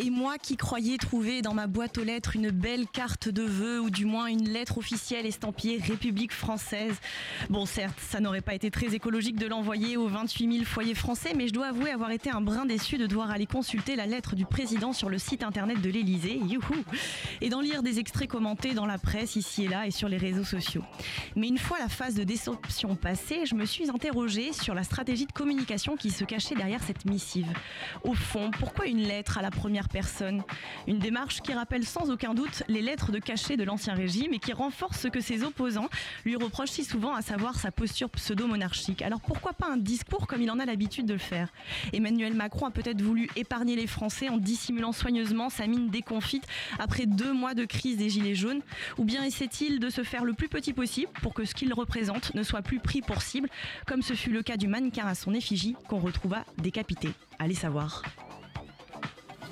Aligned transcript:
Et 0.00 0.10
moi 0.10 0.38
qui 0.38 0.56
croyais 0.56 0.96
trouver 0.96 1.42
dans 1.42 1.54
ma 1.54 1.66
boîte 1.66 1.98
aux 1.98 2.04
lettres 2.04 2.36
une 2.36 2.50
belle 2.50 2.86
carte 2.86 3.28
de 3.28 3.42
vœux 3.42 3.80
ou 3.80 3.90
du 3.90 4.04
moins 4.04 4.26
une 4.26 4.48
lettre 4.48 4.78
officielle 4.78 5.26
estampillée 5.26 5.80
République 5.82 6.32
française. 6.32 6.94
Bon 7.50 7.66
certes, 7.66 7.98
ça 7.98 8.20
n'aurait 8.20 8.40
pas 8.40 8.54
été 8.54 8.70
très 8.70 8.94
écologique 8.94 9.34
de 9.34 9.48
l'envoyer 9.48 9.96
aux 9.96 10.06
28 10.06 10.52
000 10.52 10.64
foyers 10.64 10.94
français, 10.94 11.32
mais 11.34 11.48
je 11.48 11.52
dois 11.52 11.66
avouer 11.66 11.90
avoir 11.90 12.12
été 12.12 12.30
un 12.30 12.40
brin 12.40 12.64
déçu 12.64 12.96
de 12.96 13.08
devoir 13.08 13.32
aller 13.32 13.46
consulter 13.46 13.96
la 13.96 14.06
lettre 14.06 14.36
du 14.36 14.46
président 14.46 14.92
sur 14.92 15.08
le 15.08 15.18
site 15.18 15.42
internet 15.42 15.80
de 15.80 15.90
l'Elysée, 15.90 16.38
youhou, 16.46 16.84
et 17.40 17.48
d'en 17.48 17.60
lire 17.60 17.82
des 17.82 17.98
extraits 17.98 18.28
commentés 18.28 18.74
dans 18.74 18.86
la 18.86 18.98
presse 18.98 19.34
ici 19.34 19.64
et 19.64 19.68
là 19.68 19.88
et 19.88 19.90
sur 19.90 20.08
les 20.08 20.18
réseaux 20.18 20.44
sociaux. 20.44 20.84
Mais 21.34 21.48
une 21.48 21.58
fois 21.58 21.80
la 21.80 21.88
phase 21.88 22.14
de 22.14 22.22
déception 22.22 22.94
passée, 22.94 23.46
je 23.46 23.56
me 23.56 23.64
suis 23.64 23.90
interrogée 23.90 24.52
sur 24.52 24.76
la 24.76 24.84
stratégie 24.84 25.26
de 25.26 25.32
communication 25.32 25.96
qui 25.96 26.12
se 26.12 26.22
cachait 26.22 26.54
derrière 26.54 26.84
cette 26.84 27.04
missive. 27.04 27.52
Au 28.04 28.14
fond, 28.14 28.52
pourquoi 28.60 28.86
une 28.86 29.02
lettre 29.02 29.38
à 29.38 29.42
la 29.42 29.50
première 29.50 29.87
personne 29.88 30.42
Une 30.86 30.98
démarche 30.98 31.40
qui 31.40 31.52
rappelle 31.52 31.84
sans 31.84 32.10
aucun 32.10 32.34
doute 32.34 32.62
les 32.68 32.82
lettres 32.82 33.12
de 33.12 33.18
cachet 33.18 33.56
de 33.56 33.64
l'Ancien 33.64 33.94
Régime 33.94 34.32
et 34.32 34.38
qui 34.38 34.52
renforce 34.52 35.00
ce 35.00 35.08
que 35.08 35.20
ses 35.20 35.42
opposants 35.42 35.88
lui 36.24 36.36
reprochent 36.36 36.70
si 36.70 36.84
souvent, 36.84 37.14
à 37.14 37.22
savoir 37.22 37.56
sa 37.56 37.70
posture 37.70 38.10
pseudo-monarchique. 38.10 39.02
Alors 39.02 39.20
pourquoi 39.20 39.52
pas 39.52 39.66
un 39.66 39.76
discours 39.76 40.26
comme 40.26 40.42
il 40.42 40.50
en 40.50 40.58
a 40.58 40.64
l'habitude 40.64 41.06
de 41.06 41.14
le 41.14 41.18
faire? 41.18 41.48
Emmanuel 41.92 42.34
Macron 42.34 42.66
a 42.66 42.70
peut-être 42.70 43.02
voulu 43.02 43.28
épargner 43.36 43.76
les 43.76 43.86
Français 43.86 44.28
en 44.28 44.36
dissimulant 44.36 44.92
soigneusement 44.92 45.50
sa 45.50 45.66
mine 45.66 45.90
déconfite 45.90 46.44
après 46.78 47.06
deux 47.06 47.32
mois 47.32 47.54
de 47.54 47.64
crise 47.64 47.96
des 47.96 48.10
Gilets 48.10 48.34
jaunes? 48.34 48.60
Ou 48.98 49.04
bien 49.04 49.24
essaie-t-il 49.24 49.80
de 49.80 49.90
se 49.90 50.02
faire 50.02 50.24
le 50.24 50.34
plus 50.34 50.48
petit 50.48 50.72
possible 50.72 51.10
pour 51.22 51.34
que 51.34 51.44
ce 51.44 51.54
qu'il 51.54 51.72
représente 51.72 52.34
ne 52.34 52.42
soit 52.42 52.62
plus 52.62 52.80
pris 52.80 53.00
pour 53.00 53.22
cible, 53.22 53.48
comme 53.86 54.02
ce 54.02 54.14
fut 54.14 54.30
le 54.30 54.42
cas 54.42 54.56
du 54.56 54.68
mannequin 54.68 55.06
à 55.06 55.14
son 55.14 55.34
effigie 55.34 55.76
qu'on 55.88 55.98
retrouva 55.98 56.44
décapité? 56.58 57.10
Allez 57.38 57.54
savoir. 57.54 58.02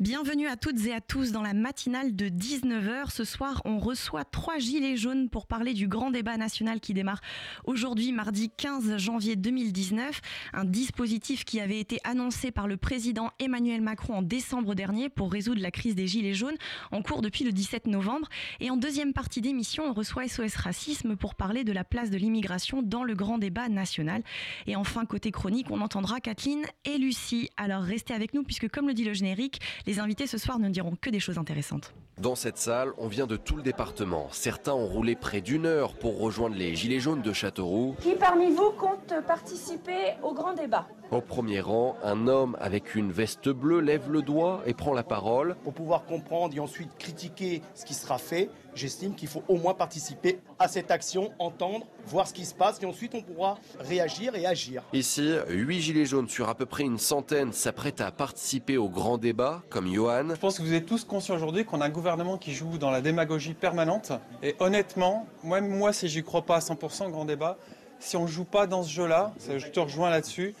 Bienvenue 0.00 0.46
à 0.46 0.56
toutes 0.56 0.86
et 0.86 0.92
à 0.92 1.00
tous 1.00 1.32
dans 1.32 1.42
la 1.42 1.54
matinale 1.54 2.14
de 2.14 2.28
19h. 2.28 3.10
Ce 3.10 3.24
soir, 3.24 3.62
on 3.64 3.78
reçoit 3.78 4.24
trois 4.24 4.58
gilets 4.58 4.96
jaunes 4.96 5.28
pour 5.28 5.46
parler 5.46 5.74
du 5.74 5.88
grand 5.88 6.10
débat 6.10 6.36
national 6.36 6.80
qui 6.80 6.94
démarre 6.94 7.20
aujourd'hui, 7.64 8.12
mardi 8.12 8.50
15 8.56 8.98
janvier 8.98 9.36
2019. 9.36 10.20
Un 10.52 10.64
dispositif 10.64 11.44
qui 11.44 11.60
avait 11.60 11.80
été 11.80 11.98
annoncé 12.04 12.50
par 12.50 12.68
le 12.68 12.76
président 12.76 13.30
Emmanuel 13.38 13.80
Macron 13.80 14.14
en 14.14 14.22
décembre 14.22 14.74
dernier 14.74 15.08
pour 15.08 15.32
résoudre 15.32 15.62
la 15.62 15.70
crise 15.70 15.94
des 15.94 16.06
gilets 16.06 16.34
jaunes 16.34 16.56
en 16.92 17.02
cours 17.02 17.22
depuis 17.22 17.44
le 17.44 17.52
17 17.52 17.86
novembre. 17.86 18.28
Et 18.60 18.70
en 18.70 18.76
deuxième 18.76 19.12
partie 19.12 19.40
d'émission, 19.40 19.84
on 19.84 19.92
reçoit 19.92 20.28
SOS 20.28 20.56
Racisme 20.56 21.16
pour 21.16 21.34
parler 21.34 21.64
de 21.64 21.72
la 21.72 21.84
place 21.84 22.10
de 22.10 22.16
l'immigration 22.16 22.82
dans 22.82 23.04
le 23.04 23.14
grand 23.14 23.38
débat 23.38 23.68
national. 23.68 24.22
Et 24.66 24.76
enfin, 24.76 25.04
côté 25.04 25.30
chronique, 25.30 25.70
on 25.70 25.80
entendra 25.80 26.20
Kathleen 26.20 26.64
et 26.84 26.98
Lucie. 26.98 27.50
Alors 27.56 27.82
restez 27.82 28.14
avec 28.14 28.34
nous 28.34 28.42
puisque 28.42 28.68
comme 28.68 28.88
le 28.88 28.94
dit 28.94 29.04
le 29.04 29.14
générique, 29.14 29.60
les 29.86 29.98
invités 29.98 30.26
ce 30.26 30.38
soir 30.38 30.58
ne 30.58 30.68
diront 30.68 30.96
que 31.00 31.10
des 31.10 31.20
choses 31.20 31.38
intéressantes. 31.38 31.94
Dans 32.18 32.34
cette 32.34 32.56
salle, 32.56 32.92
on 32.96 33.08
vient 33.08 33.26
de 33.26 33.36
tout 33.36 33.56
le 33.56 33.62
département. 33.62 34.28
Certains 34.30 34.72
ont 34.72 34.86
roulé 34.86 35.16
près 35.16 35.42
d'une 35.42 35.66
heure 35.66 35.92
pour 35.92 36.18
rejoindre 36.18 36.56
les 36.56 36.74
Gilets 36.74 36.98
jaunes 36.98 37.20
de 37.20 37.32
Châteauroux. 37.34 37.94
Qui 38.00 38.14
parmi 38.14 38.50
vous 38.50 38.70
compte 38.70 39.12
participer 39.26 40.14
au 40.22 40.32
grand 40.32 40.54
débat? 40.54 40.86
Au 41.12 41.20
premier 41.20 41.60
rang, 41.60 41.96
un 42.02 42.26
homme 42.26 42.56
avec 42.60 42.96
une 42.96 43.12
veste 43.12 43.48
bleue 43.48 43.78
lève 43.78 44.10
le 44.10 44.22
doigt 44.22 44.62
et 44.66 44.74
prend 44.74 44.92
la 44.92 45.04
parole. 45.04 45.56
Pour 45.62 45.72
pouvoir 45.72 46.04
comprendre 46.04 46.56
et 46.56 46.58
ensuite 46.58 46.90
critiquer 46.98 47.62
ce 47.76 47.84
qui 47.84 47.94
sera 47.94 48.18
fait, 48.18 48.50
j'estime 48.74 49.14
qu'il 49.14 49.28
faut 49.28 49.44
au 49.46 49.56
moins 49.56 49.72
participer 49.72 50.40
à 50.58 50.66
cette 50.66 50.90
action, 50.90 51.30
entendre, 51.38 51.86
voir 52.06 52.26
ce 52.26 52.34
qui 52.34 52.44
se 52.44 52.54
passe 52.54 52.82
et 52.82 52.86
ensuite 52.86 53.14
on 53.14 53.22
pourra 53.22 53.56
réagir 53.78 54.34
et 54.34 54.46
agir. 54.46 54.82
Ici, 54.92 55.32
huit 55.48 55.80
Gilets 55.80 56.06
jaunes 56.06 56.28
sur 56.28 56.48
à 56.48 56.56
peu 56.56 56.66
près 56.66 56.82
une 56.82 56.98
centaine 56.98 57.52
s'apprêtent 57.52 58.00
à 58.00 58.10
participer 58.10 58.76
au 58.76 58.88
grand 58.88 59.16
débat, 59.16 59.62
comme 59.70 59.86
Johan. 59.86 60.30
Je 60.30 60.40
pense 60.40 60.58
que 60.58 60.62
vous 60.64 60.74
êtes 60.74 60.86
tous 60.86 61.04
conscients 61.04 61.36
aujourd'hui 61.36 61.64
qu'on 61.64 61.82
a 61.82 61.86
un 61.86 61.90
gouvernement 61.90 62.36
qui 62.36 62.52
joue 62.52 62.78
dans 62.78 62.90
la 62.90 63.00
démagogie 63.00 63.54
permanente. 63.54 64.10
Et 64.42 64.56
honnêtement, 64.58 65.28
moi, 65.44 65.60
moi 65.60 65.92
si 65.92 66.08
j'y 66.08 66.24
crois 66.24 66.42
pas 66.42 66.56
à 66.56 66.60
100% 66.60 67.06
au 67.06 67.10
grand 67.10 67.26
débat, 67.26 67.58
si 67.98 68.16
on 68.16 68.26
joue 68.26 68.44
pas 68.44 68.66
dans 68.66 68.82
ce 68.82 68.90
jeu-là, 68.90 69.32
je 69.48 69.66
te 69.68 69.80
rejoins 69.80 70.10
là-dessus, 70.10 70.54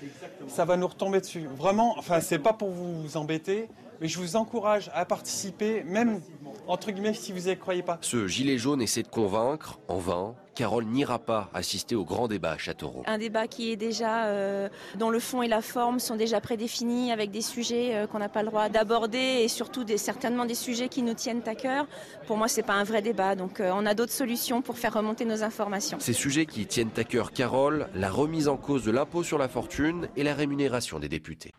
ça 0.48 0.64
va 0.64 0.76
nous 0.76 0.88
retomber 0.88 1.20
dessus. 1.20 1.48
Vraiment, 1.56 1.94
enfin, 1.98 2.20
c'est 2.20 2.38
pas 2.38 2.52
pour 2.52 2.70
vous 2.70 3.16
embêter, 3.16 3.68
mais 4.00 4.08
je 4.08 4.18
vous 4.18 4.36
encourage 4.36 4.90
à 4.94 5.04
participer, 5.04 5.82
même 5.84 6.20
entre 6.66 6.90
guillemets 6.90 7.14
si 7.14 7.32
vous 7.32 7.48
y 7.48 7.56
croyez 7.56 7.82
pas. 7.82 7.98
Ce 8.00 8.26
gilet 8.26 8.58
jaune 8.58 8.82
essaie 8.82 9.02
de 9.02 9.08
convaincre, 9.08 9.78
en 9.88 9.98
vain. 9.98 10.34
Carole 10.56 10.86
n'ira 10.86 11.18
pas 11.18 11.50
assister 11.54 11.94
au 11.94 12.04
grand 12.04 12.28
débat 12.28 12.52
à 12.52 12.58
Châteauroux. 12.58 13.02
Un 13.06 13.18
débat 13.18 13.46
qui 13.46 13.70
est 13.70 13.76
déjà, 13.76 14.24
euh, 14.24 14.68
dont 14.96 15.10
le 15.10 15.20
fond 15.20 15.42
et 15.42 15.48
la 15.48 15.60
forme 15.60 16.00
sont 16.00 16.16
déjà 16.16 16.40
prédéfinis 16.40 17.12
avec 17.12 17.30
des 17.30 17.42
sujets 17.42 17.94
euh, 17.94 18.06
qu'on 18.06 18.18
n'a 18.18 18.30
pas 18.30 18.42
le 18.42 18.48
droit 18.48 18.70
d'aborder 18.70 19.18
et 19.18 19.48
surtout 19.48 19.84
des, 19.84 19.98
certainement 19.98 20.46
des 20.46 20.54
sujets 20.54 20.88
qui 20.88 21.02
nous 21.02 21.12
tiennent 21.12 21.42
à 21.46 21.54
cœur. 21.54 21.86
Pour 22.26 22.38
moi, 22.38 22.48
c'est 22.48 22.62
pas 22.62 22.72
un 22.72 22.84
vrai 22.84 23.02
débat, 23.02 23.36
donc 23.36 23.60
euh, 23.60 23.70
on 23.74 23.84
a 23.84 23.92
d'autres 23.92 24.12
solutions 24.12 24.62
pour 24.62 24.78
faire 24.78 24.94
remonter 24.94 25.26
nos 25.26 25.42
informations. 25.42 25.98
Ces 26.00 26.14
sujets 26.14 26.46
qui 26.46 26.66
tiennent 26.66 26.90
à 26.96 27.04
cœur 27.04 27.32
Carole, 27.32 27.88
la 27.94 28.10
remise 28.10 28.48
en 28.48 28.56
cause 28.56 28.82
de 28.82 28.90
l'impôt 28.90 29.22
sur 29.22 29.36
la 29.36 29.48
fortune 29.48 30.08
et 30.16 30.24
la 30.24 30.34
rémunération 30.34 30.98
des 30.98 31.10
députés. 31.10 31.52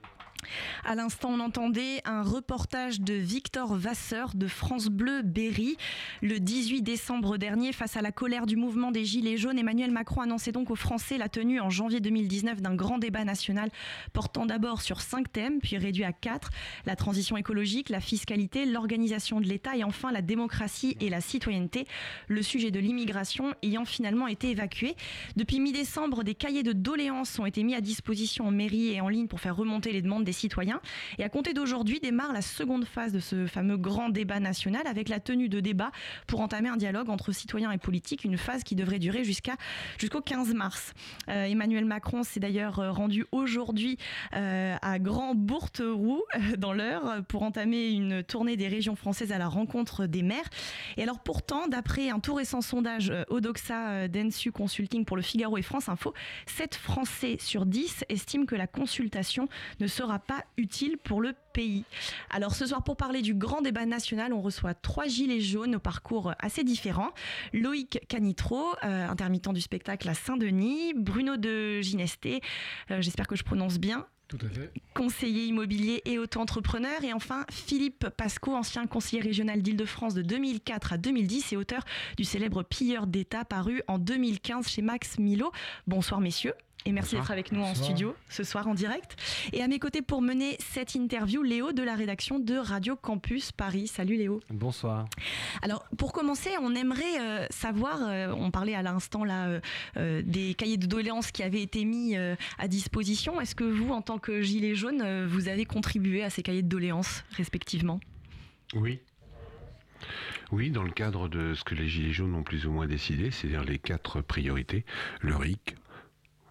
À 0.86 0.96
l'instant, 0.96 1.30
on 1.32 1.40
entendait 1.40 2.02
un 2.06 2.22
reportage 2.22 3.02
de 3.02 3.14
Victor 3.14 3.76
Vasseur 3.76 4.32
de 4.36 4.48
France 4.48 4.88
Bleu 4.88 5.22
Berry. 5.22 5.78
Le 6.22 6.40
18 6.40 6.82
décembre 6.82 7.38
dernier, 7.38 7.74
face 7.74 7.98
à 7.98 8.02
la 8.02 8.12
colère 8.12 8.46
du 8.46 8.56
mouvement 8.56 8.92
des 8.92 9.06
Gilets 9.06 9.38
jaunes, 9.38 9.60
Emmanuel 9.60 9.92
Macron 9.92 10.22
annonçait 10.22 10.52
donc 10.52 10.72
aux 10.72 10.76
Français 10.76 11.18
la 11.18 11.30
tenue 11.30 11.60
en 11.60 11.70
janvier 11.70 12.00
2019 12.00 12.62
d'un 12.62 12.76
grand 12.76 12.98
débat 12.98 13.24
national 13.24 13.70
portant 14.14 14.46
d'abord 14.46 14.82
sur 14.82 15.02
cinq 15.02 15.32
thèmes, 15.32 15.60
puis 15.60 15.78
réduit 15.78 16.04
à 16.04 16.14
quatre 16.14 16.50
la 16.86 16.96
transition 16.96 17.38
écologique, 17.38 17.90
la 17.90 18.00
fiscalité, 18.00 18.66
l'organisation 18.66 19.42
de 19.42 19.48
l'État 19.48 19.76
et 19.76 19.84
enfin 19.84 20.12
la 20.12 20.22
démocratie 20.22 20.98
et 21.02 21.10
la 21.10 21.22
citoyenneté. 21.22 21.88
Le 22.28 22.42
sujet 22.42 22.72
de 22.72 22.80
l'immigration 22.80 23.54
ayant 23.64 23.86
finalement 23.86 24.28
été 24.28 24.52
évacué. 24.52 24.96
Depuis 25.36 25.60
mi-décembre, 25.60 26.24
des 26.24 26.36
cahiers 26.36 26.64
de 26.64 26.74
doléances 26.74 27.38
ont 27.40 27.46
été 27.46 27.64
mis 27.64 27.76
à 27.76 27.82
disposition 27.82 28.48
en 28.48 28.52
mairie 28.52 28.90
et 28.90 29.02
en 29.02 29.10
ligne 29.10 29.28
pour 29.28 29.40
faire 29.40 29.56
remonter 29.56 29.92
les 29.92 30.02
demandes 30.02 30.24
des 30.24 30.34
citoyens. 30.38 30.82
Et 31.18 31.24
à 31.24 31.30
compter 31.30 31.54
d'aujourd'hui 31.54 32.00
démarre 32.00 32.34
la 32.34 32.42
seconde 32.42 32.86
phase 32.86 33.12
de 33.12 33.20
ce 33.20 33.48
fameux 33.48 33.78
grand 33.78 34.10
débat 34.10 34.40
national 34.40 34.86
avec 34.88 35.10
la 35.10 35.20
tenue 35.20 35.50
de 35.50 35.60
débats 35.60 35.92
pour 36.28 36.42
entamer 36.42 36.70
un 36.70 36.78
dialogue 36.78 37.10
entre 37.10 37.32
citoyens 37.32 37.72
et 37.72 37.78
politiques, 37.78 38.24
une 38.24 38.38
phase 38.38 38.64
qui 38.64 38.76
devrait 38.76 39.00
durer 39.00 39.24
jusqu'à 39.24 39.56
jusqu'au 39.98 40.22
15 40.22 40.54
mars. 40.54 40.94
Euh, 41.30 41.46
Emmanuel 41.46 41.86
Macron 41.86 42.24
s'est 42.24 42.40
d'ailleurs 42.40 42.80
euh, 42.80 42.92
rendu 42.92 43.26
aujourd'hui 43.32 43.98
euh, 44.34 44.76
à 44.82 45.00
Grand 45.00 45.36
Bourteroux 45.36 46.24
dans 46.58 46.74
l'heure 46.74 47.24
pour 47.28 47.44
entamer 47.44 47.90
une 47.90 48.24
tournée 48.24 48.58
des 48.58 48.68
régions 48.68 48.96
françaises 48.96 49.32
à 49.32 49.38
la 49.38 49.48
rencontre 49.48 50.06
des 50.06 50.24
maires. 50.24 50.50
Et 50.98 51.04
alors 51.04 51.20
pourtant, 51.20 51.68
d'après 51.68 52.10
un 52.10 52.20
tout 52.20 52.34
récent 52.34 52.62
sondage 52.62 53.12
Odoxa 53.30 54.08
Densu 54.08 54.52
Consulting 54.52 55.06
pour 55.06 55.18
le 55.18 55.24
Figaro 55.24 55.58
et 55.58 55.62
France 55.62 55.90
Info, 55.90 56.14
7 56.46 56.76
Français 56.76 57.38
sur 57.40 57.66
10 57.66 58.06
estiment 58.10 58.46
que 58.46 58.56
la 58.56 58.68
consultation 58.68 59.48
ne 59.80 59.88
sera 59.88 60.20
pas 60.28 60.44
utile 60.58 60.98
pour 60.98 61.22
le 61.22 61.34
pays. 61.54 61.86
Alors 62.30 62.54
ce 62.54 62.66
soir, 62.66 62.84
pour 62.84 62.98
parler 62.98 63.22
du 63.22 63.34
grand 63.34 63.62
débat 63.62 63.86
national, 63.86 64.34
on 64.34 64.42
reçoit 64.42 64.74
trois 64.74 65.06
gilets 65.08 65.40
jaunes 65.42 65.78
au 65.78 65.80
parcours 65.80 66.34
assez 66.40 66.64
différents. 66.64 67.12
Loïc 67.54 68.00
Canitro, 68.10 68.64
euh, 68.84 69.08
intermittent 69.08 69.54
du 69.54 69.62
spectacle 69.62 70.08
à 70.10 70.14
Saint-Denis, 70.14 70.94
Bruno 70.96 71.38
de 71.38 71.82
Ginesté, 71.82 72.42
euh, 72.92 73.02
j'espère 73.02 73.28
que 73.28 73.36
je 73.36 73.44
prononce 73.44 73.80
bien, 73.80 74.06
Tout 74.28 74.38
à 74.46 74.50
fait. 74.50 74.72
conseiller 74.94 75.46
immobilier 75.46 76.02
et 76.06 76.20
auto-entrepreneur. 76.20 77.04
Et 77.04 77.14
enfin, 77.14 77.46
Philippe 77.50 78.10
Pasco, 78.10 78.54
ancien 78.54 78.86
conseiller 78.88 79.22
régional 79.22 79.62
d'Île-de-France 79.62 80.14
de 80.14 80.22
2004 80.22 80.94
à 80.94 80.98
2010 80.98 81.54
et 81.54 81.58
auteur 81.58 81.84
du 82.18 82.26
célèbre 82.26 82.64
Pilleur 82.64 83.08
d'État 83.08 83.46
paru 83.46 83.82
en 83.88 83.98
2015 84.00 84.68
chez 84.68 84.82
Max 84.82 85.18
Milo. 85.20 85.52
Bonsoir 85.88 86.20
messieurs. 86.20 86.54
Et 86.88 86.94
merci 86.94 87.16
d'être 87.16 87.32
avec 87.32 87.52
nous 87.52 87.62
en 87.62 87.76
studio 87.76 88.16
ce 88.30 88.44
soir 88.46 88.66
en 88.68 88.74
direct. 88.74 89.18
Et 89.52 89.62
à 89.62 89.68
mes 89.68 89.78
côtés 89.78 90.02
pour 90.02 90.22
mener 90.22 90.56
cette 90.60 90.96
interview, 90.96 91.44
Léo 91.44 91.74
de 91.74 91.84
la 91.84 91.96
rédaction 91.96 92.40
de 92.40 92.56
Radio 92.56 92.96
Campus 92.96 93.52
Paris. 93.52 93.88
Salut 93.88 94.16
Léo. 94.16 94.40
Bonsoir. 94.50 95.06
Alors 95.62 95.84
pour 95.98 96.14
commencer, 96.14 96.52
on 96.62 96.74
aimerait 96.76 97.20
euh, 97.20 97.46
savoir, 97.50 98.00
euh, 98.08 98.34
on 98.38 98.52
parlait 98.52 98.74
à 98.74 98.82
l'instant 98.82 99.26
là 99.26 99.60
euh, 99.98 100.22
des 100.26 100.54
cahiers 100.54 100.78
de 100.78 100.88
doléances 100.88 101.32
qui 101.32 101.44
avaient 101.44 101.62
été 101.62 101.84
mis 101.84 102.16
à 102.16 102.68
disposition. 102.68 103.42
Est-ce 103.42 103.56
que 103.56 103.66
vous, 103.66 103.92
en 103.92 104.02
tant 104.02 104.18
que 104.18 104.42
gilet 104.42 104.74
jaune, 104.74 105.26
vous 105.26 105.50
avez 105.50 105.66
contribué 105.66 106.24
à 106.24 106.30
ces 106.30 106.42
cahiers 106.42 106.62
de 106.62 106.70
doléances 106.70 107.26
respectivement? 107.32 108.00
Oui. 108.76 109.02
Oui, 110.52 110.70
dans 110.70 110.84
le 110.84 110.92
cadre 110.92 111.28
de 111.28 111.54
ce 111.54 111.66
que 111.66 111.76
les 111.76 111.90
Gilets 111.90 112.14
jaunes 112.14 112.34
ont 112.34 112.44
plus 112.44 112.66
ou 112.66 112.72
moins 112.72 112.88
décidé, 112.88 113.32
c'est-à-dire 113.32 113.66
les 113.66 113.80
quatre 113.80 114.22
priorités, 114.22 114.86
le 115.20 115.36
RIC, 115.36 115.76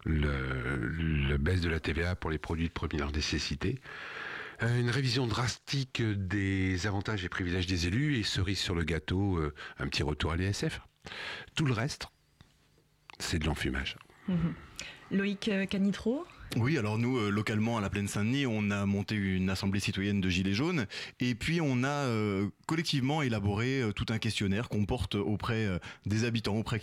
le, 0.07 1.29
la 1.29 1.39
baisse 1.39 1.61
de 1.61 1.69
la 1.69 1.81
TVA 1.81 2.15
pour 2.15 2.31
les 2.31 2.39
produits 2.39 2.69
de 2.69 2.73
première 2.73 3.11
nécessité, 3.13 3.81
euh, 4.63 4.81
une 4.81 4.91
révision 4.91 5.27
drastique 5.27 6.03
des 6.03 6.87
avantages 6.87 7.25
et 7.25 7.29
privilèges 7.29 7.67
des 7.67 7.89
élus 7.89 8.19
et 8.19 8.23
cerise 8.23 8.59
sur 8.59 8.75
le 8.75 8.85
gâteau, 8.85 9.37
euh, 9.37 9.55
un 9.79 9.89
petit 9.89 10.03
retour 10.03 10.33
à 10.33 10.37
l'ESF. 10.37 10.81
Tout 11.55 11.67
le 11.67 11.73
reste, 11.73 12.07
c'est 13.19 13.39
de 13.39 13.47
l'enfumage. 13.47 13.97
Mhm. 14.29 14.55
Loïc 15.11 15.49
euh, 15.49 15.67
Canitro 15.67 16.25
oui, 16.55 16.79
alors 16.79 16.97
nous, 16.97 17.19
euh, 17.19 17.29
localement 17.29 17.77
à 17.77 17.81
la 17.83 17.91
Plaine 17.91 18.09
Saint-Denis, 18.09 18.47
on 18.47 18.71
a 18.71 18.87
monté 18.87 19.15
une 19.15 19.51
assemblée 19.51 19.81
citoyenne 19.81 20.23
de 20.23 20.31
Gilets 20.31 20.55
jaunes 20.55 20.87
et 21.21 21.35
puis 21.35 21.61
on 21.61 21.85
a 21.85 21.89
euh, 21.89 22.49
collectivement 22.67 23.21
élaboré 23.21 23.83
euh, 23.83 23.93
tout 23.93 24.07
un 24.09 24.19
questionnaire 24.19 24.71
qu'on 24.71 24.87
porte 24.87 25.17
auprès 25.17 25.67
des 26.07 26.25
habitants, 26.25 26.55
auprès 26.55 26.81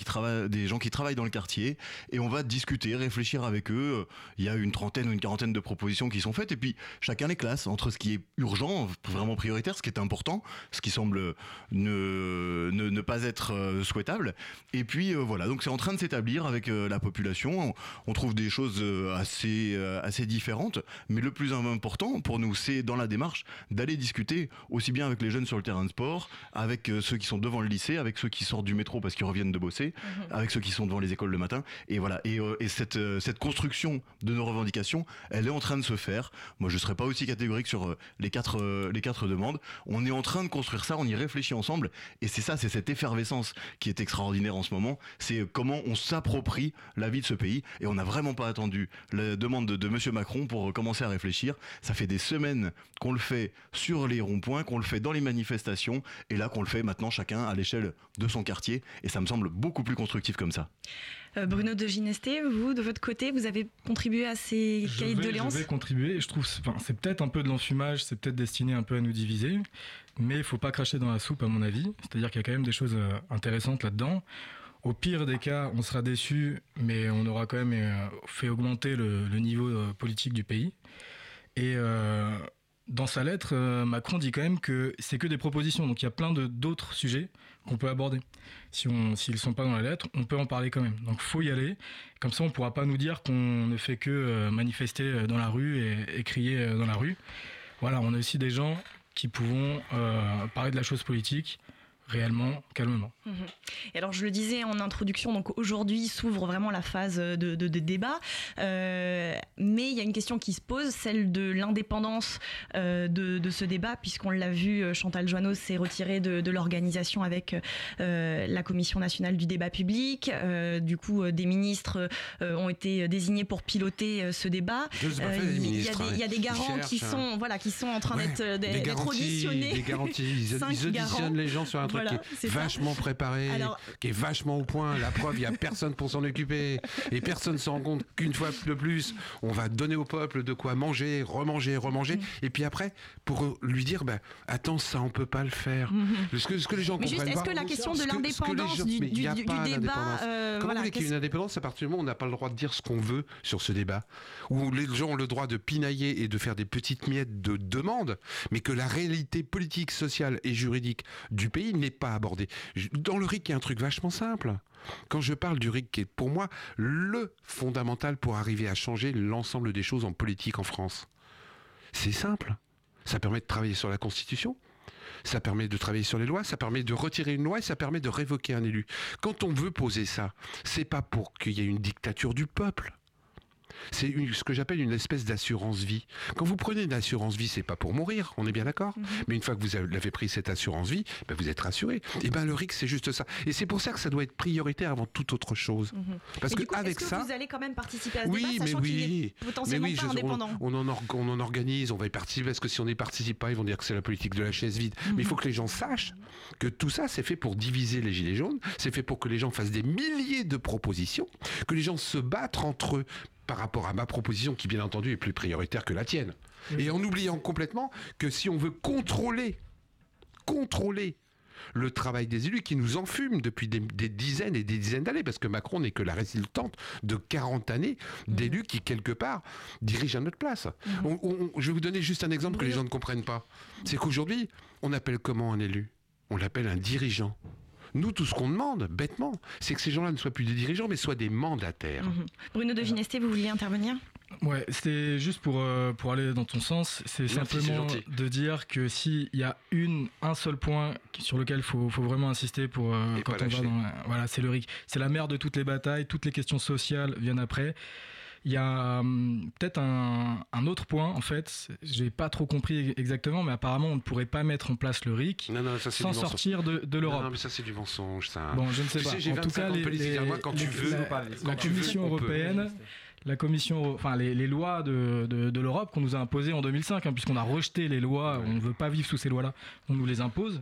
des 0.48 0.68
gens 0.68 0.78
qui 0.78 0.92
travaillent 0.92 1.16
dans 1.16 1.24
le 1.24 1.30
quartier 1.30 1.78
et 2.12 2.20
on 2.20 2.30
va 2.30 2.44
discuter, 2.44 2.96
réfléchir 2.96 3.44
avec 3.44 3.72
eux. 3.72 4.08
Il 4.38 4.46
y 4.46 4.50
a 4.50 4.56
une 4.56 4.72
trentaine 4.72 5.08
ou 5.08 5.12
une 5.12 5.20
quarantaine 5.20 5.54
de 5.54 5.60
propositions 5.60 6.10
qui 6.10 6.22
sont 6.22 6.34
faites 6.34 6.52
et 6.52 6.58
puis 6.58 6.76
chacun 7.02 7.28
les 7.28 7.36
classe 7.36 7.66
entre 7.66 7.90
ce 7.90 7.98
qui 7.98 8.14
est 8.14 8.20
urgent, 8.38 8.88
vraiment 9.08 9.36
prioritaire, 9.36 9.76
ce 9.76 9.82
qui 9.82 9.90
est 9.90 10.00
important, 10.00 10.44
ce 10.72 10.82
qui 10.82 10.92
semble 10.92 11.36
ne, 11.72 12.70
ne, 12.72 13.02
pas 13.02 13.24
être 13.24 13.82
souhaitable. 13.84 14.36
Et 14.74 14.84
puis 14.84 15.14
voilà, 15.14 15.48
donc 15.48 15.64
c'est 15.64 15.70
en 15.70 15.78
train 15.78 15.94
de 15.94 16.00
s'établir 16.00 16.46
avec 16.46 16.68
la 16.68 17.00
population. 17.00 17.74
On 18.08 18.14
trouve 18.14 18.36
des 18.36 18.50
choses 18.50 18.84
assez 19.16 19.53
euh, 19.76 20.02
assez 20.04 20.26
différentes. 20.26 20.80
Mais 21.10 21.22
le 21.22 21.32
plus 21.32 21.54
important 21.54 22.22
pour 22.22 22.40
nous, 22.40 22.56
c'est 22.56 22.84
dans 22.84 22.96
la 22.96 23.08
démarche 23.08 23.46
d'aller 23.72 23.98
discuter 23.98 24.50
aussi 24.70 24.92
bien 24.92 25.06
avec 25.06 25.22
les 25.22 25.32
jeunes 25.32 25.46
sur 25.46 25.58
le 25.58 25.64
terrain 25.64 25.84
de 25.84 25.90
sport, 25.90 26.30
avec 26.54 26.90
euh, 26.90 27.02
ceux 27.02 27.18
qui 27.18 27.26
sont 27.26 27.38
devant 27.38 27.62
le 27.62 27.68
lycée, 27.68 27.98
avec 27.98 28.18
ceux 28.18 28.30
qui 28.30 28.44
sortent 28.44 28.66
du 28.66 28.76
métro 28.76 29.02
parce 29.02 29.16
qu'ils 29.16 29.26
reviennent 29.26 29.52
de 29.52 29.58
bosser, 29.58 29.94
mhm. 29.96 30.24
avec 30.32 30.52
ceux 30.52 30.60
qui 30.60 30.72
sont 30.72 30.86
devant 30.86 31.00
les 31.00 31.14
écoles 31.14 31.32
le 31.32 31.38
matin. 31.38 31.64
Et 31.88 32.00
voilà. 32.00 32.22
Et, 32.24 32.40
euh, 32.40 32.56
cette, 32.68 32.98
cette 33.20 33.38
construction 33.38 34.02
de 34.24 34.34
nos 34.34 34.46
revendications, 34.46 35.06
elle 35.30 35.48
est 35.48 35.52
en 35.52 35.60
train 35.60 35.78
de 35.78 35.84
se 35.84 35.96
faire. 35.96 36.32
Moi, 36.60 36.70
je 36.70 36.76
ne 36.76 36.80
serais 36.80 36.96
pas 36.96 37.06
aussi 37.06 37.28
catégorique 37.28 37.68
sur 37.68 37.96
les 38.20 38.30
quatre, 38.32 38.90
les 38.92 39.02
quatre 39.02 39.28
demandes. 39.28 39.60
On 39.86 40.06
est 40.06 40.12
en 40.12 40.24
train 40.24 40.44
de 40.44 40.50
construire 40.50 40.86
ça, 40.86 40.98
on 40.98 41.06
y 41.06 41.14
réfléchit 41.14 41.54
ensemble. 41.54 41.92
Et 42.22 42.28
c'est 42.28 42.42
ça, 42.42 42.58
c'est 42.58 42.70
cette 42.70 42.90
effervescence 42.90 43.54
qui 43.80 43.90
est 43.90 44.00
extraordinaire 44.00 44.56
en 44.56 44.64
ce 44.64 44.74
moment. 44.74 44.98
C'est 45.20 45.46
comment 45.52 45.82
on 45.86 45.96
s'approprie 45.96 46.74
la 46.96 47.10
vie 47.10 47.22
de 47.22 47.26
ce 47.26 47.34
pays. 47.34 47.64
Et 47.82 47.88
on 47.88 47.94
n'a 47.94 48.04
vraiment 48.04 48.34
pas 48.34 48.48
attendu 48.48 48.90
le, 49.12 49.36
demande 49.44 49.68
de, 49.68 49.88
Monsieur 49.90 50.12
Macron 50.12 50.48
pour 50.48 50.74
commencer 50.74 51.04
à 51.04 51.10
réfléchir. 51.10 51.56
Ça 51.82 51.94
fait 51.94 52.08
des 52.08 52.18
semaines 52.18 52.72
qu'on 53.00 53.12
le 53.12 53.20
fait 53.20 53.52
sur 53.74 54.08
les 54.08 54.22
ronds-points, 54.22 54.64
qu'on 54.64 54.78
le 54.78 54.84
fait 54.84 55.00
dans 55.00 55.12
les 55.12 55.22
manifestations, 55.22 56.02
et 56.30 56.36
là 56.36 56.50
qu'on 56.50 56.62
le 56.62 56.68
fait 56.68 56.84
maintenant 56.84 57.10
chacun 57.10 57.44
à 57.44 57.54
l'échelle 57.54 57.94
de 58.18 58.28
son 58.28 58.44
quartier. 58.44 58.82
Et 59.04 59.10
ça 59.10 59.22
me 59.22 59.26
semble 59.26 59.50
beaucoup 59.50 59.84
plus 59.84 59.96
constructif 59.96 60.38
comme 60.38 60.52
ça. 60.52 60.70
Euh, 61.36 61.46
Bruno 61.46 61.74
de 61.74 61.88
Ginesté, 61.88 62.42
vous, 62.42 62.74
de 62.74 62.82
votre 62.82 63.02
côté, 63.02 63.32
vous 63.32 63.46
avez 63.46 63.68
contribué 63.86 64.26
à 64.26 64.36
ces 64.36 64.88
cahiers 65.00 65.16
de 65.16 65.22
doléances 65.22 65.54
Je 65.54 65.60
vais 65.60 65.66
contribuer. 65.66 66.22
Je 66.22 66.28
trouve, 66.28 66.46
c'est 66.46 67.00
peut-être 67.00 67.22
un 67.22 67.28
peu 67.28 67.44
de 67.44 67.50
l'enfumage, 67.50 68.04
c'est 68.04 68.16
peut-être 68.16 68.36
destiné 68.36 68.74
un 68.74 68.84
peu 68.84 68.96
à 68.96 69.02
nous 69.02 69.12
diviser, 69.12 69.58
mais 70.20 70.38
il 70.38 70.44
faut 70.44 70.60
pas 70.60 70.72
cracher 70.72 71.00
dans 71.00 71.12
la 71.12 71.20
soupe, 71.20 71.44
à 71.44 71.48
mon 71.48 71.62
avis. 71.62 71.92
C'est-à-dire 72.02 72.30
qu'il 72.30 72.40
y 72.40 72.44
a 72.44 72.44
quand 72.44 72.52
même 72.52 72.66
des 72.66 72.72
choses 72.72 72.96
euh, 72.96 73.10
intéressantes 73.30 73.84
là-dedans. 73.84 74.24
Au 74.84 74.92
pire 74.92 75.26
des 75.26 75.38
cas, 75.38 75.72
on 75.76 75.82
sera 75.82 76.02
déçu, 76.02 76.60
mais 76.76 77.10
on 77.10 77.26
aura 77.26 77.46
quand 77.46 77.56
même 77.56 77.72
euh, 77.74 78.08
fait 78.26 78.50
augmenter 78.50 78.98
le, 78.98 79.28
niveau 79.40 79.70
euh, 79.70 79.94
politique 79.94 80.34
du 80.34 80.44
pays. 80.44 80.74
Et 81.56 81.76
euh, 81.78 82.38
dans 82.90 83.08
sa 83.08 83.24
lettre, 83.24 83.56
Macron 83.86 84.18
dit 84.18 84.32
quand 84.32 84.42
même 84.42 84.60
que 84.60 84.94
c'est 85.00 85.18
que 85.18 85.28
des 85.28 85.38
propositions. 85.38 85.88
Donc 85.88 86.02
il 86.02 86.06
y 86.06 86.08
a 86.08 86.12
plein 86.12 86.34
d'autres 86.34 86.94
sujets 86.94 87.30
qu'on 87.66 87.78
peut 87.78 87.88
aborder. 87.88 88.20
Si 88.72 88.90
s'ils 89.16 89.36
ne 89.36 89.40
sont 89.40 89.54
pas 89.54 89.64
dans 89.64 89.76
la 89.76 89.82
lettre, 89.82 90.08
on 90.16 90.26
peut 90.26 90.38
en 90.38 90.48
parler 90.48 90.70
quand 90.70 90.82
même. 90.82 91.00
Donc 91.06 91.22
faut 91.22 91.42
y 91.42 91.50
aller. 91.50 91.78
Comme 92.20 92.34
ça, 92.34 92.44
on 92.44 92.48
ne 92.48 92.52
pourra 92.52 92.74
pas 92.74 92.86
nous 92.86 92.98
dire 92.98 93.24
qu'on 93.24 93.32
ne 93.68 93.78
fait 93.78 93.96
que 93.96 94.50
manifester 94.50 95.28
dans 95.28 95.38
la 95.38 95.48
rue 95.48 95.96
et, 96.14 96.24
crier 96.24 96.68
dans 96.76 96.86
la 96.86 96.96
rue. 96.96 97.16
Voilà, 97.80 98.02
on 98.02 98.14
a 98.14 98.18
aussi 98.18 98.38
des 98.38 98.50
gens 98.50 98.78
qui 99.16 99.30
pouvons 99.30 99.82
parler 100.54 100.72
de 100.72 100.76
la 100.76 100.84
chose 100.84 101.04
politique 101.04 101.60
réellement 102.08 102.62
calmement. 102.74 103.12
Mhm. 103.26 103.34
Et 103.94 103.98
alors 103.98 104.12
je 104.12 104.24
le 104.24 104.32
disais 104.32 104.64
en 104.64 104.80
introduction, 104.80 105.34
donc 105.34 105.58
aujourd'hui 105.58 106.08
s'ouvre 106.08 106.46
vraiment 106.46 106.72
la 106.72 106.82
phase 106.82 107.18
de, 107.18 107.68
débat, 107.68 108.20
euh, 108.60 109.36
mais 109.58 109.90
il 109.90 109.98
y 109.98 110.00
a 110.00 110.04
une 110.04 110.14
question 110.14 110.38
qui 110.38 110.54
se 110.54 110.62
pose, 110.62 110.90
celle 110.90 111.32
de 111.32 111.52
l'indépendance 111.52 112.40
euh, 112.76 113.08
de, 113.08 113.50
ce 113.50 113.66
débat, 113.66 113.96
puisqu'on 113.96 114.32
l'a 114.32 114.50
vu, 114.50 114.84
euh, 114.84 114.94
Chantal 114.94 115.28
Joanneau 115.28 115.54
s'est 115.54 115.78
retirée 115.78 116.20
de, 116.20 116.52
l'organisation 116.52 117.24
avec 117.24 117.56
la 118.00 118.64
Commission 118.64 119.00
nationale 119.00 119.38
du 119.38 119.48
débat 119.48 119.70
public, 119.70 120.32
du 120.82 120.98
coup 120.98 121.32
des 121.32 121.46
ministres 121.46 122.10
ont 122.42 122.70
été 122.70 123.08
désignés 123.08 123.44
pour 123.44 123.64
piloter 123.64 124.32
ce 124.32 124.48
débat. 124.48 124.88
Il 125.02 125.82
y, 125.82 126.24
a 126.24 126.28
des 126.28 126.40
garants 126.40 126.78
qui, 126.88 127.00
sont 127.00 127.18
hein. 127.18 127.36
voilà 127.40 127.58
qui 127.58 127.72
sont 127.72 127.88
en 127.88 128.00
train 128.00 128.18
d'être 128.18 129.08
auditionnés. 129.08 129.74
Des 129.74 129.82
garanties, 129.82 130.24
ils, 130.24 130.64
auditionnent 130.88 131.38
les 131.38 131.48
gens 131.48 131.66
sur 131.66 131.80
un 131.80 131.88
truc 131.94 132.22
qui 132.40 132.46
est, 132.46 132.50
vachement 132.50 132.94
préparé, 132.94 133.50
qui 134.00 134.10
est 134.10 134.12
vachement 134.12 134.58
au 134.58 134.64
point. 134.64 134.98
La 134.98 135.12
preuve, 135.12 135.36
il 135.36 135.40
n'y 135.40 135.46
a 135.46 135.52
personne 135.52 135.94
pour 135.94 136.10
s'en 136.10 136.24
occuper. 136.24 136.80
Et 137.12 137.22
personne 137.22 137.54
ne 137.54 137.58
se 137.58 137.70
rend 137.70 137.82
compte 137.82 138.04
qu'une 138.16 138.34
fois 138.34 138.50
de 138.66 138.74
plus, 138.74 139.16
on 139.42 139.52
va 139.52 139.70
donner 139.70 139.96
au 139.96 140.06
peuple 140.06 140.44
de 140.44 140.54
quoi 140.54 140.76
manger, 140.76 141.24
remanger, 141.24 141.78
remanger. 141.78 142.18
Mm. 142.18 142.22
Et 142.44 142.50
puis 142.50 142.64
après, 142.64 142.94
pour 143.26 143.58
lui 143.62 143.84
dire, 143.84 144.04
bah, 144.04 144.20
attends, 144.48 144.78
ça, 144.78 145.02
on 145.02 145.10
peut 145.10 145.26
pas 145.26 145.44
le 145.44 145.50
faire. 145.50 145.92
Ce, 146.36 146.48
que, 146.48 146.58
ce 146.58 146.68
que 146.68 146.76
les 146.76 146.84
gens 146.84 146.98
Mais 146.98 147.08
comprennent 147.08 147.28
Est-ce 147.30 147.44
que 147.44 147.52
la 147.52 147.66
question 147.66 147.94
de 147.94 148.04
l'indépendance 148.04 148.86
du, 148.86 149.00
débat. 149.00 150.20
Euh, 150.24 150.60
Comment 150.60 150.74
vous 150.74 150.80
voulez 150.80 150.92
qu'il 150.92 151.04
y 151.04 151.06
ait 151.06 151.10
une 151.10 151.16
indépendance 151.16 151.58
à 151.58 151.62
partir 151.62 151.88
du 151.88 151.92
moment 151.92 152.02
où 152.02 152.04
on 152.04 152.08
n'a 152.08 152.16
pas 152.16 152.26
le 152.26 152.32
droit 152.32 152.50
de 152.50 152.56
dire 152.56 152.74
ce 152.74 152.82
qu'on 152.82 153.00
veut 153.00 153.26
sur 153.42 153.62
ce 153.62 153.72
débat 153.72 154.04
Où 154.50 154.72
les 154.72 154.86
gens 154.88 155.12
ont 155.12 155.16
le 155.16 155.28
droit 155.28 155.48
de 155.48 155.58
pinailler 155.58 156.22
et 156.22 156.28
de 156.28 156.38
faire 156.38 156.56
des 156.56 156.66
petites 156.66 157.08
miettes 157.08 157.42
de 157.42 157.58
demandes, 157.58 158.18
mais 158.52 158.60
que 158.60 158.72
la 158.72 158.88
réalité 158.88 159.44
politique, 159.44 159.92
sociale 159.92 160.40
et 160.44 160.54
juridique 160.54 161.04
du 161.32 161.50
pays 161.50 161.74
n'est 161.84 161.92
pas 161.92 162.14
abordée. 162.14 162.48
Dans 162.94 163.18
le 163.18 163.26
RIC, 163.26 163.50
il 163.50 163.52
y 163.52 163.56
un 163.56 163.60
truc 163.60 163.80
vachement 163.80 164.10
simple. 164.10 164.56
Quand 165.10 165.22
je 165.22 165.34
parle 165.34 165.60
du 165.60 165.70
RIC, 165.70 165.92
qui 165.92 166.02
est 166.02 166.06
pour 166.06 166.30
moi 166.30 166.50
le 166.76 167.34
fondamental 167.44 168.18
pour 168.18 168.36
arriver 168.36 168.68
à 168.68 168.76
changer 168.76 169.12
l'ensemble 169.12 169.74
des 169.74 169.84
choses 169.84 170.06
en 170.06 170.14
politique 170.14 170.60
en 170.60 170.64
France, 170.64 171.08
c'est 171.92 172.12
simple. 172.12 172.56
Ça 173.06 173.20
permet 173.20 173.40
de 173.40 173.46
travailler 173.46 173.76
sur 173.76 173.90
la 173.90 173.98
Constitution, 173.98 174.58
ça 175.24 175.40
permet 175.40 175.68
de 175.68 175.78
travailler 175.78 176.04
sur 176.04 176.20
les 176.20 176.26
lois, 176.26 176.44
ça 176.44 176.58
permet 176.58 176.84
de 176.84 176.94
retirer 176.94 177.34
une 177.34 177.44
loi 177.44 177.60
et 177.60 177.62
ça 177.62 177.76
permet 177.76 178.00
de 178.00 178.10
révoquer 178.10 178.54
un 178.54 178.64
élu. 178.64 178.86
Quand 179.22 179.44
on 179.44 179.54
veut 179.54 179.72
poser 179.72 180.06
ça, 180.06 180.34
c'est 180.64 180.86
pas 180.86 181.02
pour 181.02 181.34
qu'il 181.34 181.54
y 181.54 181.62
ait 181.62 181.66
une 181.66 181.80
dictature 181.80 182.34
du 182.34 182.48
peuple. 182.48 182.94
C'est 183.92 184.14
ce 184.34 184.44
que 184.44 184.54
j'appelle 184.54 184.80
une 184.80 184.92
espèce 184.92 185.26
d'assurance 185.26 185.80
vie. 185.80 186.06
Quand 186.36 186.46
vous 186.46 186.56
prenez 186.56 186.84
une 186.84 186.94
assurance 186.94 187.36
vie, 187.36 187.48
c'est 187.48 187.64
pas 187.64 187.76
pour 187.76 187.94
mourir, 187.94 188.34
on 188.38 188.48
est 188.48 188.52
bien 188.52 188.66
d'accord. 188.66 188.98
Mhm. 188.98 189.06
Mais 189.28 189.36
une 189.36 189.42
fois 189.42 189.56
que 189.56 189.62
vous 189.62 189.76
avez 189.76 190.12
pris 190.12 190.30
cette 190.30 190.50
assurance 190.50 190.90
vie, 190.90 191.04
ben 191.28 191.36
vous 191.38 191.50
êtes 191.50 191.60
rassuré. 191.60 192.02
Et 192.24 192.30
ben 192.30 192.46
le 192.46 192.54
RIC, 192.54 192.74
c'est 192.74 192.88
juste 192.88 193.12
ça. 193.12 193.26
Et 193.46 193.54
c'est 193.54 193.66
pour 193.66 193.82
ça 193.82 193.92
que 193.92 194.00
ça 194.00 194.10
doit 194.10 194.24
être 194.24 194.34
prioritaire 194.34 194.92
avant 194.92 195.06
toute 195.06 195.34
autre 195.34 195.56
chose. 195.56 195.94
Mhm. 195.94 196.20
Parce 196.42 196.56
que 196.56 196.64
avec 196.76 197.00
ça, 197.00 197.20
vous 197.20 197.32
allez 197.32 197.48
quand 197.48 197.60
même 197.60 197.76
participer 197.76 198.20
à 198.20 198.26
ce 198.26 198.30
oui, 198.30 198.60
débat, 198.60 198.66
mais 198.66 198.76
oui, 198.76 199.34
potentiellement 199.46 199.88
mais 199.88 199.96
pas 199.96 200.06
indépendant. 200.06 200.50
On, 200.60 200.74
on, 200.74 200.88
en 200.88 200.98
on, 201.14 201.30
en 201.30 201.40
organise, 201.40 201.92
on 201.92 201.98
va 201.98 202.06
y 202.06 202.10
participer 202.10 202.48
parce 202.48 202.60
que 202.60 202.68
si 202.68 202.82
on 202.82 202.86
n'y 202.86 202.96
participe 202.96 203.40
pas, 203.40 203.50
ils 203.50 203.56
vont 203.56 203.64
dire 203.64 203.78
que 203.78 203.84
c'est 203.84 203.94
la 203.94 204.02
politique 204.02 204.36
de 204.36 204.44
la 204.44 204.52
chaise 204.52 204.78
vide. 204.78 204.96
Mais 205.16 205.24
il 205.24 205.26
faut 205.26 205.36
mhm. 205.36 205.42
que 205.42 205.48
les 205.48 205.54
gens 205.54 205.68
sachent 205.68 206.14
que 206.60 206.68
tout 206.68 206.90
ça, 206.90 207.08
c'est 207.08 207.24
fait 207.24 207.36
pour 207.36 207.56
diviser 207.56 208.02
les 208.02 208.14
gilets 208.14 208.36
jaunes. 208.36 208.60
C'est 208.78 208.94
fait 208.94 209.04
pour 209.04 209.20
que 209.20 209.28
les 209.28 209.38
gens 209.38 209.52
fassent 209.52 209.72
des 209.72 209.84
milliers 209.84 210.44
de 210.44 210.58
propositions, 210.58 211.28
que 211.68 211.76
les 211.76 211.82
gens 211.82 211.98
se 211.98 212.18
battent 212.18 212.58
entre 212.58 212.98
eux 212.98 213.06
par 213.54 213.60
rapport 213.60 213.86
à 213.86 213.94
ma 213.94 214.08
proposition 214.08 214.56
qui 214.56 214.68
bien 214.68 214.84
entendu 214.84 215.12
est 215.12 215.18
plus 215.18 215.32
prioritaire 215.32 215.86
que 215.86 215.94
la 215.94 216.04
tienne. 216.04 216.34
Et 216.80 216.90
en 216.90 217.00
oubliant 217.04 217.38
complètement 217.38 217.92
que 218.18 218.32
si 218.32 218.50
on 218.50 218.58
veut 218.58 218.72
contrôler, 218.72 219.60
contrôler 220.48 221.18
le 221.76 221.92
travail 221.92 222.26
des 222.26 222.48
élus 222.48 222.64
qui 222.64 222.76
nous 222.76 222.98
enfument 222.98 223.42
depuis 223.42 223.68
des, 223.68 223.80
dizaines 224.10 224.56
et 224.56 224.64
des 224.64 224.80
dizaines 224.80 225.04
d'années, 225.04 225.22
parce 225.22 225.38
que 225.38 225.48
Macron 225.48 225.82
n'est 225.82 225.92
que 225.92 226.02
la 226.02 226.16
résultante 226.16 226.74
de 227.04 227.16
40 227.16 227.70
années 227.70 227.98
d'élus 228.28 228.64
qui, 228.64 228.82
quelque 228.82 229.12
part, 229.12 229.44
dirigent 229.84 230.18
à 230.18 230.22
notre 230.24 230.40
place. 230.40 230.68
Mhm. 230.88 231.52
je 231.56 231.68
vais 231.68 231.74
vous 231.74 231.80
donner 231.80 232.02
juste 232.02 232.24
un 232.24 232.32
exemple 232.32 232.58
que 232.58 232.66
les 232.66 232.72
gens 232.72 232.84
ne 232.84 232.90
comprennent 232.90 233.24
pas. 233.24 233.46
C'est 233.86 233.98
qu'aujourd'hui, 233.98 234.50
on 234.82 234.94
appelle 234.94 235.20
comment 235.20 235.54
un 235.54 235.60
élu? 235.60 235.92
On 236.32 236.38
l'appelle 236.38 236.68
un 236.68 236.78
dirigeant. 236.78 237.38
Nous, 237.94 238.12
tout 238.12 238.26
ce 238.26 238.34
qu'on 238.34 238.50
demande, 238.50 238.88
bêtement, 238.90 239.34
c'est 239.60 239.76
que 239.76 239.82
ces 239.82 239.92
gens-là 239.92 240.12
ne 240.12 240.18
soient 240.18 240.32
plus 240.32 240.46
des 240.46 240.54
dirigeants, 240.54 240.88
mais 240.88 240.96
soient 240.96 241.16
des 241.16 241.30
mandataires. 241.30 242.06
Mhm. 242.06 242.26
Bruno 242.54 242.74
de 242.74 242.84
Ginesté, 242.84 243.20
vous 243.20 243.30
vouliez 243.30 243.50
intervenir? 243.50 243.96
Ouais, 244.42 244.66
c'était 244.68 245.20
juste 245.20 245.40
pour, 245.40 245.60
euh, 245.60 245.94
pour 245.94 246.12
aller 246.12 246.34
dans 246.34 246.46
ton 246.46 246.60
sens, 246.60 247.04
c'est 247.06 247.28
simplement 247.28 247.86
de 248.08 248.28
dire 248.28 248.68
que 248.68 248.88
s'il 248.88 249.30
y 249.34 249.44
a 249.44 249.58
une, 249.72 250.08
un 250.22 250.34
seul 250.34 250.58
point 250.58 250.96
sur 251.20 251.38
lequel 251.38 251.58
il 251.58 251.64
faut, 251.64 251.90
faut, 251.90 252.02
vraiment 252.02 252.30
insister 252.30 252.68
pour 252.68 252.94
euh, 252.94 253.20
quand 253.24 253.34
on 253.42 253.48
va 253.48 253.62
dans 253.62 253.84
voilà, 254.08 254.28
c'est 254.28 254.42
le 254.42 254.50
RIC. 254.50 254.68
C'est 254.88 255.00
la 255.00 255.10
mère 255.10 255.28
de 255.28 255.38
toutes 255.38 255.56
les 255.56 255.64
batailles, 255.64 256.08
toutes 256.08 256.26
les 256.26 256.32
questions 256.32 256.60
sociales 256.60 257.14
viennent 257.20 257.40
après. 257.40 257.76
Il 258.46 258.52
y 258.52 258.58
a 258.58 259.00
hum, 259.00 259.52
peut-être 259.58 259.80
un, 259.80 260.46
un, 260.52 260.68
autre 260.68 260.86
point, 260.86 261.08
en 261.08 261.22
fait, 261.22 261.70
j'ai 261.82 262.10
pas 262.10 262.30
trop 262.30 262.46
compris 262.46 262.94
exactement, 262.98 263.42
mais 263.42 263.54
apparemment 263.54 263.88
on 263.88 263.96
ne 263.96 264.02
pourrait 264.02 264.26
pas 264.26 264.44
mettre 264.44 264.72
en 264.72 264.76
place 264.76 265.06
le 265.06 265.14
RIC 265.14 265.52
sans 265.90 266.14
sortir 266.14 266.62
de, 266.64 266.80
de 266.80 267.00
l'Europe. 267.00 267.24
Non, 267.24 267.30
mais 267.30 267.38
ça 267.38 267.50
c'est 267.50 267.64
du 267.64 267.74
mensonge, 267.74 268.30
ça. 268.30 268.52
Bon, 268.56 268.70
je 268.70 268.82
ne 268.82 268.88
sais 268.88 269.02
pas. 269.02 269.40
En 269.40 269.42
tout 269.42 269.50
cas, 269.50 269.70
les, 269.70 269.84
les, 269.84 270.20
quand 270.42 270.54
tu 270.54 270.66
veux, 270.66 270.92
la, 270.92 271.26
la 271.46 271.56
Commission 271.56 272.06
européenne 272.06 272.70
la 273.26 273.36
commission, 273.36 273.94
enfin 273.94 274.16
les, 274.16 274.36
les 274.36 274.48
lois 274.48 274.84
de, 274.84 275.26
de, 275.30 275.50
de 275.50 275.62
l'Europe 275.62 275.92
qu'on 275.94 276.02
nous 276.02 276.16
a 276.16 276.20
imposées 276.20 276.54
en 276.54 276.62
2005, 276.62 277.06
hein, 277.06 277.14
puisqu'on 277.14 277.38
a 277.38 277.42
rejeté 277.42 277.88
les 277.88 278.00
lois, 278.00 278.42
on 278.46 278.54
ne 278.54 278.60
veut 278.60 278.74
pas 278.74 278.90
vivre 278.90 279.08
sous 279.08 279.18
ces 279.18 279.30
lois-là, 279.30 279.54
on 279.90 279.94
nous 279.94 280.06
les 280.06 280.22
impose. 280.22 280.62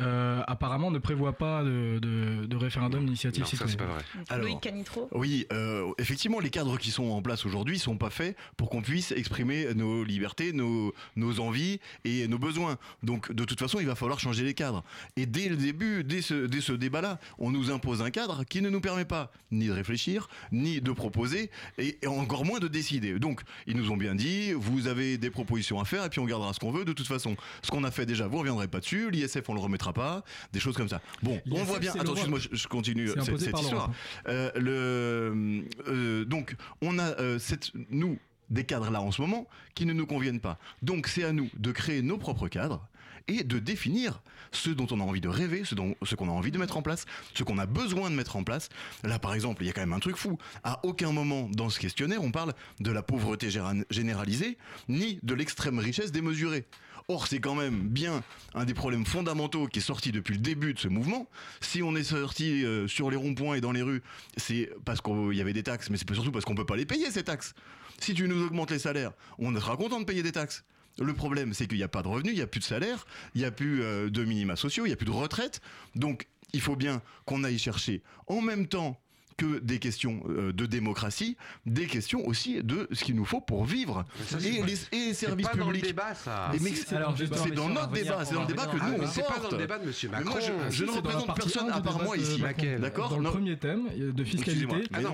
Euh, 0.00 0.42
apparemment 0.46 0.90
ne 0.90 0.98
prévoit 0.98 1.34
pas 1.34 1.62
de, 1.62 1.98
de, 2.00 2.46
de 2.46 2.56
référendum 2.56 3.04
d'initiative 3.04 3.44
citoyenne. 3.46 3.78
Ça, 3.78 3.84
c'est 3.84 3.86
pas 3.86 3.92
vrai. 3.92 4.04
Alors, 4.28 4.60
Canitro 4.60 5.08
Oui, 5.12 5.46
euh, 5.52 5.92
effectivement, 5.98 6.40
les 6.40 6.50
cadres 6.50 6.78
qui 6.78 6.90
sont 6.90 7.10
en 7.10 7.22
place 7.22 7.46
aujourd'hui 7.46 7.78
sont 7.78 7.96
pas 7.96 8.10
faits 8.10 8.36
pour 8.56 8.70
qu'on 8.70 8.82
puisse 8.82 9.12
exprimer 9.12 9.72
nos 9.74 10.02
libertés, 10.02 10.52
nos, 10.52 10.92
nos 11.16 11.38
envies 11.38 11.78
et 12.04 12.26
nos 12.26 12.38
besoins. 12.38 12.76
Donc, 13.02 13.30
de 13.30 13.44
toute 13.44 13.60
façon, 13.60 13.78
il 13.78 13.86
va 13.86 13.94
falloir 13.94 14.18
changer 14.18 14.42
les 14.44 14.54
cadres. 14.54 14.82
Et 15.16 15.26
dès 15.26 15.48
le 15.48 15.56
début, 15.56 16.02
dès 16.02 16.22
ce, 16.22 16.46
dès 16.46 16.60
ce 16.60 16.72
débat-là, 16.72 17.20
on 17.38 17.50
nous 17.50 17.70
impose 17.70 18.02
un 18.02 18.10
cadre 18.10 18.44
qui 18.44 18.62
ne 18.62 18.70
nous 18.70 18.80
permet 18.80 19.04
pas 19.04 19.30
ni 19.52 19.66
de 19.68 19.72
réfléchir, 19.72 20.28
ni 20.50 20.80
de 20.80 20.90
proposer, 20.92 21.50
et, 21.78 21.98
et 22.02 22.06
encore 22.08 22.44
moins 22.44 22.58
de 22.58 22.66
décider. 22.68 23.18
Donc, 23.20 23.42
ils 23.66 23.76
nous 23.76 23.90
ont 23.90 23.96
bien 23.96 24.14
dit, 24.14 24.52
vous 24.52 24.88
avez 24.88 25.18
des 25.18 25.30
propositions 25.30 25.78
à 25.80 25.84
faire, 25.84 26.04
et 26.04 26.08
puis 26.08 26.18
on 26.18 26.26
gardera 26.26 26.52
ce 26.52 26.58
qu'on 26.58 26.72
veut. 26.72 26.84
De 26.84 26.92
toute 26.92 27.06
façon, 27.06 27.36
ce 27.62 27.70
qu'on 27.70 27.84
a 27.84 27.90
fait 27.90 28.06
déjà, 28.06 28.26
vous 28.26 28.34
ne 28.34 28.40
reviendrez 28.40 28.66
pas 28.66 28.80
dessus. 28.80 29.10
L'ISF, 29.10 29.48
on 29.48 29.54
le 29.54 29.60
remettra 29.60 29.83
pas, 29.92 30.24
des 30.52 30.60
choses 30.60 30.76
comme 30.76 30.88
ça. 30.88 31.00
Bon, 31.22 31.40
on 31.50 31.64
voit 31.64 31.78
bien. 31.78 31.92
Attends, 31.98 32.14
moi 32.28 32.38
je, 32.38 32.66
continue 32.68 33.08
cette, 33.08 33.38
cette 33.38 33.58
histoire. 33.58 33.90
Euh, 34.28 34.50
le, 34.56 35.64
euh, 35.88 36.24
donc, 36.24 36.56
on 36.80 36.98
a 36.98 37.18
euh, 37.20 37.38
cette, 37.38 37.72
nous 37.90 38.18
des 38.50 38.64
cadres 38.64 38.90
là 38.90 39.00
en 39.00 39.10
ce 39.10 39.22
moment 39.22 39.46
qui 39.74 39.86
ne 39.86 39.92
nous 39.92 40.06
conviennent 40.06 40.40
pas. 40.40 40.58
Donc, 40.82 41.06
c'est 41.08 41.24
à 41.24 41.32
nous 41.32 41.48
de 41.56 41.72
créer 41.72 42.02
nos 42.02 42.18
propres 42.18 42.48
cadres 42.48 42.86
et 43.28 43.42
de 43.42 43.58
définir 43.58 44.22
ce 44.52 44.70
dont 44.70 44.86
on 44.90 45.00
a 45.00 45.02
envie 45.02 45.20
de 45.20 45.28
rêver, 45.28 45.64
ce, 45.64 45.74
dont, 45.74 45.94
ce 46.02 46.14
qu'on 46.14 46.28
a 46.28 46.32
envie 46.32 46.50
de 46.50 46.58
mettre 46.58 46.76
en 46.76 46.82
place, 46.82 47.06
ce 47.34 47.42
qu'on 47.42 47.58
a 47.58 47.66
besoin 47.66 48.10
de 48.10 48.14
mettre 48.14 48.36
en 48.36 48.44
place. 48.44 48.68
Là, 49.02 49.18
par 49.18 49.34
exemple, 49.34 49.62
il 49.62 49.66
y 49.66 49.70
a 49.70 49.72
quand 49.72 49.80
même 49.80 49.92
un 49.92 49.98
truc 49.98 50.16
fou. 50.16 50.38
À 50.62 50.84
aucun 50.84 51.12
moment 51.12 51.48
dans 51.50 51.70
ce 51.70 51.78
questionnaire, 51.78 52.22
on 52.22 52.30
parle 52.30 52.52
de 52.80 52.90
la 52.90 53.02
pauvreté 53.02 53.48
généralisée, 53.90 54.58
ni 54.88 55.18
de 55.22 55.34
l'extrême 55.34 55.78
richesse 55.78 56.12
démesurée. 56.12 56.66
Or, 57.08 57.26
c'est 57.26 57.38
quand 57.38 57.54
même 57.54 57.88
bien 57.88 58.22
un 58.54 58.64
des 58.64 58.72
problèmes 58.72 59.04
fondamentaux 59.04 59.66
qui 59.66 59.80
est 59.80 59.82
sorti 59.82 60.10
depuis 60.10 60.32
le 60.32 60.40
début 60.40 60.72
de 60.72 60.78
ce 60.78 60.88
mouvement. 60.88 61.28
Si 61.60 61.82
on 61.82 61.94
est 61.96 62.02
sorti 62.02 62.64
euh, 62.64 62.88
sur 62.88 63.10
les 63.10 63.16
ronds-points 63.18 63.56
et 63.56 63.60
dans 63.60 63.72
les 63.72 63.82
rues, 63.82 64.02
c'est 64.38 64.70
parce 64.86 65.02
qu'il 65.02 65.34
y 65.34 65.40
avait 65.42 65.52
des 65.52 65.62
taxes, 65.62 65.90
mais 65.90 65.98
c'est 65.98 66.10
surtout 66.14 66.32
parce 66.32 66.46
qu'on 66.46 66.54
peut 66.54 66.64
pas 66.64 66.76
les 66.76 66.86
payer 66.86 67.10
ces 67.10 67.22
taxes. 67.22 67.52
Si 68.00 68.14
tu 68.14 68.26
nous 68.26 68.42
augmentes 68.46 68.70
les 68.70 68.78
salaires, 68.78 69.12
on 69.38 69.54
sera 69.54 69.76
content 69.76 70.00
de 70.00 70.06
payer 70.06 70.22
des 70.22 70.32
taxes. 70.32 70.64
Le 70.98 71.12
problème, 71.12 71.52
c'est 71.52 71.66
qu'il 71.66 71.76
n'y 71.76 71.84
a 71.84 71.88
pas 71.88 72.02
de 72.02 72.08
revenus, 72.08 72.32
il 72.32 72.36
n'y 72.36 72.42
a 72.42 72.46
plus 72.46 72.60
de 72.60 72.64
salaire, 72.64 73.04
il 73.34 73.42
n'y 73.42 73.46
a 73.46 73.50
plus 73.50 73.82
euh, 73.82 74.08
de 74.08 74.24
minima 74.24 74.56
sociaux, 74.56 74.86
il 74.86 74.88
n'y 74.88 74.94
a 74.94 74.96
plus 74.96 75.04
de 75.04 75.10
retraite. 75.10 75.60
Donc, 75.94 76.26
il 76.54 76.62
faut 76.62 76.76
bien 76.76 77.02
qu'on 77.26 77.44
aille 77.44 77.58
chercher 77.58 78.02
en 78.28 78.40
même 78.40 78.66
temps 78.66 78.98
que 79.36 79.58
des 79.60 79.78
questions 79.78 80.22
euh, 80.28 80.52
de 80.52 80.66
démocratie, 80.66 81.36
des 81.66 81.86
questions 81.86 82.26
aussi 82.26 82.62
de 82.62 82.88
ce 82.92 83.04
qu'il 83.04 83.14
nous 83.16 83.24
faut 83.24 83.40
pour 83.40 83.64
vivre. 83.64 84.04
et, 84.40 84.62
les, 84.62 84.74
et 84.92 85.06
les 85.08 85.14
services 85.14 85.46
pas 85.46 85.52
publics. 85.52 85.64
Dans 85.64 85.70
le 85.70 85.80
débat, 85.80 86.14
ça. 86.14 86.50
C'est 86.58 87.54
dans 87.54 87.68
notre 87.68 87.88
débat, 87.90 88.24
c'est 88.24 88.34
dans 88.34 88.42
le 88.42 88.46
débat 88.46 88.66
que 88.66 88.76
nous 88.76 89.02
on 89.02 89.06
C'est 89.06 89.26
pas 89.26 89.38
dans 89.38 89.50
le 89.50 89.56
débat 89.58 89.78
de 89.78 89.86
Monsieur 89.86 90.08
Macron. 90.08 90.30
moi, 90.30 90.40
je, 90.40 90.74
je 90.76 90.84
ne 90.84 90.90
représente 90.90 91.34
personne 91.34 91.70
à 91.70 91.80
part 91.80 92.02
moi 92.02 92.16
ici. 92.16 92.42
D'accord. 92.80 93.10
Dans 93.10 93.18
le 93.18 93.30
premier 93.30 93.56
thème 93.56 93.88
de 93.96 94.24
fiscalité, 94.24 94.66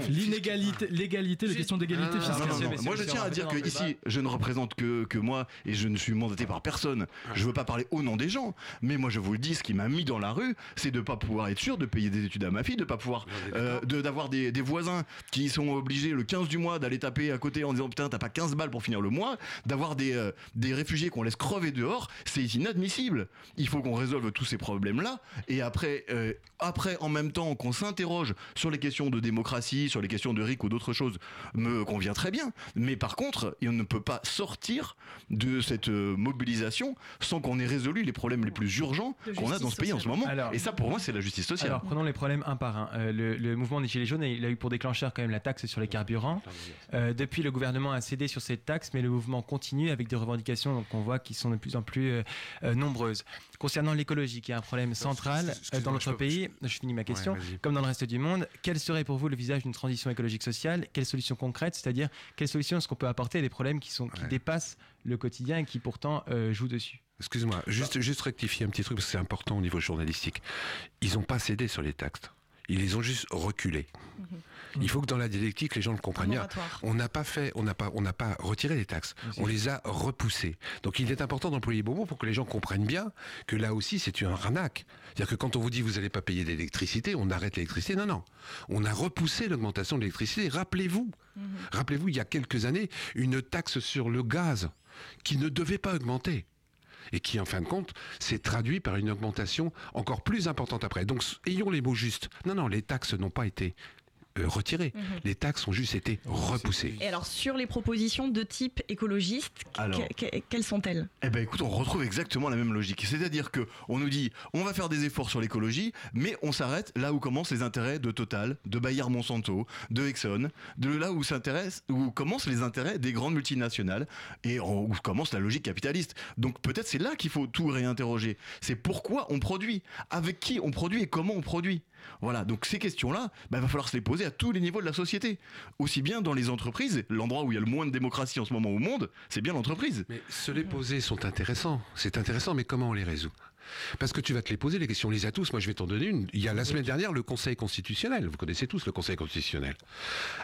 l'inégalité, 0.09 0.87
l'égalité, 0.91 1.47
les 1.47 1.57
questions 1.57 1.77
d'égalité 1.77 2.19
fiscale. 2.21 2.49
Moi, 2.83 2.97
je 2.97 3.05
tiens 3.05 3.23
à 3.23 3.31
dire 3.31 3.49
que 3.49 3.57
ici, 3.67 3.97
je 4.07 4.21
ne 4.21 4.29
représente 4.29 4.75
que 4.75 5.05
que 5.05 5.19
moi 5.19 5.47
et 5.67 5.75
je 5.75 5.89
ne 5.89 5.97
suis 5.97 6.13
mandaté 6.15 6.47
par 6.47 6.61
personne. 6.63 7.07
Je 7.35 7.45
veux 7.45 7.53
pas 7.53 7.65
parler 7.65 7.87
au 7.91 8.03
nom 8.03 8.17
des 8.17 8.29
gens, 8.29 8.55
mais 8.83 8.97
moi, 8.97 9.11
je 9.11 9.21
vous 9.21 9.33
le 9.33 9.39
dis, 9.39 9.55
ce 9.55 9.63
qui 9.63 9.75
m'a 9.75 9.89
mis 9.89 10.05
dans 10.05 10.19
la 10.19 10.33
rue, 10.33 10.55
c'est 10.77 10.91
de 10.91 11.01
pas 11.01 11.17
pouvoir 11.17 11.49
être 11.49 11.59
sûr 11.59 11.79
de 11.79 11.87
payer 11.87 12.11
des 12.11 12.25
études 12.25 12.45
à 12.45 12.51
ma 12.51 12.63
fille, 12.63 12.77
de 12.77 12.85
pas 12.85 12.97
pouvoir 12.97 13.27
de 13.55 14.03
d'avoir 14.11 14.29
des, 14.29 14.51
des, 14.51 14.61
voisins 14.61 15.05
qui 15.31 15.49
sont 15.49 15.69
obligés 15.69 16.11
le 16.11 16.25
15 16.25 16.49
du 16.49 16.59
mois 16.59 16.81
d'aller 16.81 16.99
taper 16.99 17.31
à 17.31 17.39
côté 17.39 17.63
en 17.63 17.73
disant 17.73 17.89
putain 17.89 18.09
t'as 18.09 18.19
pas 18.19 18.29
15 18.29 18.57
balles 18.57 18.71
pour 18.71 18.83
finir 18.83 19.01
le 19.01 19.09
mois, 19.09 19.37
d'avoir 19.67 19.95
des, 19.95 20.15
euh, 20.15 20.33
des 20.57 20.75
réfugiés 20.75 21.11
qu'on 21.11 21.23
laisse 21.23 21.37
crever 21.37 21.71
dehors, 21.71 22.09
c'est 22.25 22.55
inadmissible. 22.55 23.29
Il 23.57 23.69
faut 23.69 23.83
qu'on 23.83 23.95
résolve 23.95 24.33
tous 24.33 24.45
ces 24.45 24.59
problèmes-là 24.59 25.21
et 25.47 25.63
après, 25.63 26.05
euh, 26.11 26.33
après 26.59 26.97
en 27.01 27.09
même 27.09 27.31
temps 27.31 27.55
qu'on 27.55 27.71
s'interroge 27.71 28.35
sur 28.57 28.71
les 28.73 28.79
questions 28.79 29.11
de 29.11 29.21
démocratie, 29.21 29.89
sur 29.89 30.01
les 30.01 30.09
questions 30.09 30.35
de 30.35 30.43
RIC 30.43 30.65
ou 30.65 30.69
d'autres 30.69 30.93
choses, 30.93 31.19
me 31.55 31.85
convient 31.85 32.13
très 32.13 32.33
bien. 32.33 32.51
Mais 32.75 32.97
par 32.97 33.15
contre, 33.15 33.57
on 33.65 33.71
ne 33.73 33.85
peut 33.85 34.01
pas 34.01 34.21
sortir 34.25 34.97
de 35.31 35.61
cette 35.61 35.89
euh, 35.89 36.17
mobilisation 36.17 36.97
sans 37.21 37.41
qu'on 37.41 37.61
ait 37.61 37.67
résolu 37.67 38.03
les 38.03 38.13
problèmes 38.13 38.45
les 38.45 38.51
plus 38.51 38.79
urgents 38.79 39.17
qu'on 39.37 39.53
a 39.53 39.61
dans 39.61 39.71
ce 39.71 39.77
pays 39.77 39.93
en 39.93 40.01
ce 40.01 40.09
moment. 40.09 40.27
et 40.53 40.59
ça, 40.59 40.73
pour 40.73 40.91
moi, 40.91 40.99
c'est 40.99 41.13
la 41.13 41.21
justice 41.21 41.47
sociale. 41.47 41.71
Alors, 41.71 41.83
prenons 41.83 42.03
les 42.03 42.13
problèmes 42.13 42.43
un 42.47 42.57
par 42.57 42.77
un. 42.77 43.13
le, 43.13 43.37
le 43.37 43.55
mouvement 43.55 43.81
des 43.81 43.87
Gilets 44.01 44.07
jaunes 44.07 44.23
il 44.23 44.45
a 44.45 44.49
eu 44.49 44.57
pour 44.57 44.71
déclencheur 44.71 45.13
quand 45.13 45.23
même 45.23 45.31
la 45.31 45.41
taxe 45.41 45.67
sur 45.67 45.81
les 45.81 45.89
carburants. 45.89 46.43
Euh, 46.95 47.13
depuis, 47.13 47.43
le 47.43 47.51
gouvernement 47.51 47.93
a 47.93 48.01
cédé 48.01 48.29
sur 48.29 48.41
cette 48.41 48.65
taxe, 48.65 48.91
mais 48.95 49.03
le 49.03 49.11
mouvement 49.11 49.43
continue 49.43 49.91
avec 49.91 50.09
des 50.09 50.17
revendications 50.17 50.85
qu'on 50.85 51.01
voit 51.01 51.19
qui 51.19 51.35
sont 51.35 51.51
de 51.51 51.57
plus 51.57 51.77
en 51.77 51.83
plus 51.83 52.11
euh, 52.11 52.23
euh, 52.63 52.75
nombreuses. 52.75 53.25
Concernant 53.59 53.93
l'écologie, 53.93 54.41
qui 54.41 54.53
est 54.53 54.55
un 54.55 54.61
problème 54.61 54.95
central 54.95 55.55
dans 55.85 55.93
notre 55.93 56.13
pays, 56.13 56.49
je 56.63 56.69
finis 56.69 56.95
ma 56.95 57.05
question, 57.05 57.37
comme 57.63 57.75
dans 57.75 57.81
le 57.81 57.87
reste 57.87 58.05
du 58.05 58.19
monde, 58.19 58.49
quel 58.63 58.79
serait 58.79 59.05
pour 59.05 59.19
vous 59.19 59.29
le 59.29 59.37
visage 59.37 59.63
d'une 59.63 59.73
transition 59.73 60.11
écologique 60.11 60.43
sociale? 60.43 60.87
Quelles 60.93 61.07
solutions 61.07 61.37
concrètes, 61.37 61.75
c'est-à-dire 61.75 62.09
quelles 62.37 62.49
solutions 62.49 62.79
est-ce 62.79 62.89
qu'on 62.89 62.95
peut 62.95 63.09
apporter 63.09 63.39
à 63.39 63.43
des 63.43 63.51
problèmes 63.51 63.81
qui, 63.81 63.93
sont, 63.93 64.09
qui 64.09 64.25
dépassent 64.25 64.77
le 65.05 65.17
quotidien 65.17 65.59
et 65.59 65.65
qui 65.65 65.79
pourtant 65.79 66.25
jouent 66.53 66.69
dessus? 66.69 67.03
Excuse-moi, 67.19 67.63
juste, 67.67 68.01
juste 68.01 68.23
rectifier 68.23 68.65
un 68.65 68.71
petit 68.71 68.83
truc 68.83 68.97
parce 68.97 69.07
que 69.07 69.13
c'est 69.13 69.19
important 69.19 69.59
au 69.59 69.61
niveau 69.61 69.79
journalistique. 69.79 70.41
Ils 71.03 71.15
n'ont 71.15 71.23
pas 71.23 71.39
cédé 71.39 71.69
sur 71.69 71.83
les 71.83 71.93
taxes. 71.93 72.31
Ils 72.71 72.79
les 72.79 72.95
ont 72.95 73.03
juste 73.03 73.27
reculés. 73.31 73.89
Il 74.81 74.89
faut 74.89 75.01
que 75.01 75.07
dans 75.07 75.17
la 75.17 75.29
dialectique, 75.29 75.75
les 75.75 75.83
gens 75.83 75.91
le 75.91 75.99
comprennent 75.99 76.31
bien. 76.31 76.47
On 76.85 76.95
n'a 76.95 77.09
pas 77.09 77.25
fait, 77.25 77.51
on 77.57 77.65
n'a 77.65 77.75
pas, 77.75 77.91
on 77.95 78.01
n'a 78.01 78.13
pas 78.13 78.37
retiré 78.39 78.77
les 78.77 78.85
taxes. 78.85 79.17
On 79.39 79.47
les 79.47 79.69
a 79.69 79.81
repoussées. 79.85 80.57
Donc 80.85 81.01
il 81.01 81.11
est 81.11 81.21
important 81.21 81.51
d'employer 81.51 81.83
les 81.83 81.91
mots 81.91 82.07
pour 82.07 82.17
que 82.17 82.27
les 82.27 82.33
gens 82.33 82.45
comprennent 82.45 82.87
bien 82.87 83.11
que 83.49 83.57
là 83.57 83.75
aussi 83.75 83.99
c'est 83.99 84.21
une 84.21 84.29
arnaque. 84.29 84.87
C'est-à-dire 85.09 85.31
que 85.31 85.35
quand 85.35 85.57
on 85.57 85.61
vous 85.61 85.71
dit 85.71 85.83
vous 85.83 85.95
n'allez 85.95 86.11
pas 86.11 86.23
payer 86.23 86.45
d'électricité, 86.45 87.17
on 87.17 87.29
arrête 87.31 87.57
l'électricité. 87.57 87.97
Non, 87.97 88.07
non. 88.07 88.23
On 88.69 88.85
a 88.85 88.93
repoussé 88.93 89.49
l'augmentation 89.49 89.97
de 89.97 90.03
l'électricité. 90.03 90.49
Rappelez-vous, 90.49 91.11
mhm. 91.37 91.43
rappelez-vous, 91.73 92.09
il 92.09 92.17
y 92.17 92.21
a 92.21 92.25
quelques 92.25 92.67
années, 92.67 92.89
une 93.17 93.43
taxe 93.43 93.81
sur 93.81 94.11
le 94.11 94.23
gaz 94.23 94.71
qui 95.25 95.39
ne 95.39 95.49
devait 95.49 95.79
pas 95.79 95.95
augmenter 95.97 96.47
et 97.13 97.21
qui, 97.21 97.41
en 97.41 97.45
fin 97.45 97.61
de 97.61 97.67
compte, 97.67 97.93
s'est 98.19 98.39
traduit 98.39 98.81
par 98.81 98.97
une 98.97 99.11
augmentation 99.11 99.73
encore 99.95 100.23
plus 100.23 100.49
importante 100.49 100.85
après. 100.85 101.05
Donc, 101.05 101.23
ayons 101.47 101.71
les 101.71 101.81
mots 101.81 101.95
justes. 101.95 102.29
Non, 102.47 102.55
non, 102.55 102.69
les 102.69 102.83
taxes 102.83 103.15
n'ont 103.15 103.31
pas 103.31 103.47
été 103.47 103.75
retirées. 104.39 104.93
Mhm. 104.95 105.03
Les 105.25 105.35
taxes 105.35 105.67
ont 105.69 105.73
juste 105.73 105.95
été 105.95 106.21
repoussées. 106.25 106.95
Et 107.01 107.09
alors, 107.09 107.27
sur 107.27 107.57
les 107.57 107.67
propositions 107.67 108.29
de 108.29 108.43
type 108.43 108.83
écologiste, 108.89 109.53
quelles 110.49 110.65
sont-elles? 110.65 111.09
Eh 111.23 111.31
ben, 111.31 111.43
écoute, 111.43 111.63
on 111.63 111.69
retrouve 111.69 112.03
exactement 112.03 112.49
la 112.49 112.57
même 112.57 112.73
logique. 112.73 113.05
C'est-à-dire 113.07 113.51
que 113.51 113.67
on 113.89 113.99
nous 113.99 114.09
dit, 114.09 114.31
on 114.53 114.65
va 114.65 114.73
faire 114.73 114.89
des 114.89 115.05
efforts 115.05 115.31
sur 115.31 115.41
l'écologie, 115.41 115.93
mais 116.15 116.37
on 116.43 116.53
s'arrête 116.53 116.93
là 116.97 117.13
où 117.13 117.19
commencent 117.19 117.51
les 117.51 117.63
intérêts 117.63 117.99
de 117.99 118.11
Total, 118.11 118.57
de 118.67 118.79
Bayer 118.79 119.09
Monsanto, 119.09 119.67
de 119.91 120.07
Exxon, 120.07 120.51
de 120.79 120.91
là 120.91 121.13
où 121.13 121.23
s'intéresse, 121.23 121.85
où 121.89 122.11
commencent 122.11 122.47
les 122.47 122.63
intérêts 122.63 122.99
des 122.99 123.13
grandes 123.13 123.35
multinationales 123.35 124.07
et 124.45 124.61
où 124.61 124.93
commence 125.03 125.33
la 125.33 125.41
logique 125.41 125.65
capitaliste. 125.65 126.15
Donc 126.39 126.61
peut-être 126.61 126.87
c'est 126.87 126.99
là 126.99 127.17
qu'il 127.17 127.31
faut 127.31 127.47
tout 127.47 127.67
réinterroger. 127.67 128.37
C'est 128.61 128.77
pourquoi 128.77 129.27
on 129.31 129.39
produit, 129.39 129.83
avec 130.11 130.41
qui 130.41 130.61
on 130.63 130.71
produit 130.71 131.03
et 131.03 131.07
comment 131.07 131.35
on 131.35 131.41
produit. 131.41 131.83
Voilà, 132.21 132.45
donc 132.45 132.67
ces 132.67 132.79
questions-là, 132.79 133.31
il 133.45 133.49
bah, 133.51 133.61
va 133.61 133.69
falloir 133.69 133.89
se 133.89 133.97
les 133.97 134.01
poser 134.01 134.25
à 134.25 134.31
tous 134.31 134.53
les 134.53 134.61
niveaux 134.61 134.81
de 134.81 134.87
la 134.87 134.93
société. 134.93 135.39
Aussi 135.79 136.03
bien 136.03 136.21
dans 136.21 136.35
les 136.35 136.51
entreprises, 136.51 137.05
l'endroit 137.09 137.45
où 137.45 137.53
il 137.53 137.55
y 137.55 137.59
a 137.59 137.61
le 137.61 137.67
moins 137.67 137.87
de 137.87 137.91
démocratie 137.91 138.41
en 138.41 138.45
ce 138.45 138.53
moment 138.53 138.71
au 138.71 138.79
monde, 138.79 139.11
c'est 139.29 139.41
bien 139.41 139.53
l'entreprise. 139.53 140.05
Mais 140.09 140.23
se 140.29 140.53
les 140.53 140.65
poser 140.65 141.01
sont 141.01 141.25
intéressants, 141.25 141.81
c'est 141.95 142.19
intéressant, 142.19 142.55
mais 142.55 142.65
comment 142.65 142.91
on 142.91 142.95
les 142.95 143.05
résout? 143.05 143.33
Parce 143.99 144.13
que 144.13 144.21
tu 144.21 144.33
vas 144.33 144.43
te 144.43 144.51
les 144.51 144.57
poser, 144.57 144.79
les 144.79 144.87
questions, 144.87 145.09
on 145.09 145.13
les 145.13 145.27
a 145.27 145.33
tous. 145.33 145.53
Moi, 145.53 145.61
je 145.61 145.67
vais 145.67 145.75
t'en 145.75 145.87
donner 145.87 146.07
une. 146.07 146.27
Il 146.33 146.41
y 146.41 146.49
a 146.49 146.55
la 146.55 146.65
semaine 146.65 146.83
dernière 146.83 147.13
le 147.13 147.23
Conseil 147.23 147.57
constitutionnel, 147.57 148.27
vous 148.27 148.37
connaissez 148.37 148.67
tous 148.67 148.87
le 148.87 148.93
Conseil 148.93 149.17
constitutionnel, 149.17 149.77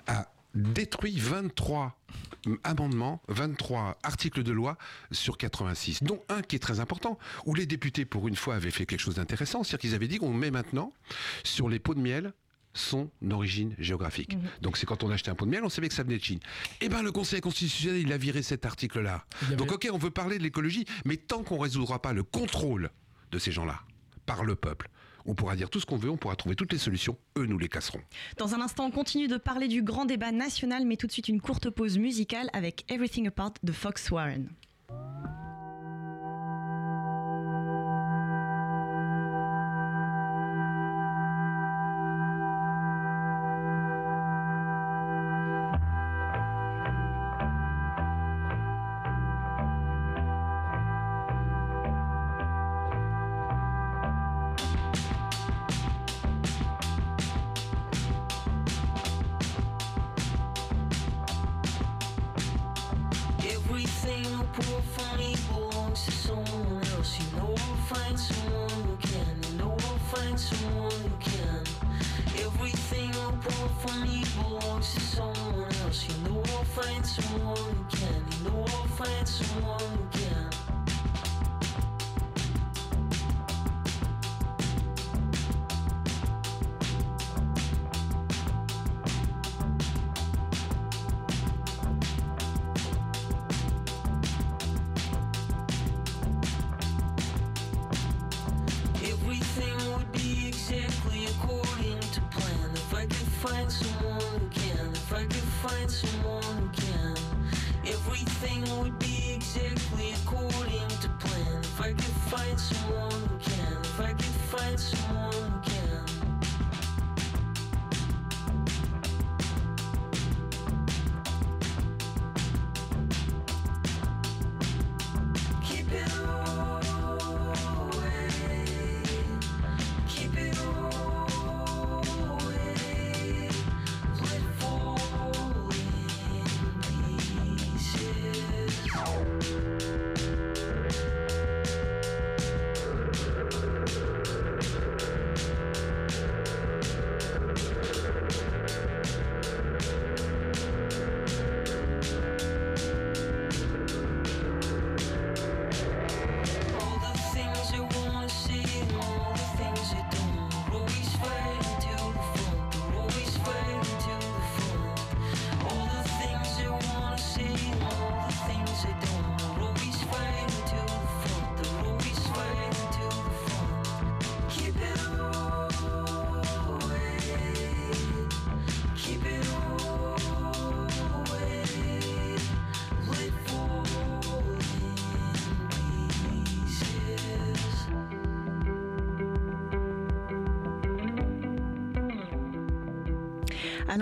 a 0.07 0.29
détruit 0.57 1.19
23 1.19 1.99
amendements, 2.65 3.23
23 3.29 3.99
articles 4.03 4.43
de 4.43 4.53
loi 4.53 4.77
sur 5.13 5.37
86, 5.37 6.03
dont 6.03 6.23
un 6.29 6.43
qui 6.43 6.57
est 6.57 6.61
très 6.61 6.81
important, 6.81 7.19
où 7.45 7.55
les 7.55 7.67
députés, 7.67 8.05
pour 8.05 8.29
une 8.29 8.37
fois, 8.37 8.55
avaient 8.55 8.71
fait 8.71 8.87
quelque 8.87 9.01
chose 9.01 9.17
d'intéressant, 9.17 9.63
c'est-à-dire 9.63 9.79
qu'ils 9.81 9.95
avaient 9.95 10.09
dit 10.09 10.19
qu'on 10.19 10.33
met 10.33 10.51
maintenant 10.51 10.93
sur 11.45 11.69
les 11.69 11.79
pots 11.79 11.95
de 11.95 12.01
miel 12.01 12.33
son 12.77 13.11
origine 13.31 13.75
géographique. 13.79 14.35
Mhm. 14.35 14.43
Donc 14.61 14.77
c'est 14.77 14.87
quand 14.87 15.03
on 15.03 15.11
achetait 15.11 15.31
un 15.31 15.35
pot 15.35 15.47
de 15.47 15.51
miel, 15.51 15.65
on 15.65 15.69
savait 15.69 15.89
que 15.89 15.95
ça 15.95 16.03
venait 16.03 16.19
de 16.19 16.23
Chine. 16.23 16.41
Eh 16.81 16.89
bien 16.89 17.03
le 17.03 17.11
Conseil 17.11 17.41
constitutionnel, 17.41 18.03
il 18.03 18.13
a 18.13 18.19
viré 18.19 18.43
cet 18.43 18.67
article-là. 18.67 19.25
Donc 19.57 19.73
ok, 19.73 19.89
on 19.93 19.99
veut 19.99 20.11
parler 20.11 20.39
de 20.39 20.43
l'écologie, 20.43 20.85
mais 21.05 21.17
tant 21.17 21.43
qu'on 21.43 21.57
ne 21.57 21.63
résoudra 21.63 22.01
pas 22.01 22.13
le 22.13 22.23
contrôle 22.23 22.91
de 23.33 23.39
ces 23.39 23.51
gens-là 23.51 23.81
par 24.27 24.45
le 24.45 24.57
peuple, 24.57 24.91
on 25.27 25.35
pourra 25.35 25.57
dire 25.57 25.71
tout 25.71 25.81
ce 25.81 25.87
qu'on 25.87 25.97
veut, 25.97 26.11
on 26.11 26.17
pourra 26.17 26.37
trouver 26.37 26.57
toutes 26.57 26.73
les 26.73 26.79
solutions, 26.79 27.17
eux 27.37 27.47
nous 27.47 27.59
les 27.59 27.69
casseront. 27.69 28.01
Dans 28.37 28.55
un 28.55 28.61
instant, 28.61 28.87
on 28.87 28.91
continue 28.91 29.29
de 29.29 29.37
parler 29.37 29.69
du 29.69 29.83
grand 29.83 30.05
débat 30.05 30.33
national, 30.33 30.85
mais 30.87 30.97
tout 30.97 31.07
de 31.07 31.13
suite 31.13 31.29
une 31.29 31.41
courte 31.41 31.71
pause 31.71 31.99
musicale 31.99 32.49
avec 32.53 32.85
Everything 32.91 33.27
Apart 33.29 33.55
de 33.63 33.73
Fox 33.73 34.11
Warren. 34.11 34.49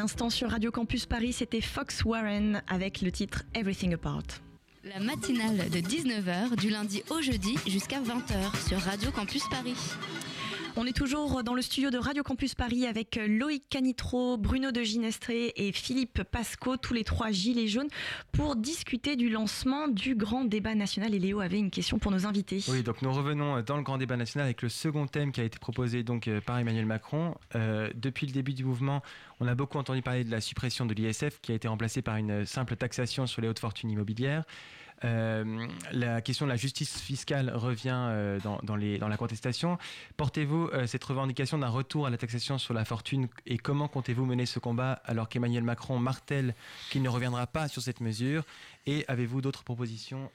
L'instant 0.05 0.29
sur 0.29 0.51
Radio 0.51 0.71
Campus 0.71 1.07
Paris, 1.07 1.33
c'était 1.33 1.62
Fox 1.62 2.05
Warren 2.05 2.62
avec 2.69 3.01
le 3.01 3.11
titre 3.11 3.45
Everything 3.55 3.95
Apart. 3.95 4.43
La 4.85 5.01
matinale 5.01 5.71
de 5.71 5.79
19h 5.79 6.57
du 6.57 6.69
lundi 6.69 7.03
au 7.09 7.23
jeudi 7.23 7.57
jusqu'à 7.67 8.03
20h 8.03 8.69
sur 8.69 8.79
Radio 8.81 9.11
Campus 9.12 9.45
Paris. 9.49 9.77
On 10.76 10.87
est 10.87 10.96
toujours 10.96 11.44
dans 11.44 11.54
le 11.54 11.62
studio 11.62 11.90
de 11.90 11.98
Radio 11.98 12.24
Campus 12.24 12.56
Paris 12.56 12.84
avec 12.84 13.20
Loïc 13.28 13.68
Canitro, 13.68 14.37
Bruno 14.37 14.72
de 14.72 14.82
Ginestré 14.82 15.52
et 15.54 15.70
Philippe 15.70 16.24
Pasco, 16.24 16.76
tous 16.76 16.94
les 16.94 17.04
trois 17.04 17.30
gilets 17.30 17.68
jaunes, 17.68 17.87
pour 18.32 18.56
discuter 18.56 19.14
du 19.14 19.28
lancement 19.28 19.87
du 19.87 20.16
grand 20.16 20.44
débat 20.44 20.74
national. 20.74 21.14
Et 21.14 21.20
Léo 21.20 21.38
avait 21.38 21.60
une 21.60 21.70
question 21.70 22.00
pour 22.00 22.10
nos 22.10 22.26
invités. 22.26 22.60
Oui, 22.66 22.82
donc 22.82 23.02
nous 23.02 23.12
revenons 23.12 23.60
dans 23.60 23.76
le 23.76 23.84
grand 23.84 23.98
débat 23.98 24.16
national 24.16 24.46
avec 24.46 24.62
le 24.62 24.68
second 24.68 25.06
thème 25.06 25.30
qui 25.30 25.40
a 25.40 25.44
été 25.44 25.60
proposé 25.60 26.02
donc 26.02 26.26
euh, 26.26 26.40
par 26.40 26.58
Emmanuel 26.58 26.87
Macron. 26.87 27.37
Euh, 27.54 27.90
depuis 27.94 28.26
le 28.26 28.32
début 28.32 28.52
du 28.52 28.64
mouvement, 28.64 29.00
on 29.38 29.46
a 29.46 29.54
beaucoup 29.54 29.78
entendu 29.78 30.02
parler 30.02 30.24
de 30.24 30.30
la 30.32 30.40
suppression 30.40 30.87
de 30.87 30.94
l'ISF 30.94 31.40
qui 31.40 31.52
a 31.52 31.54
été 31.54 31.68
remplacée 31.68 32.02
par 32.02 32.16
une 32.16 32.44
simple 32.46 32.74
taxation 32.74 33.28
sur 33.28 33.40
les 33.42 33.46
hautes 33.46 33.60
fortunes 33.60 33.90
immobilières. 33.90 34.42
Euh, 35.05 35.67
la 35.93 36.21
question 36.23 36.47
de 36.47 36.51
la 36.51 36.57
justice 36.57 36.99
fiscale 36.99 37.53
revient 37.55 37.95
euh, 37.95 38.40
dans, 38.40 38.77
la 38.77 39.17
contestation. 39.17 39.79
Portez-vous 40.17 40.71
euh, 40.73 40.87
cette 40.87 41.05
revendication 41.05 41.59
d'un 41.59 41.69
retour 41.69 42.07
à 42.07 42.11
la 42.11 42.17
taxation 42.17 42.59
sur 42.59 42.75
la 42.75 42.85
fortune 42.85 43.29
et 43.47 43.59
comment 43.59 43.87
comptez-vous 43.88 44.25
mener 44.25 44.47
ce 44.47 44.59
combat 44.59 45.03
alors 45.05 45.29
qu'Emmanuel 45.29 45.62
Macron 45.62 45.99
martèle 45.99 46.55
qu'il 46.90 47.03
ne 47.03 47.09
reviendra 47.09 47.47
pas 47.47 47.69
sur 47.69 47.83
cette 47.83 48.01
mesure? 48.01 48.45
Et 48.87 49.05
avez-vous 49.09 49.40
d'autres 49.40 49.64
propositions 49.64 50.31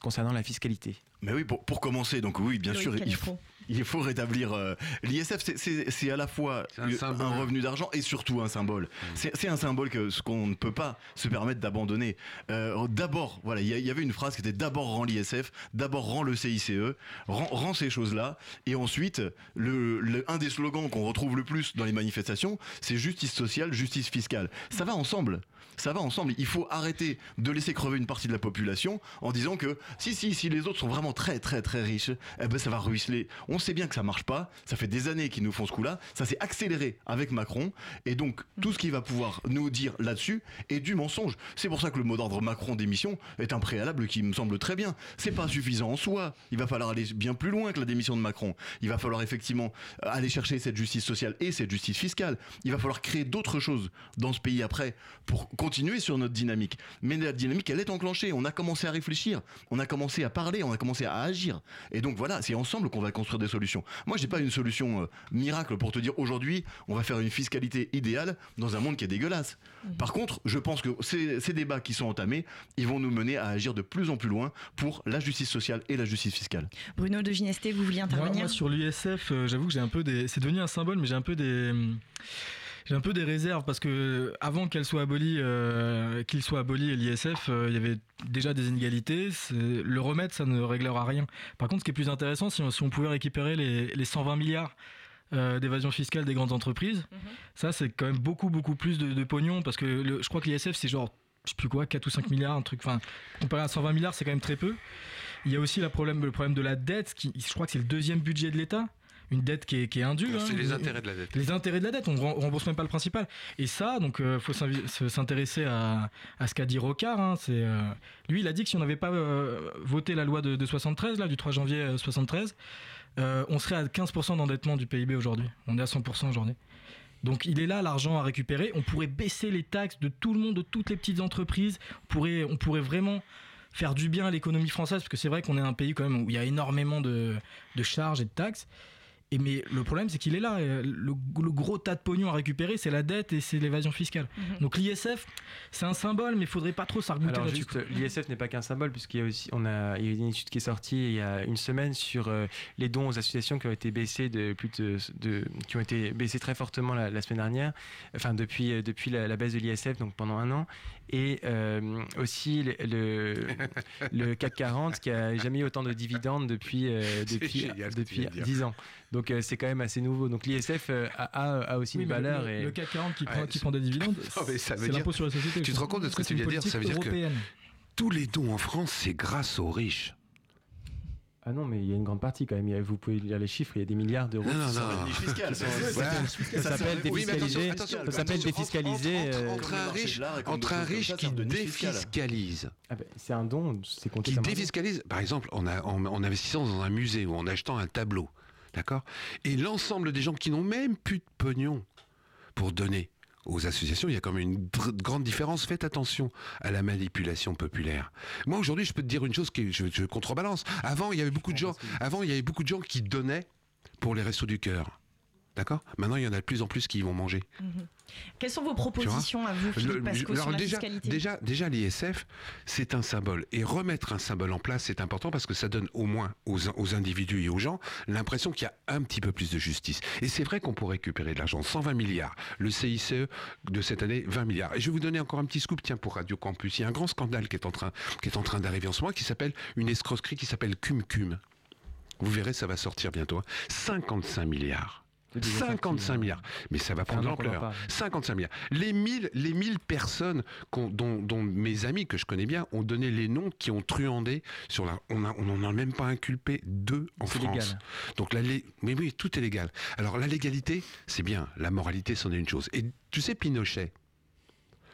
concernant 0.00 0.32
la 0.32 0.42
fiscalité? 0.42 0.96
Mais 1.22 1.32
oui, 1.32 1.44
pour, 1.44 1.64
pour, 1.64 1.80
commencer, 1.80 2.20
donc 2.20 2.40
oui, 2.40 2.58
bien 2.58 2.74
sûr, 2.74 2.96
il 2.96 3.14
faut, 3.14 3.38
il 3.68 3.84
faut 3.84 4.00
rétablir 4.00 4.52
euh, 4.52 4.74
l'ISF. 5.04 5.38
C'est 5.56 6.10
à 6.10 6.16
la 6.16 6.26
fois 6.26 6.66
un, 6.78 7.38
revenu 7.38 7.60
d'argent 7.60 7.88
et 7.92 8.02
surtout 8.02 8.40
un 8.40 8.48
symbole. 8.48 8.84
Mm. 8.84 9.28
C'est 9.34 9.48
un 9.48 9.56
symbole 9.56 9.88
que 9.88 10.10
ce 10.10 10.20
qu'on 10.20 10.48
ne 10.48 10.54
peut 10.54 10.72
pas 10.72 10.98
se 11.14 11.28
permettre 11.28 11.60
d'abandonner. 11.60 12.16
Euh, 12.50 12.88
d'abord, 12.88 13.40
voilà, 13.44 13.60
il 13.60 13.68
y, 13.68 13.90
avait 13.90 14.02
une 14.02 14.12
phrase 14.12 14.34
qui 14.34 14.40
était 14.40 14.52
d'abord 14.52 14.88
rend 14.88 15.04
l'ISF, 15.04 15.52
d'abord 15.74 16.06
rend 16.06 16.24
le 16.24 16.34
CICE, 16.34 16.72
rend, 17.28 17.72
ces 17.72 17.88
choses-là, 17.88 18.36
et 18.66 18.74
ensuite 18.74 19.22
le, 19.54 20.24
un 20.26 20.38
des 20.38 20.50
slogans 20.50 20.90
qu'on 20.90 21.04
retrouve 21.04 21.36
le 21.36 21.44
plus 21.44 21.76
dans 21.76 21.84
les 21.84 21.92
manifestations, 21.92 22.58
c'est 22.80 22.96
justice 22.96 23.32
sociale, 23.32 23.72
justice 23.72 24.08
fiscale. 24.08 24.50
Ça 24.70 24.84
va 24.84 24.94
ensemble. 24.94 25.40
Ça 25.82 25.92
va 25.92 25.98
ensemble. 25.98 26.32
Il 26.38 26.46
faut 26.46 26.68
arrêter 26.70 27.18
de 27.38 27.50
laisser 27.50 27.74
crever 27.74 27.98
une 27.98 28.06
partie 28.06 28.28
de 28.28 28.32
la 28.32 28.38
population 28.38 29.00
en 29.20 29.32
disant 29.32 29.56
que 29.56 29.76
si, 29.98 30.14
si, 30.14 30.32
si 30.32 30.48
les 30.48 30.68
autres 30.68 30.78
sont 30.78 30.86
vraiment 30.86 31.12
très, 31.12 31.40
très, 31.40 31.60
très 31.60 31.82
riches, 31.82 32.12
eh 32.40 32.46
ben 32.46 32.56
ça 32.56 32.70
va 32.70 32.78
ruisseler. 32.78 33.26
On 33.48 33.58
sait 33.58 33.74
bien 33.74 33.88
que 33.88 33.96
ça 33.96 34.04
marche 34.04 34.22
pas. 34.22 34.48
Ça 34.64 34.76
fait 34.76 34.86
des 34.86 35.08
années 35.08 35.28
qu'ils 35.28 35.42
nous 35.42 35.50
font 35.50 35.66
ce 35.66 35.72
coup-là. 35.72 35.98
Ça 36.14 36.24
s'est 36.24 36.36
accéléré 36.38 37.00
avec 37.04 37.32
Macron. 37.32 37.72
Et 38.06 38.14
donc, 38.14 38.42
tout 38.60 38.72
ce 38.72 38.78
qu'il 38.78 38.92
va 38.92 39.00
pouvoir 39.00 39.40
nous 39.48 39.70
dire 39.70 39.92
là-dessus 39.98 40.44
est 40.68 40.78
du 40.78 40.94
mensonge. 40.94 41.36
C'est 41.56 41.68
pour 41.68 41.80
ça 41.80 41.90
que 41.90 41.98
le 41.98 42.04
mot 42.04 42.16
d'ordre 42.16 42.40
Macron 42.40 42.76
démission 42.76 43.18
est 43.40 43.52
un 43.52 43.58
préalable 43.58 44.06
qui 44.06 44.22
me 44.22 44.34
semble 44.34 44.60
très 44.60 44.76
bien. 44.76 44.94
C'est 45.16 45.32
pas 45.32 45.48
suffisant 45.48 45.90
en 45.90 45.96
soi. 45.96 46.32
Il 46.52 46.58
va 46.58 46.68
falloir 46.68 46.90
aller 46.90 47.06
bien 47.12 47.34
plus 47.34 47.50
loin 47.50 47.72
que 47.72 47.80
la 47.80 47.86
démission 47.86 48.16
de 48.16 48.22
Macron. 48.22 48.54
Il 48.82 48.88
va 48.88 48.98
falloir 48.98 49.20
effectivement 49.20 49.72
aller 50.00 50.28
chercher 50.28 50.60
cette 50.60 50.76
justice 50.76 51.04
sociale 51.04 51.34
et 51.40 51.50
cette 51.50 51.72
justice 51.72 51.98
fiscale. 51.98 52.38
Il 52.62 52.70
va 52.70 52.78
falloir 52.78 53.02
créer 53.02 53.24
d'autres 53.24 53.58
choses 53.58 53.90
dans 54.16 54.32
ce 54.32 54.38
pays 54.38 54.62
après 54.62 54.94
pour 55.26 55.48
continuer 55.56 55.71
sur 55.98 56.18
notre 56.18 56.32
dynamique. 56.32 56.78
Mais 57.02 57.16
la 57.16 57.32
dynamique, 57.32 57.70
elle 57.70 57.80
est 57.80 57.90
enclenchée. 57.90 58.32
On 58.32 58.44
a 58.44 58.52
commencé 58.52 58.86
à 58.86 58.90
réfléchir, 58.90 59.40
on 59.70 59.78
a 59.78 59.86
commencé 59.86 60.24
à 60.24 60.30
parler, 60.30 60.62
on 60.62 60.72
a 60.72 60.76
commencé 60.76 61.04
à 61.04 61.20
agir. 61.22 61.60
Et 61.90 62.00
donc 62.00 62.16
voilà, 62.16 62.42
c'est 62.42 62.54
ensemble 62.54 62.90
qu'on 62.90 63.00
va 63.00 63.12
construire 63.12 63.38
des 63.38 63.48
solutions. 63.48 63.84
Moi, 64.06 64.16
j'ai 64.16 64.26
pas 64.26 64.40
une 64.40 64.50
solution 64.50 65.02
euh, 65.02 65.06
miracle 65.30 65.76
pour 65.76 65.92
te 65.92 65.98
dire 65.98 66.18
aujourd'hui, 66.18 66.64
on 66.88 66.94
va 66.94 67.02
faire 67.02 67.20
une 67.20 67.30
fiscalité 67.30 67.88
idéale 67.92 68.36
dans 68.58 68.76
un 68.76 68.80
monde 68.80 68.96
qui 68.96 69.04
est 69.04 69.08
dégueulasse. 69.08 69.58
Mhm. 69.84 69.96
Par 69.96 70.12
contre, 70.12 70.40
je 70.44 70.58
pense 70.58 70.82
que 70.82 70.90
ces, 71.00 71.40
ces 71.40 71.52
débats 71.52 71.80
qui 71.80 71.94
sont 71.94 72.06
entamés, 72.06 72.44
ils 72.76 72.86
vont 72.86 73.00
nous 73.00 73.10
mener 73.10 73.36
à 73.36 73.46
agir 73.48 73.74
de 73.74 73.82
plus 73.82 74.10
en 74.10 74.16
plus 74.16 74.28
loin 74.28 74.52
pour 74.76 75.02
la 75.06 75.20
justice 75.20 75.48
sociale 75.48 75.82
et 75.88 75.96
la 75.96 76.04
justice 76.04 76.34
fiscale. 76.34 76.68
Bruno 76.96 77.22
de 77.22 77.32
Ginesté, 77.32 77.72
vous 77.72 77.84
vouliez 77.84 78.00
intervenir 78.00 78.44
moi, 78.44 78.48
sur 78.48 78.68
l'USF, 78.68 79.30
euh, 79.32 79.46
j'avoue 79.46 79.66
que 79.66 79.72
j'ai 79.72 79.80
un 79.80 79.88
peu 79.88 80.04
des. 80.04 80.28
C'est 80.28 80.40
devenu 80.40 80.60
un 80.60 80.66
symbole, 80.66 80.98
mais 80.98 81.06
j'ai 81.06 81.14
un 81.14 81.22
peu 81.22 81.36
des 81.36 81.72
j'ai 82.84 82.94
un 82.94 83.00
peu 83.00 83.12
des 83.12 83.24
réserves 83.24 83.64
parce 83.64 83.80
que 83.80 84.32
avant 84.40 84.68
qu'elle 84.68 84.84
soit 84.84 85.02
abolie, 85.02 85.36
euh, 85.38 86.22
qu'il 86.24 86.42
soit 86.42 86.60
aboli 86.60 86.96
l'ISF, 86.96 87.48
euh, 87.48 87.66
il 87.68 87.74
y 87.74 87.76
avait 87.76 87.98
déjà 88.28 88.54
des 88.54 88.68
inégalités. 88.68 89.28
Le 89.50 90.00
remettre, 90.00 90.34
ça 90.34 90.44
ne 90.44 90.60
réglera 90.60 91.04
rien. 91.04 91.26
Par 91.58 91.68
contre, 91.68 91.80
ce 91.80 91.84
qui 91.84 91.90
est 91.90 91.94
plus 91.94 92.08
intéressant, 92.08 92.50
si 92.50 92.62
on, 92.82 92.90
pouvait 92.90 93.08
récupérer 93.08 93.56
les, 93.56 94.04
120 94.04 94.36
milliards 94.36 94.76
euh, 95.32 95.58
d'évasion 95.60 95.90
fiscale 95.90 96.24
des 96.24 96.34
grandes 96.34 96.52
entreprises, 96.52 97.06
mhm. 97.10 97.18
ça 97.54 97.72
c'est 97.72 97.88
quand 97.88 98.06
même 98.06 98.18
beaucoup 98.18 98.50
beaucoup 98.50 98.74
plus 98.74 98.98
de, 98.98 99.24
pognon 99.24 99.62
parce 99.62 99.76
que 99.76 100.20
je 100.20 100.28
crois 100.28 100.40
que 100.40 100.50
l'ISF 100.50 100.72
c'est 100.72 100.88
genre 100.88 101.14
je 101.44 101.50
sais 101.50 101.56
plus 101.56 101.70
quoi 101.70 101.86
4 101.86 102.06
ou 102.06 102.10
5 102.10 102.30
milliards 102.30 102.54
un 102.54 102.62
truc 102.62 102.80
enfin 102.84 103.00
comparé 103.40 103.62
à 103.62 103.68
120 103.68 103.92
milliards 103.94 104.12
c'est 104.14 104.26
quand 104.26 104.30
même 104.30 104.40
très 104.40 104.56
peu 104.56 104.74
il 105.46 105.52
y 105.52 105.56
a 105.56 105.60
aussi 105.60 105.80
le 105.80 105.88
problème 105.88 106.22
le 106.22 106.32
problème 106.32 106.52
de 106.52 106.60
la 106.60 106.76
dette 106.76 107.14
qui 107.14 107.32
je 107.34 107.52
crois 107.54 107.64
que 107.64 107.72
c'est 107.72 107.78
le 107.78 107.84
deuxième 107.84 108.20
budget 108.20 108.50
de 108.50 108.58
l'État 108.58 108.88
une 109.32 109.40
dette 109.40 109.66
qui 109.66 109.82
est, 109.82 109.88
qui 109.88 110.00
est 110.00 110.04
indue. 110.04 110.28
C'est 110.38 110.52
hein. 110.52 110.56
les 110.56 110.72
intérêts 110.72 111.00
de 111.00 111.06
la 111.06 111.14
dette. 111.14 111.34
Les 111.34 111.50
intérêts 111.50 111.80
de 111.80 111.84
la 111.84 111.90
dette, 111.90 112.08
on 112.08 112.12
ne 112.12 112.20
rembourse 112.20 112.66
même 112.66 112.76
pas 112.76 112.82
le 112.82 112.88
principal. 112.88 113.26
Et 113.58 113.66
ça, 113.66 113.98
donc, 113.98 114.16
il 114.18 114.24
euh, 114.24 114.38
faut 114.38 114.52
s'intéresser 114.52 115.64
à, 115.64 116.10
à, 116.38 116.46
ce 116.46 116.54
qu'a 116.54 116.66
dit 116.66 116.78
Rocard. 116.78 117.20
Hein. 117.20 117.34
c'est, 117.38 117.52
euh, 117.52 117.80
lui, 118.28 118.40
il 118.40 118.48
a 118.48 118.52
dit 118.52 118.62
que 118.62 118.68
si 118.68 118.76
on 118.76 118.80
n'avait 118.80 118.96
pas 118.96 119.10
euh, 119.10 119.70
voté 119.80 120.14
la 120.14 120.24
loi 120.24 120.42
de, 120.42 120.56
de, 120.56 120.66
73, 120.66 121.18
là, 121.18 121.26
du 121.26 121.36
3 121.36 121.52
janvier 121.52 121.96
73, 121.96 122.54
on 123.18 123.58
serait 123.58 123.76
à 123.76 123.84
15% 123.84 124.36
d'endettement 124.36 124.76
du 124.76 124.86
PIB 124.86 125.16
aujourd'hui. 125.16 125.48
On 125.66 125.78
est 125.78 125.82
à 125.82 125.86
100% 125.86 126.28
aujourd'hui. 126.28 126.54
Donc 127.22 127.44
il 127.44 127.60
est 127.60 127.68
là 127.68 127.82
l'argent 127.82 128.18
à 128.18 128.22
récupérer. 128.22 128.72
On 128.74 128.82
pourrait 128.82 129.06
baisser 129.06 129.50
les 129.50 129.62
taxes 129.62 129.98
de 130.00 130.08
tout 130.08 130.34
le 130.34 130.40
monde, 130.40 130.56
de 130.56 130.62
toutes 130.62 130.90
les 130.90 130.96
petites 130.96 131.20
entreprises. 131.20 131.78
On 132.04 132.06
pourrait, 132.06 132.44
on 132.44 132.56
pourrait 132.56 132.80
vraiment 132.80 133.22
faire 133.72 133.94
du 133.94 134.08
bien 134.08 134.26
à 134.26 134.30
l'économie 134.30 134.68
française, 134.68 134.98
parce 134.98 135.08
que 135.08 135.16
c'est 135.16 135.28
vrai 135.28 135.40
qu'on 135.40 135.56
est 135.56 135.62
un 135.62 135.72
pays 135.72 135.94
quand 135.94 136.02
même 136.08 136.24
où 136.24 136.30
il 136.30 136.34
y 136.34 136.38
a 136.38 136.44
énormément 136.44 137.00
de, 137.00 137.36
de 137.76 137.82
charges 137.82 138.20
et 138.20 138.24
de 138.24 138.30
taxes 138.30 138.66
mais 139.38 139.64
le 139.72 139.84
problème, 139.84 140.08
c'est 140.08 140.18
qu'il 140.18 140.34
est 140.34 140.40
là. 140.40 140.56
Euh, 140.58 140.82
le, 140.84 141.14
gros 141.50 141.78
tas 141.78 141.94
de 141.94 142.00
pognon 142.00 142.28
à 142.28 142.32
récérer, 142.32 142.76
c'est 142.76 142.90
la 142.90 143.02
dette 143.02 143.32
et 143.32 143.40
c'est 143.40 143.58
l'évasion 143.58 143.92
fiscale. 143.92 144.28
Mhm. 144.36 144.58
Donc 144.60 144.76
l'ISF, 144.76 145.26
c'est 145.70 145.86
un 145.86 145.94
symbole, 145.94 146.34
mais 146.34 146.42
il 146.42 146.46
faudrait 146.46 146.72
pas 146.72 146.86
trop 146.86 147.00
s'argumenter 147.00 147.40
là-dessus. 147.40 147.66
L'ISF 147.90 148.28
n'est 148.28 148.36
pas 148.36 148.48
qu'un 148.48 148.62
symbole, 148.62 148.92
puisqu'il 148.92 149.20
y 149.20 149.22
a 149.22 149.26
aussi, 149.26 149.48
on 149.52 149.64
a, 149.64 149.98
il 149.98 150.06
y 150.06 150.08
a 150.08 150.12
une 150.12 150.28
étude 150.28 150.48
qui 150.50 150.58
est 150.58 150.62
sortie 150.62 150.92
il 150.96 151.14
y 151.14 151.20
a 151.20 151.44
une 151.44 151.56
semaine 151.56 151.94
sur 151.94 152.28
euh, 152.28 152.46
les 152.78 152.88
dons 152.88 153.08
aux 153.08 153.18
associations 153.18 153.58
qui 153.58 153.66
ont 153.66 153.72
été 153.72 153.90
baissés 153.90 154.28
de 154.28 154.52
plus 154.52 154.70
de, 154.78 155.44
qui 155.66 155.76
ont 155.76 155.80
été 155.80 156.12
baissés 156.12 156.38
très 156.38 156.54
fortement 156.54 156.94
la, 156.94 157.22
semaine 157.22 157.38
dernière, 157.38 157.72
enfin 158.14 158.34
depuis 158.34 158.72
euh, 158.72 158.82
depuis 158.82 159.10
la, 159.10 159.36
baisse 159.36 159.54
de 159.54 159.58
l'ISF, 159.58 159.98
donc 159.98 160.14
pendant 160.14 160.38
un 160.38 160.50
an, 160.50 160.66
et 161.10 161.40
aussi 162.18 162.62
le, 162.62 163.46
le, 164.12 164.34
CAC 164.34 164.54
40 164.54 165.00
qui 165.00 165.10
a 165.10 165.36
jamais 165.36 165.60
eu 165.60 165.64
autant 165.64 165.82
de 165.82 165.92
dividendes 165.92 166.46
depuis 166.46 166.84
depuis 166.84 167.70
depuis 167.94 168.26
10 168.26 168.62
ans. 168.62 168.74
Donc 169.12 169.30
euh, 169.30 169.42
c'est 169.42 169.58
quand 169.58 169.66
même 169.66 169.82
assez 169.82 170.00
nouveau. 170.00 170.28
Donc 170.28 170.46
l'ISF 170.46 170.86
euh, 170.88 171.08
a, 171.16 171.78
aussi 171.78 171.98
une 171.98 172.08
valeur. 172.08 172.42
Le, 172.42 172.50
et... 172.50 172.62
le 172.62 172.70
CAC 172.70 172.90
40 172.90 173.14
qui, 173.14 173.24
prend, 173.24 173.46
qui 173.46 173.58
prend 173.58 173.70
des 173.70 173.80
dividendes, 173.80 174.16
c'est 174.56 174.88
l'impôt 174.88 175.12
sur 175.12 175.26
la 175.26 175.30
société. 175.30 175.60
Tu 175.60 175.72
te 175.72 175.78
rends 175.78 175.86
compte 175.86 176.02
de 176.02 176.08
ce 176.08 176.16
que 176.16 176.22
tu 176.22 176.34
viens 176.34 176.46
de 176.46 176.50
dire 176.50 176.62
Ça 176.62 176.78
veut 176.78 176.84
dire 176.84 176.98
que 176.98 177.28
tous 177.94 178.10
les 178.10 178.26
dons 178.26 178.52
en 178.52 178.58
France, 178.58 178.90
c'est 178.90 179.14
grâce 179.14 179.58
aux 179.58 179.70
riches. 179.70 180.14
Ah 181.44 181.52
non, 181.52 181.64
mais 181.64 181.78
il 181.78 181.86
y 181.86 181.92
a 181.92 181.96
une 181.96 182.04
grande 182.04 182.20
partie 182.20 182.46
quand 182.46 182.54
même. 182.54 182.80
Vous 182.82 182.96
pouvez 182.96 183.18
lire 183.18 183.36
les 183.36 183.48
chiffres, 183.48 183.76
il 183.76 183.80
y 183.80 183.82
a 183.82 183.84
des 183.84 183.96
milliards 183.96 184.28
d'euros. 184.28 184.46
Non, 184.48 184.54
non, 184.54 184.66
non. 184.66 185.06
Ça 186.62 186.76
s'appelle 186.76 187.00
défiscaliser. 187.02 187.72
Ça 187.76 188.12
s'appelle 188.12 188.40
défiscaliser. 188.40 189.30
Entre 189.48 189.74
un 189.74 189.90
riche, 189.90 190.20
entre 190.46 190.72
un 190.72 190.84
riche 190.84 191.16
qui 191.16 191.30
défiscalise. 191.32 192.70
Ah 192.88 192.94
ben, 192.94 193.06
c'est 193.16 193.32
un 193.32 193.44
don, 193.44 193.80
c'est 193.84 194.08
Qui 194.22 194.36
défiscalise, 194.38 195.02
par 195.08 195.18
exemple, 195.18 195.48
en, 195.50 195.66
en 195.66 196.22
investissant 196.22 196.64
dans 196.64 196.82
un 196.82 196.90
musée 196.90 197.26
ou 197.26 197.34
en 197.34 197.46
achetant 197.48 197.76
un 197.76 197.88
tableau. 197.88 198.28
D'accord? 198.72 199.02
Et 199.44 199.56
l'ensemble 199.56 200.12
des 200.12 200.22
gens 200.22 200.34
qui 200.34 200.50
n'ont 200.50 200.62
même 200.62 200.96
plus 200.96 201.18
de 201.18 201.24
pognon 201.38 201.84
pour 202.54 202.70
donner 202.72 203.10
aux 203.44 203.66
associations, 203.66 204.08
il 204.08 204.14
y 204.14 204.16
a 204.16 204.20
quand 204.20 204.32
même 204.32 204.42
une 204.42 204.68
grande 205.02 205.24
différence. 205.24 205.66
Faites 205.66 205.84
attention 205.84 206.30
à 206.60 206.70
la 206.70 206.82
manipulation 206.82 207.54
populaire. 207.54 208.12
Moi 208.46 208.58
aujourd'hui, 208.58 208.84
je 208.84 208.92
peux 208.92 209.02
te 209.02 209.08
dire 209.08 209.24
une 209.24 209.34
chose 209.34 209.50
qui 209.50 209.72
je, 209.72 209.86
je 209.90 210.04
contrebalance. 210.04 210.64
Avant, 210.82 211.12
il 211.12 211.18
y 211.18 211.22
avait 211.22 211.30
beaucoup 211.30 211.52
de 211.52 211.58
gens. 211.58 211.74
Avant, 212.00 212.22
il 212.22 212.28
y 212.28 212.32
avait 212.32 212.42
beaucoup 212.42 212.62
de 212.62 212.68
gens 212.68 212.80
qui 212.80 213.02
donnaient 213.02 213.46
pour 214.00 214.14
les 214.14 214.22
restos 214.22 214.46
du 214.46 214.58
cœur. 214.58 215.01
D'accord? 215.56 215.80
Maintenant, 215.98 216.16
il 216.16 216.22
y 216.22 216.26
en 216.26 216.32
a 216.32 216.36
de 216.36 216.40
plus 216.40 216.62
en 216.62 216.66
plus 216.66 216.86
qui 216.86 217.02
vont 217.02 217.12
manger. 217.12 217.42
Mhm. 217.60 217.86
Quelles 218.38 218.50
sont 218.50 218.62
vos 218.62 218.74
propositions 218.74 219.46
à 219.46 219.52
vous, 219.52 219.72
Philippe 219.72 220.04
Pasco, 220.04 220.34
sur 220.34 220.50
la 220.50 220.56
déjà, 220.56 220.76
fiscalité? 220.76 221.08
déjà, 221.08 221.38
déjà 221.42 221.68
l'ISF, 221.68 222.26
c'est 222.66 222.94
un 222.94 223.02
symbole. 223.02 223.46
Et 223.52 223.64
remettre 223.64 224.12
un 224.12 224.18
symbole 224.18 224.52
en 224.52 224.58
place, 224.58 224.84
c'est 224.84 225.00
important 225.00 225.30
parce 225.30 225.46
que 225.46 225.54
ça 225.54 225.68
donne 225.68 225.88
au 225.94 226.04
moins 226.04 226.34
aux, 226.46 226.68
aux 226.76 226.94
individus 226.94 227.44
et 227.44 227.48
aux 227.48 227.58
gens 227.58 227.80
l'impression 228.08 228.50
qu'il 228.50 228.64
y 228.64 228.66
a 228.66 228.74
un 228.88 229.02
petit 229.02 229.20
peu 229.20 229.32
plus 229.32 229.50
de 229.50 229.58
justice. 229.58 230.00
Et 230.20 230.28
c'est 230.28 230.44
vrai 230.44 230.60
qu'on 230.60 230.74
pourrait 230.74 230.94
récupérer 230.94 231.34
de 231.34 231.38
l'argent. 231.38 231.62
120 231.62 231.94
milliards. 231.94 232.34
Le 232.58 232.70
CICE 232.70 233.14
de 233.70 233.80
cette 233.80 234.02
année, 234.02 234.24
20 234.26 234.44
milliards. 234.44 234.74
Et 234.74 234.80
je 234.80 234.86
vais 234.86 234.92
vous 234.92 235.00
donner 235.00 235.20
encore 235.20 235.38
un 235.38 235.44
petit 235.44 235.60
scoop, 235.60 235.82
tiens, 235.82 235.96
pour 235.96 236.16
Radio 236.16 236.36
Campus. 236.36 236.78
Il 236.78 236.82
y 236.82 236.84
a 236.84 236.88
un 236.88 236.92
grand 236.92 237.06
scandale 237.06 237.48
qui 237.48 237.56
est 237.56 237.66
en 237.66 237.70
train, 237.70 237.92
qui 238.22 238.28
est 238.28 238.36
en 238.36 238.42
train 238.42 238.60
d'arriver 238.60 238.88
en 238.88 238.92
ce 238.92 239.02
moment, 239.02 239.12
qui 239.12 239.24
s'appelle 239.24 239.52
une 239.76 239.88
escroquerie 239.88 240.36
qui 240.36 240.46
s'appelle 240.46 240.76
Cum 240.76 241.02
Cum. 241.02 241.38
Vous 242.20 242.30
verrez, 242.30 242.52
ça 242.52 242.66
va 242.66 242.76
sortir 242.76 243.10
bientôt. 243.10 243.42
55 243.68 244.42
hein. 244.42 244.44
milliards. 244.46 245.01
55 245.40 246.16
milliards. 246.18 246.42
Mais 246.70 246.78
ça 246.78 246.94
va 246.94 247.04
prendre 247.04 247.28
l'ampleur. 247.28 247.72
55 247.88 248.34
milliards. 248.34 248.50
Les 248.70 248.92
1000, 248.92 249.30
les 249.34 249.52
1000 249.52 249.78
personnes 249.78 250.42
dont, 250.72 251.42
mes 251.42 251.84
amis 251.84 252.06
que 252.06 252.16
je 252.16 252.24
connais 252.24 252.46
bien 252.46 252.66
ont 252.72 252.82
donné 252.82 253.10
les 253.10 253.28
noms 253.28 253.50
qui 253.58 253.70
ont 253.70 253.82
truandé 253.82 254.42
sur 254.68 254.84
la. 254.84 254.98
On 255.10 255.18
n'en 255.18 255.68
a 255.68 255.72
même 255.72 255.92
pas 255.92 256.06
inculpé 256.06 256.60
deux 256.64 257.06
en 257.20 257.26
France. 257.26 257.42
Légal. 257.42 257.78
Donc 258.16 258.32
la, 258.32 258.40
mais 258.82 258.94
oui, 258.94 259.12
tout 259.12 259.38
est 259.38 259.42
légal. 259.42 259.70
Alors 259.98 260.18
la 260.18 260.26
légalité, 260.26 260.82
c'est 261.06 261.22
bien. 261.22 261.48
La 261.56 261.70
moralité, 261.70 262.14
c'en 262.14 262.32
est 262.32 262.38
une 262.38 262.48
chose. 262.48 262.68
Et 262.72 262.84
tu 263.10 263.20
sais, 263.20 263.34
Pinochet, 263.34 263.92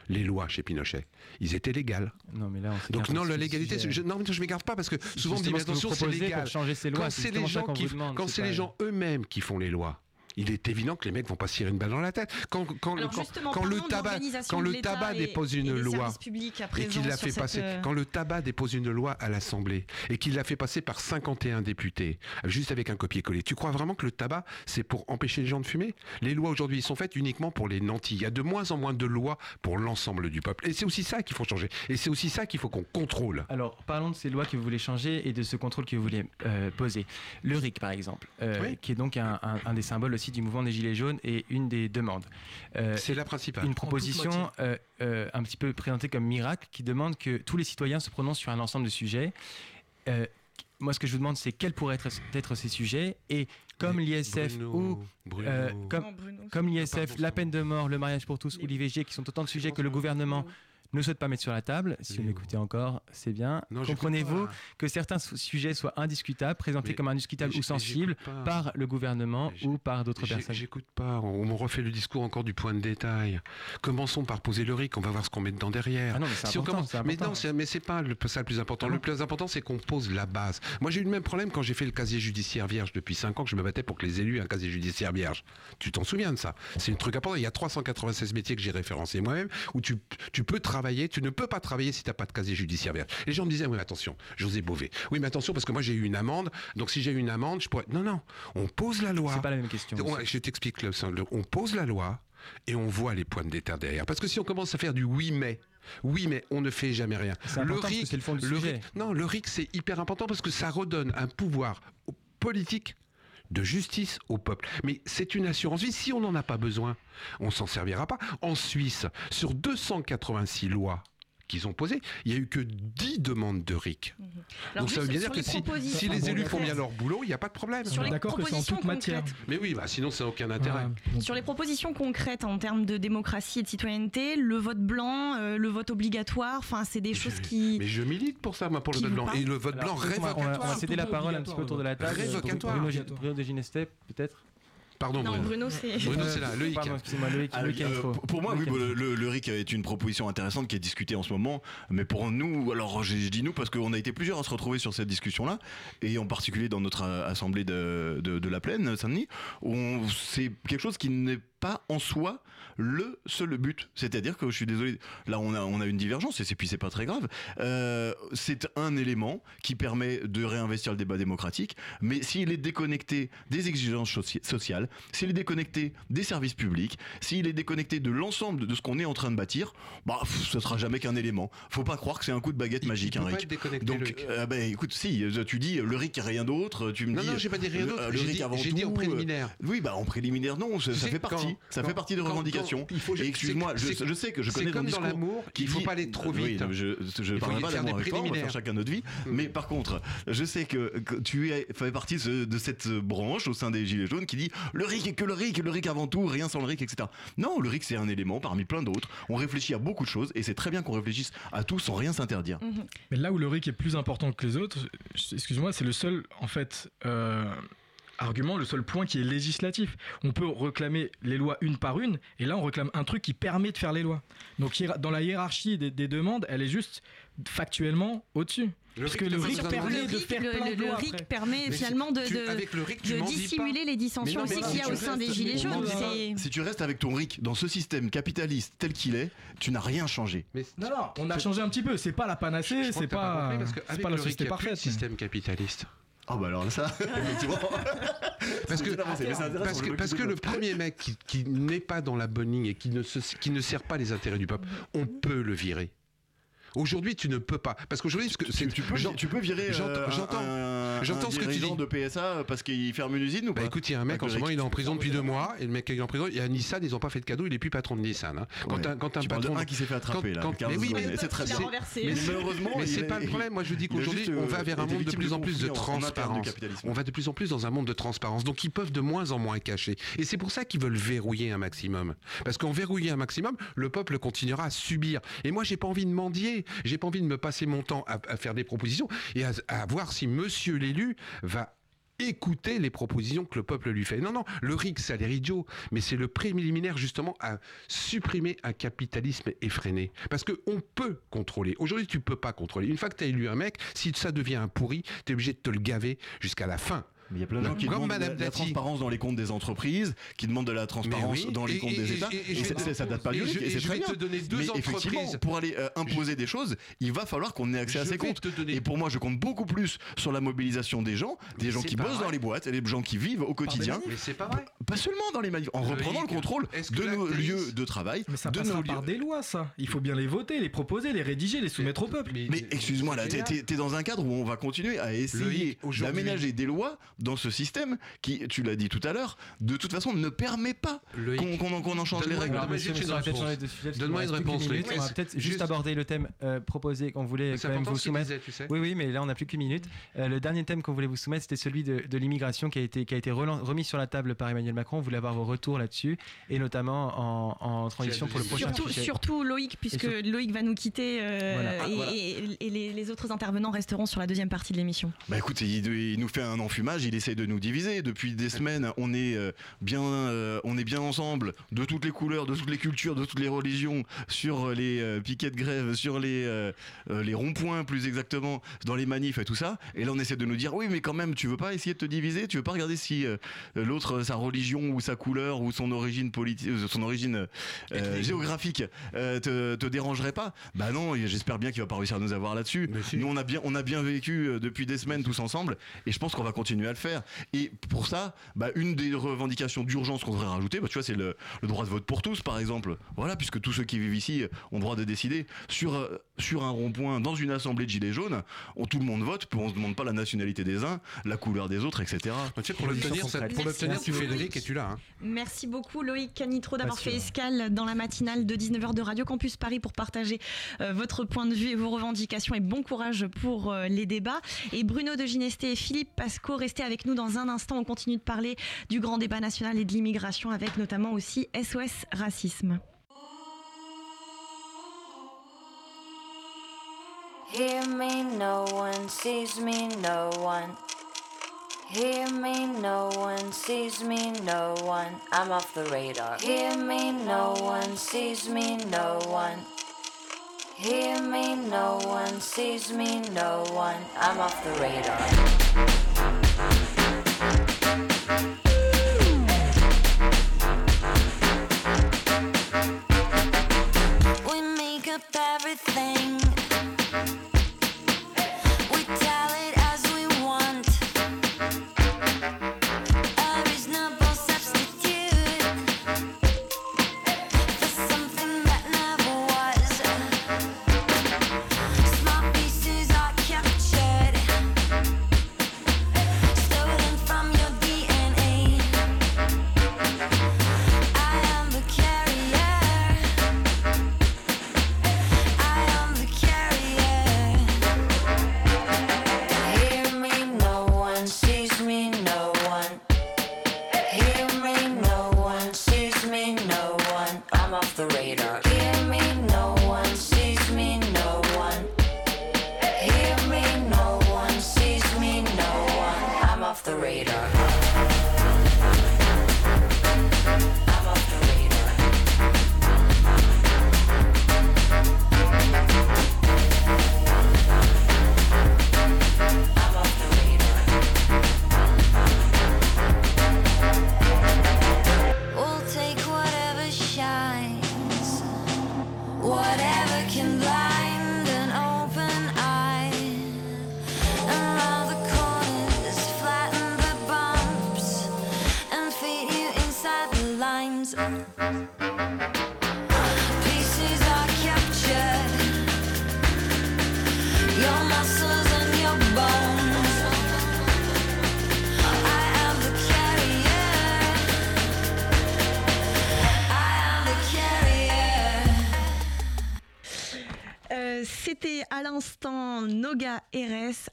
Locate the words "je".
3.79-4.01, 4.27-4.39, 51.07-51.13, 83.49-83.55, 97.61-97.69, 100.23-100.37, 137.87-138.03, 153.01-153.15, 164.49-164.55, 193.75-194.13, 194.43-194.51, 196.71-196.95, 197.21-197.35, 200.27-200.43, 273.63-273.75, 319.09-319.17, 396.11-396.19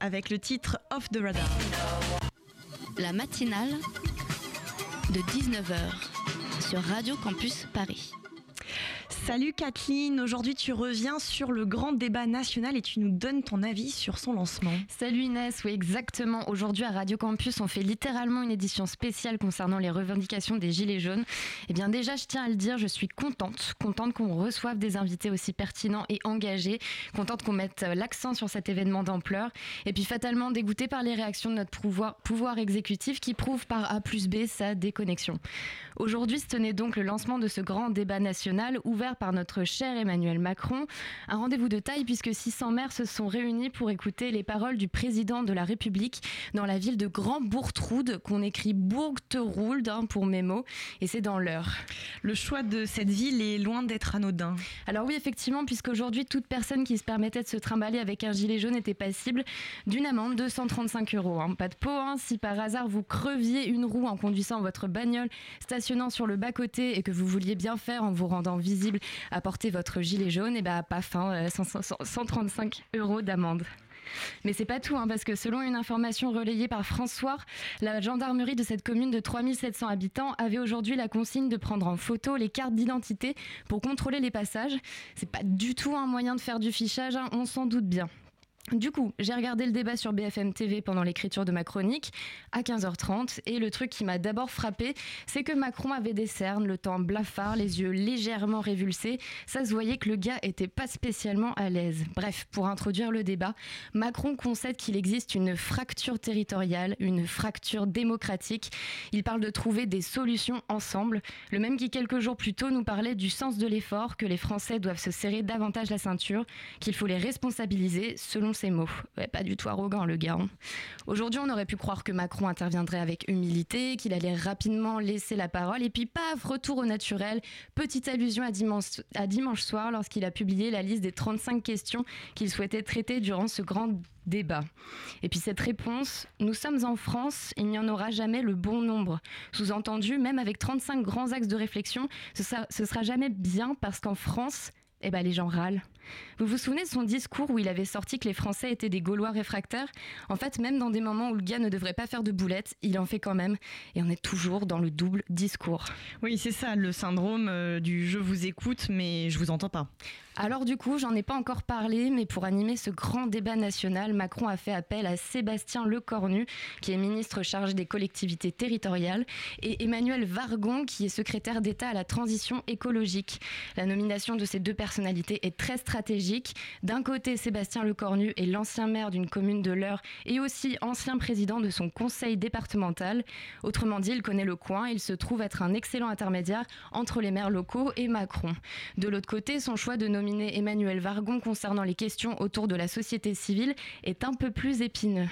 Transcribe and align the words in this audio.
avec 0.01 0.31
le 0.31 0.39
titre 0.39 0.79
Off 0.95 1.09
the 1.11 1.19
Radar. 1.19 1.49
La 2.99 3.13
matinale 3.13 3.75
de 5.11 5.21
19h 5.21 5.77
sur 6.69 6.81
Radio 6.83 7.17
Campus 7.17 7.67
Paris. 7.73 8.13
Salut 9.27 9.53
Kathleen, 9.53 10.21
aujourd'hui 10.21 10.55
tu 10.55 10.73
reviens 10.73 11.19
sur 11.19 11.51
le 11.51 11.67
grand 11.67 11.91
débat 11.91 12.27
national 12.27 12.77
et 12.77 12.81
tu 12.81 13.01
nous 13.01 13.11
donnes 13.11 13.43
ton 13.43 13.65
avis 13.65 13.91
sur 13.91 14.19
son 14.19 14.33
lancement. 14.33 14.71
Salut 14.87 15.23
Inès, 15.23 15.65
oui 15.65 15.73
exactement. 15.73 16.49
Aujourd'hui 16.49 16.85
à 16.85 16.93
Radio 16.93 17.17
Campus 17.17 17.61
on 17.61 17.67
fait 17.67 17.83
littéralement 17.83 18.43
une 18.43 18.53
édition 18.53 18.87
spéciale 18.87 19.39
concernant 19.39 19.81
les 19.81 19.91
revendications 19.91 20.55
des 20.59 20.71
Gilets 20.71 21.01
jaunes. 21.01 21.25
Eh 21.69 21.73
bien 21.73 21.89
déjà 21.89 22.15
je 22.15 22.27
tiens 22.27 22.45
à 22.45 22.49
le 22.49 22.55
dire, 22.55 22.79
je 22.79 22.87
suis 22.87 23.09
contente, 23.09 23.75
contente 23.83 24.13
qu'on 24.13 24.33
reçoive 24.33 24.79
des 24.79 24.97
invités 24.97 25.29
aussi 25.29 25.53
pertinents 25.53 26.05
et 26.09 26.21
engagés, 26.23 26.79
contente 27.17 27.43
qu'on 27.43 27.53
mette 27.53 27.85
l'accent 27.97 28.33
sur 28.33 28.49
cet 28.49 28.69
événement 28.69 29.03
d'ampleur 29.03 29.51
et 29.87 29.93
puis 29.93 30.05
fatalement 30.05 30.53
dégoûtée 30.53 30.87
par 30.87 31.03
les 31.03 31.15
réactions 31.17 31.51
de 31.51 31.57
notre 31.57 31.81
pouvoir, 31.81 32.15
pouvoir 32.19 32.59
exécutif 32.59 33.19
qui 33.19 33.35
prouve 33.35 33.67
par 33.67 33.93
A 33.93 34.01
plus 34.01 34.29
B 34.29 34.47
sa 34.47 34.77
déconnexion. 34.77 35.41
Aujourd'hui 35.97 36.39
ce 36.39 36.47
tenait 36.47 36.75
donc 36.75 36.95
le 36.95 37.03
lancement 37.03 37.41
de 37.41 37.49
ce 37.49 37.61
grand 37.61 37.91
débat 37.91 38.21
national 38.21 38.79
ouvert 38.85 39.16
offert 39.17 39.27
par 39.27 39.33
notre 39.33 39.65
cher 39.65 39.97
Emmanuel 39.97 40.39
Macron. 40.39 40.87
Un 41.29 41.37
rendez-vous 41.37 41.69
de 41.69 41.79
taille 41.79 42.05
puisque 42.05 42.35
600 42.35 42.71
maires 42.71 42.93
se 42.93 43.05
sont 43.05 43.27
réunis 43.27 43.71
pour 43.71 43.91
écouter 43.91 44.31
les 44.31 44.43
paroles 44.43 44.77
du 44.77 44.89
président 44.89 45.43
de 45.43 45.53
la 45.53 45.65
République 45.65 46.23
dans 46.55 46.67
la 46.67 46.79
ville 46.79 46.97
de 46.97 47.07
Grand 47.07 47.41
Bourtroude, 47.41 48.19
qu'on 48.19 48.43
écrit 48.43 48.73
Bourgterould 48.75 49.89
hein, 49.89 50.07
pour 50.07 50.27
mes 50.27 50.43
mots, 50.43 50.65
et 51.01 51.07
c'est 51.07 51.21
dans 51.21 51.39
l'heure. 51.39 51.71
Le 52.23 52.35
choix 52.35 52.63
de 52.63 52.85
cette 52.85 53.11
ville 53.11 53.41
est 53.41 53.59
loin 53.59 53.83
d'être 53.83 54.15
anodin. 54.15 54.57
Alors 54.87 55.07
oui, 55.07 55.15
effectivement, 55.17 55.65
puisqu'aujourd'hui, 55.65 56.25
toute 56.25 56.47
personne 56.47 56.85
qui 56.85 56.99
se 56.99 57.05
permettait 57.05 57.43
de 57.43 57.49
se 57.49 57.57
trimballer 57.57 57.99
avec 57.99 58.25
un 58.25 58.33
gilet 58.33 58.59
jaune 58.59 58.77
était 58.77 58.95
passible 58.95 59.45
d'une 59.87 60.07
amende 60.07 60.37
de 60.37 60.49
135 60.49 61.15
euros. 61.15 61.41
Hein. 61.41 61.55
Pas 61.55 61.69
de 61.69 61.77
peau, 61.77 61.91
hein. 61.91 62.17
si 62.19 62.39
par 62.39 62.59
hasard 62.59 62.89
vous 62.89 63.03
creviez 63.03 63.67
une 63.67 63.85
roue 63.85 64.07
en 64.07 64.17
conduisant 64.17 64.61
votre 64.61 64.89
bagnole, 64.89 65.29
stationnant 65.61 66.11
sur 66.11 66.27
le 66.27 66.37
bas-côté 66.37 66.99
et 66.99 67.03
que 67.03 67.11
vous 67.11 67.27
vouliez 67.27 67.55
bien 67.55 67.77
faire 67.77 68.03
en 68.03 68.13
vous 68.13 68.27
rendant 68.27 68.57
visible 68.57 68.99
à 69.31 69.41
porter 69.41 69.71
votre 69.71 70.01
gilet 70.01 70.31
jaune, 70.31 70.57
et 70.57 70.63
bah 70.63 70.83
pas 70.83 71.03
fin, 71.03 71.49
135 71.49 72.85
euros 72.97 73.23
d'amende. 73.23 73.65
Mais 74.45 74.53
c'est 74.53 74.65
pas 74.65 74.81
tout, 74.81 74.97
hein, 74.97 75.07
parce 75.09 75.25
que 75.25 75.35
selon 75.35 75.63
une 75.63 75.75
information 75.75 76.31
relayée 76.31 76.69
par 76.69 76.85
François, 76.85 77.39
la 77.81 78.01
gendarmerie 78.01 78.57
de 78.57 78.63
cette 78.63 78.83
commune 78.83 79.11
de 79.11 79.21
3700 79.21 79.89
habitants 79.89 80.33
avait 80.39 80.59
aujourd'hui 80.59 80.97
la 80.97 81.09
consigne 81.09 81.49
de 81.49 81.57
prendre 81.57 81.87
en 81.87 81.97
photo 81.97 82.37
les 82.37 82.49
cartes 82.49 82.75
d'identité 82.75 83.35
pour 83.69 83.81
contrôler 83.81 84.21
les 84.21 84.31
passages. 84.31 84.77
C'est 85.15 85.31
pas 85.31 85.43
du 85.43 85.75
tout 85.75 85.97
un 85.97 86.07
moyen 86.07 86.35
de 86.35 86.41
faire 86.41 86.61
du 86.61 86.73
fichage, 86.73 87.17
hein, 87.17 87.29
on 87.33 87.45
s'en 87.45 87.67
doute 87.67 87.87
bien. 87.87 88.09
Du 88.73 88.91
coup, 88.91 89.13
j'ai 89.21 89.33
regardé 89.33 89.65
le 89.65 89.71
débat 89.71 89.97
sur 89.97 90.13
BFM 90.13 90.53
TV 90.53 90.83
pendant 90.83 91.05
l'écriture 91.05 91.45
de 91.45 91.53
ma 91.53 91.63
chronique 91.63 92.13
à 92.51 92.63
15h30 92.63 93.39
et 93.47 93.61
le 93.61 93.71
truc 93.71 93.91
qui 93.91 94.05
m'a 94.05 94.19
d'abord 94.19 94.51
frappé, 94.51 94.95
c'est 95.29 95.45
que 95.45 95.53
Macron 95.53 95.93
avait 95.93 96.15
des 96.15 96.27
cernes, 96.27 96.67
le 96.67 96.77
temps 96.77 96.99
blafard, 96.99 97.55
les 97.55 97.81
yeux 97.81 97.91
légèrement 97.91 98.61
révulsés. 98.61 99.19
Ça 99.47 99.65
se 99.65 99.71
voyait 99.71 99.99
que 99.99 100.09
le 100.09 100.17
gars 100.17 100.39
était 100.43 100.67
pas 100.67 100.89
spécialement 100.89 101.55
à 101.55 101.71
l'aise. 101.71 102.05
Bref, 102.17 102.49
pour 102.51 102.67
introduire 102.67 103.13
le 103.13 103.23
débat, 103.23 103.55
Macron 103.95 104.35
concède 104.35 104.77
qu'il 104.77 104.97
existe 104.97 105.37
une 105.37 105.57
fracture 105.57 106.19
territoriale, 106.19 106.97
une 106.99 107.25
fracture 107.25 107.87
démocratique. 107.87 108.73
Il 109.13 109.23
parle 109.23 109.43
de 109.43 109.51
trouver 109.51 109.87
des 109.87 110.03
solutions 110.03 110.61
ensemble. 110.69 111.23
Le 111.53 111.61
même 111.61 111.77
qui 111.77 111.89
quelques 111.89 112.19
jours 112.19 112.37
plus 112.37 112.55
tôt 112.55 112.71
nous 112.71 112.83
parlait 112.83 113.15
du 113.15 113.31
sens 113.31 113.59
de 113.59 113.67
l'effort, 113.69 114.17
que 114.17 114.27
les 114.27 114.37
Français 114.37 114.81
doivent 114.81 114.99
se 114.99 115.13
serrer 115.13 115.45
davantage 115.45 115.89
la 115.89 115.99
ceinture, 115.99 116.45
qu'il 116.81 116.95
faut 116.95 117.07
les 117.07 117.17
responsabiliser 117.17 118.17
selon 118.17 118.56
mots. 118.65 118.89
pas 119.33 119.43
du 119.43 119.57
tout 119.57 119.69
arrogant, 119.69 120.05
le 120.05 120.17
gars. 120.17 120.39
Aujourd'hui, 121.07 121.41
on 121.43 121.49
aurait 121.51 121.67
pu 121.67 121.77
croire 121.77 122.05
que 122.05 122.13
Macron 122.13 122.49
interviendrait 122.49 122.99
avec 122.99 123.25
humilité, 123.29 123.97
qu'il 123.97 124.13
allait 124.13 124.35
rapidement 124.35 124.99
laisser 124.99 125.37
la 125.37 125.49
parole, 125.49 125.83
et 125.83 125.91
puis 125.91 126.07
paf, 126.07 126.43
retour 126.45 126.79
au 126.79 126.85
naturel. 126.85 127.41
Petite 127.75 128.09
allusion 128.09 128.43
à 128.43 128.51
dimanche, 128.51 129.01
à 129.15 129.27
dimanche 129.27 129.63
soir, 129.63 129.91
lorsqu'il 129.91 130.25
a 130.25 130.31
publié 130.31 130.71
la 130.71 130.83
liste 130.83 131.03
des 131.03 131.13
35 131.13 131.63
questions 131.63 132.05
qu'il 132.35 132.51
souhaitait 132.51 132.83
traiter 132.83 133.21
durant 133.21 133.49
ce 133.49 133.63
grand 133.63 134.01
débat. 134.27 134.65
Et 135.23 135.29
puis 135.29 135.39
cette 135.39 135.61
réponse, 135.61 136.27
nous 136.41 136.55
sommes 136.55 136.85
en 136.85 136.97
France, 136.97 137.53
il 137.57 137.67
n'y 137.67 137.79
en 137.79 137.89
aura 137.89 138.11
jamais 138.11 138.43
le 138.43 138.55
bon 138.55 138.83
nombre. 138.83 139.21
Sous-entendu, 139.53 140.19
même 140.19 140.39
avec 140.39 140.59
35 140.59 141.03
grands 141.03 141.33
axes 141.33 141.49
de 141.49 141.57
réflexion, 141.57 142.09
ce 142.35 142.43
sera, 142.43 142.67
ce 142.71 142.85
sera 142.85 143.03
jamais 143.03 143.29
bien 143.29 143.77
parce 143.81 144.01
qu'en 144.01 144.15
France, 144.15 144.73
eh 145.07 145.11
ben, 145.11 145.23
les 145.23 145.33
gens 145.33 145.47
râlent. 145.47 145.83
Vous 146.39 146.47
vous 146.47 146.59
souvenez 146.59 146.83
de 146.83 146.89
son 146.89 147.05
discours 147.05 147.49
où 147.51 147.59
il 147.59 147.69
avait 147.69 147.85
sorti 147.85 148.19
que 148.19 148.27
les 148.27 148.35
Français 148.35 148.73
étaient 148.73 148.89
des 148.89 149.01
Gaulois 149.01 149.31
réfractaires? 149.31 149.89
En 150.29 150.37
fait, 150.37 150.59
même 150.59 150.79
dans 150.79 150.91
des 150.91 151.01
moments 151.01 151.31
où 151.31 151.35
le 151.35 151.43
gars 151.43 151.61
ne 151.61 151.69
devrait 151.69 151.93
pas 151.93 152.07
faire 152.07 152.23
de 152.23 152.33
boulettes, 152.33 152.75
il 152.83 152.99
en 152.99 153.07
fait 153.07 153.21
quand 153.21 153.35
même. 153.35 153.57
Et 153.95 154.03
on 154.03 154.09
est 154.09 154.21
toujours 154.21 154.67
dans 154.67 154.79
le 154.79 154.91
double 154.91 155.23
discours. 155.31 155.85
Oui, 156.23 156.39
c'est 156.39 156.51
ça, 156.51 156.75
le 156.75 156.91
syndrome 156.91 157.49
euh, 157.49 157.79
du 157.79 158.09
je 158.09 158.19
vous 158.19 158.47
écoute, 158.47 158.89
mais 158.91 159.31
je 159.31 159.39
vous 159.39 159.51
entends 159.51 159.69
pas. 159.69 159.89
Alors 160.39 160.67
du 160.67 160.77
coup, 160.77 160.99
j'en 160.99 161.15
ai 161.15 161.23
pas 161.23 161.35
encore 161.35 161.63
parlé, 161.63 162.11
mais 162.11 162.27
pour 162.27 162.45
animer 162.45 162.77
ce 162.77 162.91
grand 162.91 163.27
débat 163.27 163.57
national, 163.57 164.13
Macron 164.13 164.49
a 164.49 164.59
fait 164.59 164.73
appel 164.73 165.07
à 165.07 165.17
Sébastien 165.17 165.87
Lecornu, 165.87 166.45
qui 166.83 166.93
est 166.93 166.99
ministre 166.99 167.43
chargé 167.43 167.73
des 167.73 167.87
collectivités 167.87 168.53
territoriales, 168.53 169.25
et 169.63 169.83
Emmanuel 169.83 170.27
Vargon, 170.27 170.85
qui 170.85 171.07
est 171.07 171.09
secrétaire 171.09 171.63
d'État 171.63 171.89
à 171.89 171.95
la 171.95 172.05
transition 172.05 172.63
écologique. 172.67 173.41
La 173.79 173.87
nomination 173.87 174.37
de 174.37 174.45
ces 174.45 174.59
deux 174.59 174.75
personnalités 174.75 175.47
est 175.47 175.57
très 175.57 175.79
stratégique. 175.79 176.55
D'un 176.83 177.03
côté, 177.03 177.39
Sébastien 177.39 177.83
Lecornu 177.83 178.35
est 178.37 178.45
l'ancien 178.45 178.89
maire 178.89 179.11
d'une 179.11 179.31
commune 179.31 179.63
de 179.63 179.73
l'Eure 179.73 180.03
et 180.27 180.39
aussi 180.39 180.77
ancien 180.83 181.17
président 181.17 181.61
de 181.61 181.71
son 181.71 181.89
conseil 181.89 182.37
départemental. 182.37 183.25
Autrement 183.63 184.01
dit, 184.01 184.11
il 184.11 184.21
connaît 184.21 184.45
le 184.45 184.57
coin. 184.57 184.91
Il 184.91 185.01
se 185.01 185.15
trouve 185.15 185.41
être 185.41 185.63
un 185.63 185.73
excellent 185.73 186.09
intermédiaire 186.09 186.67
entre 186.93 187.23
les 187.23 187.31
maires 187.31 187.49
locaux 187.49 187.91
et 187.97 188.07
Macron. 188.07 188.55
De 188.99 189.09
l'autre 189.09 189.29
côté, 189.29 189.61
son 189.61 189.77
choix 189.77 189.97
de 189.97 190.07
Emmanuel 190.27 191.01
Vargon 191.01 191.41
concernant 191.41 191.83
les 191.83 191.95
questions 191.95 192.41
autour 192.41 192.69
de 192.69 192.75
la 192.75 192.89
société 192.89 193.35
civile 193.35 193.75
est 194.05 194.25
un 194.25 194.35
peu 194.35 194.51
plus 194.51 194.83
épineux. 194.83 195.29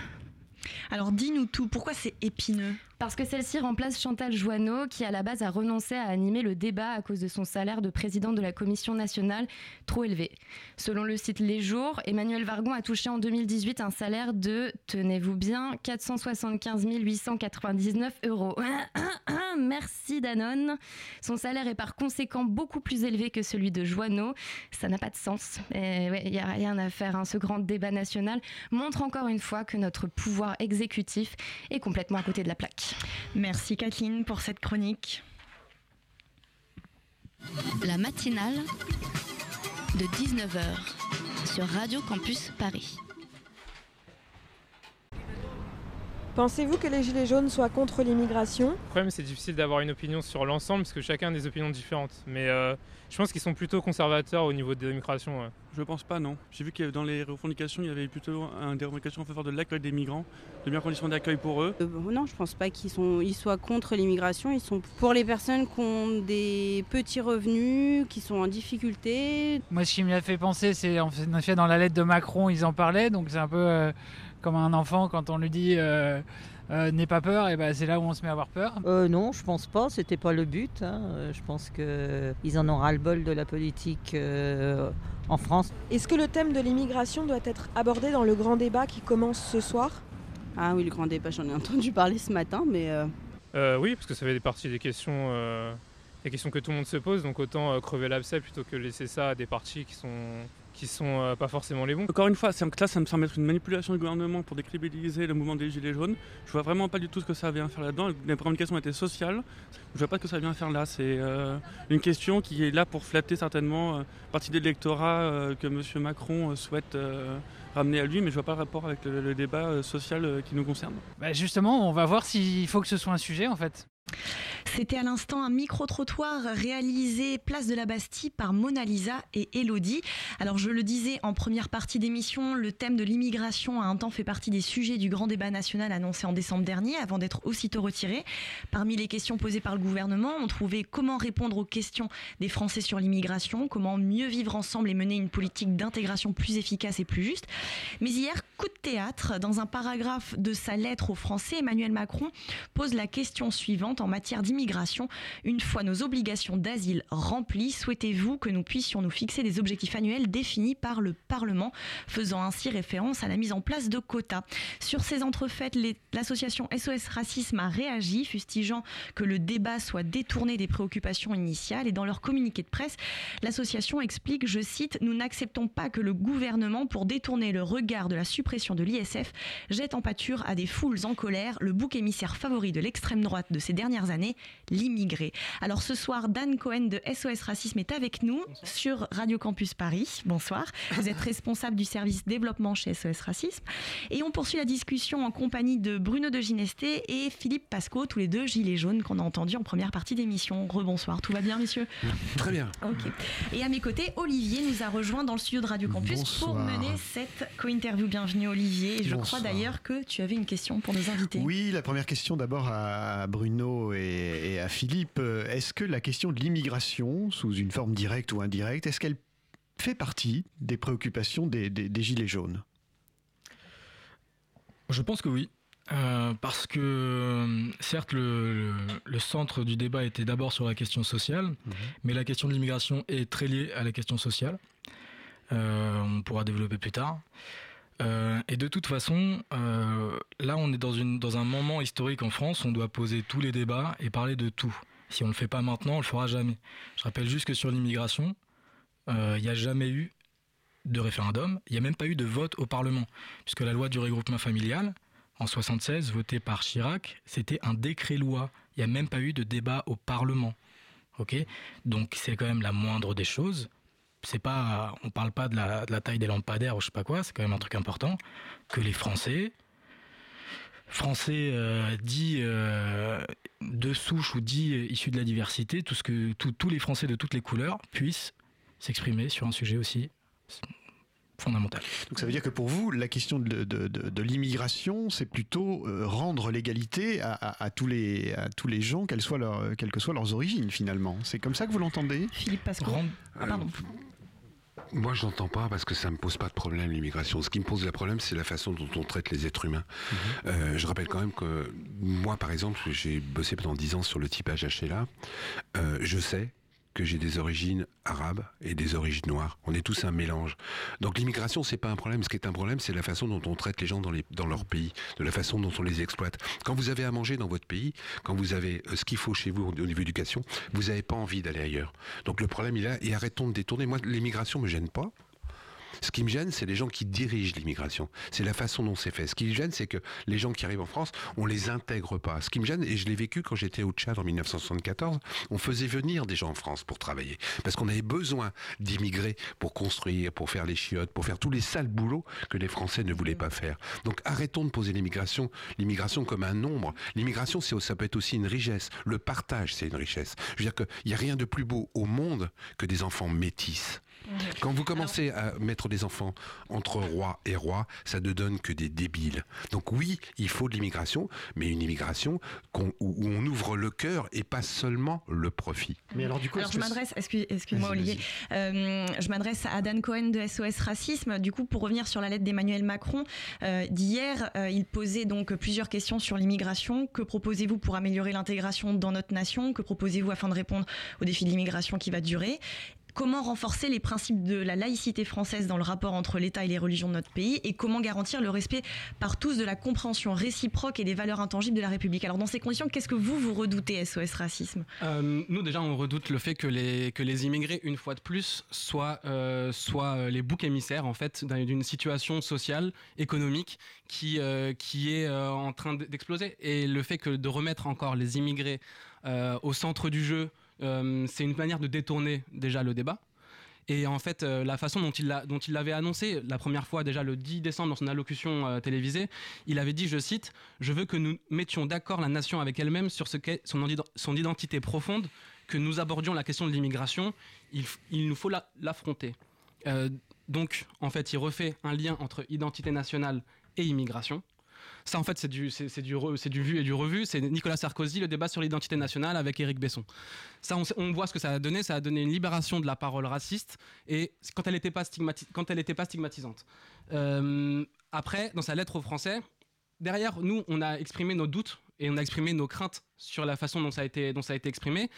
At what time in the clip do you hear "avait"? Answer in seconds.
57.91-58.09, 337.89-338.03, 419.79-419.93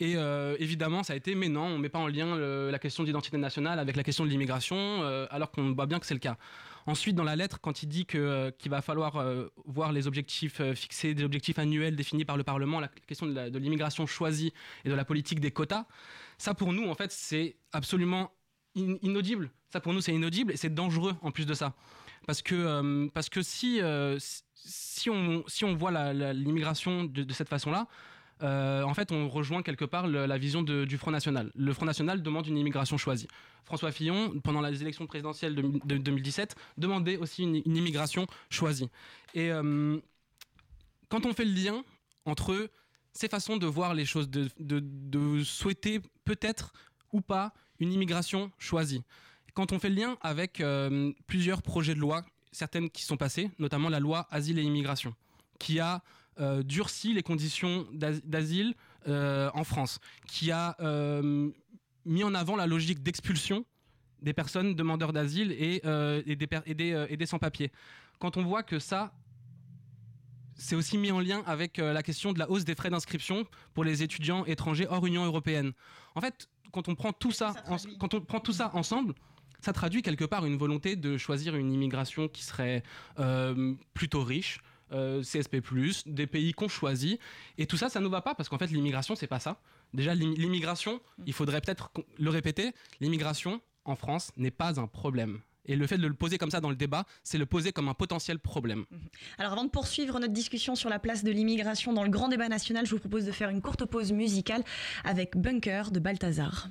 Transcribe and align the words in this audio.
Et 0.00 0.16
euh, 0.16 0.56
évidemment, 0.58 1.02
ça 1.02 1.12
a 1.12 1.16
été, 1.16 1.34
mais 1.34 1.48
non, 1.48 1.66
on 1.66 1.76
ne 1.76 1.82
met 1.82 1.88
pas 1.88 1.98
en 1.98 2.08
lien 2.08 2.36
la 2.36 2.78
question 2.78 3.04
d'identité 3.04 3.36
nationale 3.36 3.78
avec 3.78 3.96
la 3.96 4.02
question 4.02 4.24
de 4.24 4.30
l'immigration, 4.30 4.76
euh, 4.78 5.26
alors 5.30 5.50
qu'on 5.50 5.72
voit 5.72 5.86
bien 5.86 5.98
que 6.00 6.06
c'est 6.06 6.14
le 6.14 6.20
cas. 6.20 6.36
Ensuite, 6.86 7.16
dans 7.16 7.24
la 7.24 7.34
lettre, 7.34 7.60
quand 7.60 7.82
il 7.82 7.88
dit 7.88 8.06
euh, 8.14 8.52
qu'il 8.52 8.70
va 8.70 8.80
falloir 8.80 9.16
euh, 9.16 9.48
voir 9.64 9.90
les 9.92 10.06
objectifs 10.06 10.60
euh, 10.60 10.74
fixés, 10.74 11.14
des 11.14 11.24
objectifs 11.24 11.58
annuels 11.58 11.96
définis 11.96 12.24
par 12.24 12.36
le 12.36 12.44
Parlement, 12.44 12.78
la 12.78 12.86
question 12.88 13.26
de 13.26 13.58
l'immigration 13.58 14.06
choisie 14.06 14.52
et 14.84 14.88
de 14.88 14.94
la 14.94 15.04
politique 15.04 15.40
des 15.40 15.50
quotas, 15.50 15.86
ça 16.38 16.54
pour 16.54 16.72
nous, 16.72 16.88
en 16.88 16.94
fait, 16.94 17.10
c'est 17.10 17.56
absolument 17.72 18.30
inaudible. 18.76 19.50
Ça 19.72 19.80
pour 19.80 19.92
nous, 19.92 20.00
c'est 20.00 20.14
inaudible 20.14 20.52
et 20.52 20.56
c'est 20.56 20.72
dangereux 20.72 21.16
en 21.22 21.32
plus 21.32 21.46
de 21.46 21.54
ça. 21.54 21.74
Parce 22.26 22.42
que, 22.42 23.08
parce 23.08 23.28
que 23.28 23.42
si, 23.42 23.80
si, 24.54 25.10
on, 25.10 25.44
si 25.46 25.64
on 25.64 25.74
voit 25.74 26.12
l'immigration 26.12 27.04
de, 27.04 27.32
cette 27.32 27.48
façon-là, 27.48 27.88
euh, 28.42 28.82
en 28.82 28.92
fait, 28.94 29.12
on 29.12 29.28
rejoint 29.28 29.62
quelque 29.62 29.84
part 29.84 30.06
la 30.06 30.38
vision 30.38 30.62
du 30.62 30.98
Front 30.98 31.10
National. 31.10 31.50
Le 31.54 31.72
Front 31.72 31.86
National 31.86 32.22
demande 32.22 32.46
une 32.46 32.58
immigration 32.58 32.98
choisie. 32.98 33.28
François 33.64 33.92
Fillon, 33.92 34.38
pendant 34.40 34.60
les 34.60 34.82
élections 34.82 35.06
présidentielles 35.06 35.54
de, 35.54 35.96
2017, 35.98 36.54
demandait 36.76 37.16
aussi 37.16 37.42
une, 37.42 37.56
immigration 37.64 38.26
choisie. 38.50 38.88
Et 39.34 39.50
euh, 39.50 39.98
quand 41.08 41.26
on 41.26 41.32
fait 41.32 41.44
le 41.44 41.52
lien 41.52 41.82
entre 42.24 42.70
ces 43.12 43.28
façons 43.28 43.56
de 43.56 43.66
voir 43.66 43.94
les 43.94 44.04
choses, 44.04 44.28
de, 44.28 45.42
souhaiter 45.42 46.00
peut-être 46.24 46.72
ou 47.12 47.20
pas 47.20 47.54
une 47.80 47.92
immigration 47.92 48.50
choisie, 48.58 49.02
quand 49.54 49.72
on 49.72 49.78
fait 49.78 49.88
le 49.88 49.94
lien 49.94 50.18
avec 50.20 50.60
euh, 50.60 51.12
plusieurs 51.26 51.62
projets 51.62 51.94
de 51.94 52.00
loi, 52.00 52.24
certaines 52.52 52.90
qui 52.90 53.02
sont 53.02 53.16
passées, 53.16 53.50
notamment 53.58 53.88
la 53.88 54.00
loi 54.00 54.26
Asile 54.30 54.58
et 54.58 54.62
Immigration, 54.62 55.14
qui 55.58 55.80
a 55.80 56.02
euh, 56.38 56.62
durci 56.62 57.14
les 57.14 57.22
conditions 57.22 57.86
d'asile 57.92 58.74
euh, 59.08 59.50
en 59.54 59.64
France, 59.64 60.00
qui 60.26 60.50
a 60.50 60.76
euh, 60.80 61.50
mis 62.04 62.24
en 62.24 62.34
avant 62.34 62.56
la 62.56 62.66
logique 62.66 63.02
d'expulsion 63.02 63.64
des 64.20 64.34
personnes 64.34 64.74
demandeurs 64.74 65.14
d'asile 65.14 65.52
et, 65.52 65.82
et, 66.26 66.36
des, 66.36 67.06
et 67.08 67.16
des 67.16 67.26
sans-papiers. 67.26 67.70
Quand 68.18 68.36
on 68.36 68.42
voit 68.42 68.62
que 68.62 68.78
ça, 68.78 69.14
c'est 70.56 70.74
aussi 70.74 70.98
mis 70.98 71.10
en 71.10 71.20
lien 71.20 71.42
avec 71.46 71.78
la 71.78 72.02
question 72.02 72.32
de 72.32 72.38
la 72.38 72.50
hausse 72.50 72.64
des 72.64 72.74
frais 72.74 72.90
d'inscription 72.90 73.46
pour 73.74 73.84
les 73.84 74.02
étudiants 74.02 74.44
étrangers 74.46 74.86
hors 74.88 75.06
Union 75.06 75.24
européenne. 75.24 75.72
En 76.14 76.20
fait, 76.20 76.48
quand 76.72 76.88
on 76.88 76.94
prend 76.94 77.12
tout 77.12 77.30
ça, 77.30 77.54
quand 77.98 78.14
on 78.14 78.20
prend 78.20 78.40
tout 78.40 78.54
ça 78.54 78.70
ensemble, 78.74 79.14
ça 79.60 79.72
traduit 79.72 80.02
quelque 80.02 80.24
part 80.24 80.46
une 80.46 80.56
volonté 80.56 80.96
de 80.96 81.18
choisir 81.18 81.56
une 81.56 81.72
immigration 81.72 82.26
qui 82.28 82.42
serait 82.42 82.82
plutôt 83.94 84.24
riche, 84.24 84.60
euh, 84.92 85.22
CSP+, 85.22 85.60
des 86.06 86.26
pays 86.26 86.52
qu'on 86.52 86.68
choisit. 86.68 87.20
Et 87.58 87.66
tout 87.66 87.76
ça, 87.76 87.88
ça 87.88 88.00
nous 88.00 88.10
va 88.10 88.22
pas 88.22 88.34
parce 88.34 88.48
qu'en 88.48 88.58
fait, 88.58 88.68
l'immigration, 88.68 89.14
c'est 89.14 89.26
pas 89.26 89.40
ça. 89.40 89.60
Déjà, 89.94 90.14
l'immigration, 90.14 91.00
il 91.26 91.32
faudrait 91.32 91.60
peut-être 91.60 91.90
le 92.18 92.30
répéter, 92.30 92.72
l'immigration 93.00 93.60
en 93.84 93.96
France 93.96 94.32
n'est 94.36 94.50
pas 94.50 94.80
un 94.80 94.86
problème. 94.86 95.40
Et 95.66 95.76
le 95.76 95.86
fait 95.86 95.98
de 95.98 96.06
le 96.06 96.14
poser 96.14 96.38
comme 96.38 96.50
ça 96.50 96.60
dans 96.60 96.70
le 96.70 96.76
débat, 96.76 97.04
c'est 97.24 97.38
le 97.38 97.46
poser 97.46 97.72
comme 97.72 97.88
un 97.88 97.94
potentiel 97.94 98.38
problème. 98.38 98.84
Mhm. 98.90 99.00
Alors 99.38 99.52
avant 99.52 99.64
de 99.64 99.70
poursuivre 99.70 100.18
notre 100.20 100.32
discussion 100.32 100.74
sur 100.74 100.88
la 100.88 100.98
place 100.98 101.24
de 101.24 101.30
l'immigration 101.30 101.92
dans 101.92 102.04
le 102.04 102.10
grand 102.10 102.28
débat 102.28 102.48
national, 102.48 102.86
je 102.86 102.92
vous 102.92 103.00
propose 103.00 103.24
de 103.24 103.32
faire 103.32 103.50
une 103.50 103.60
courte 103.60 103.84
pause 103.84 104.12
musicale 104.12 104.62
avec 105.04 105.36
Bunker 105.36 105.90
de 105.90 105.98
Balthazar. 105.98 106.68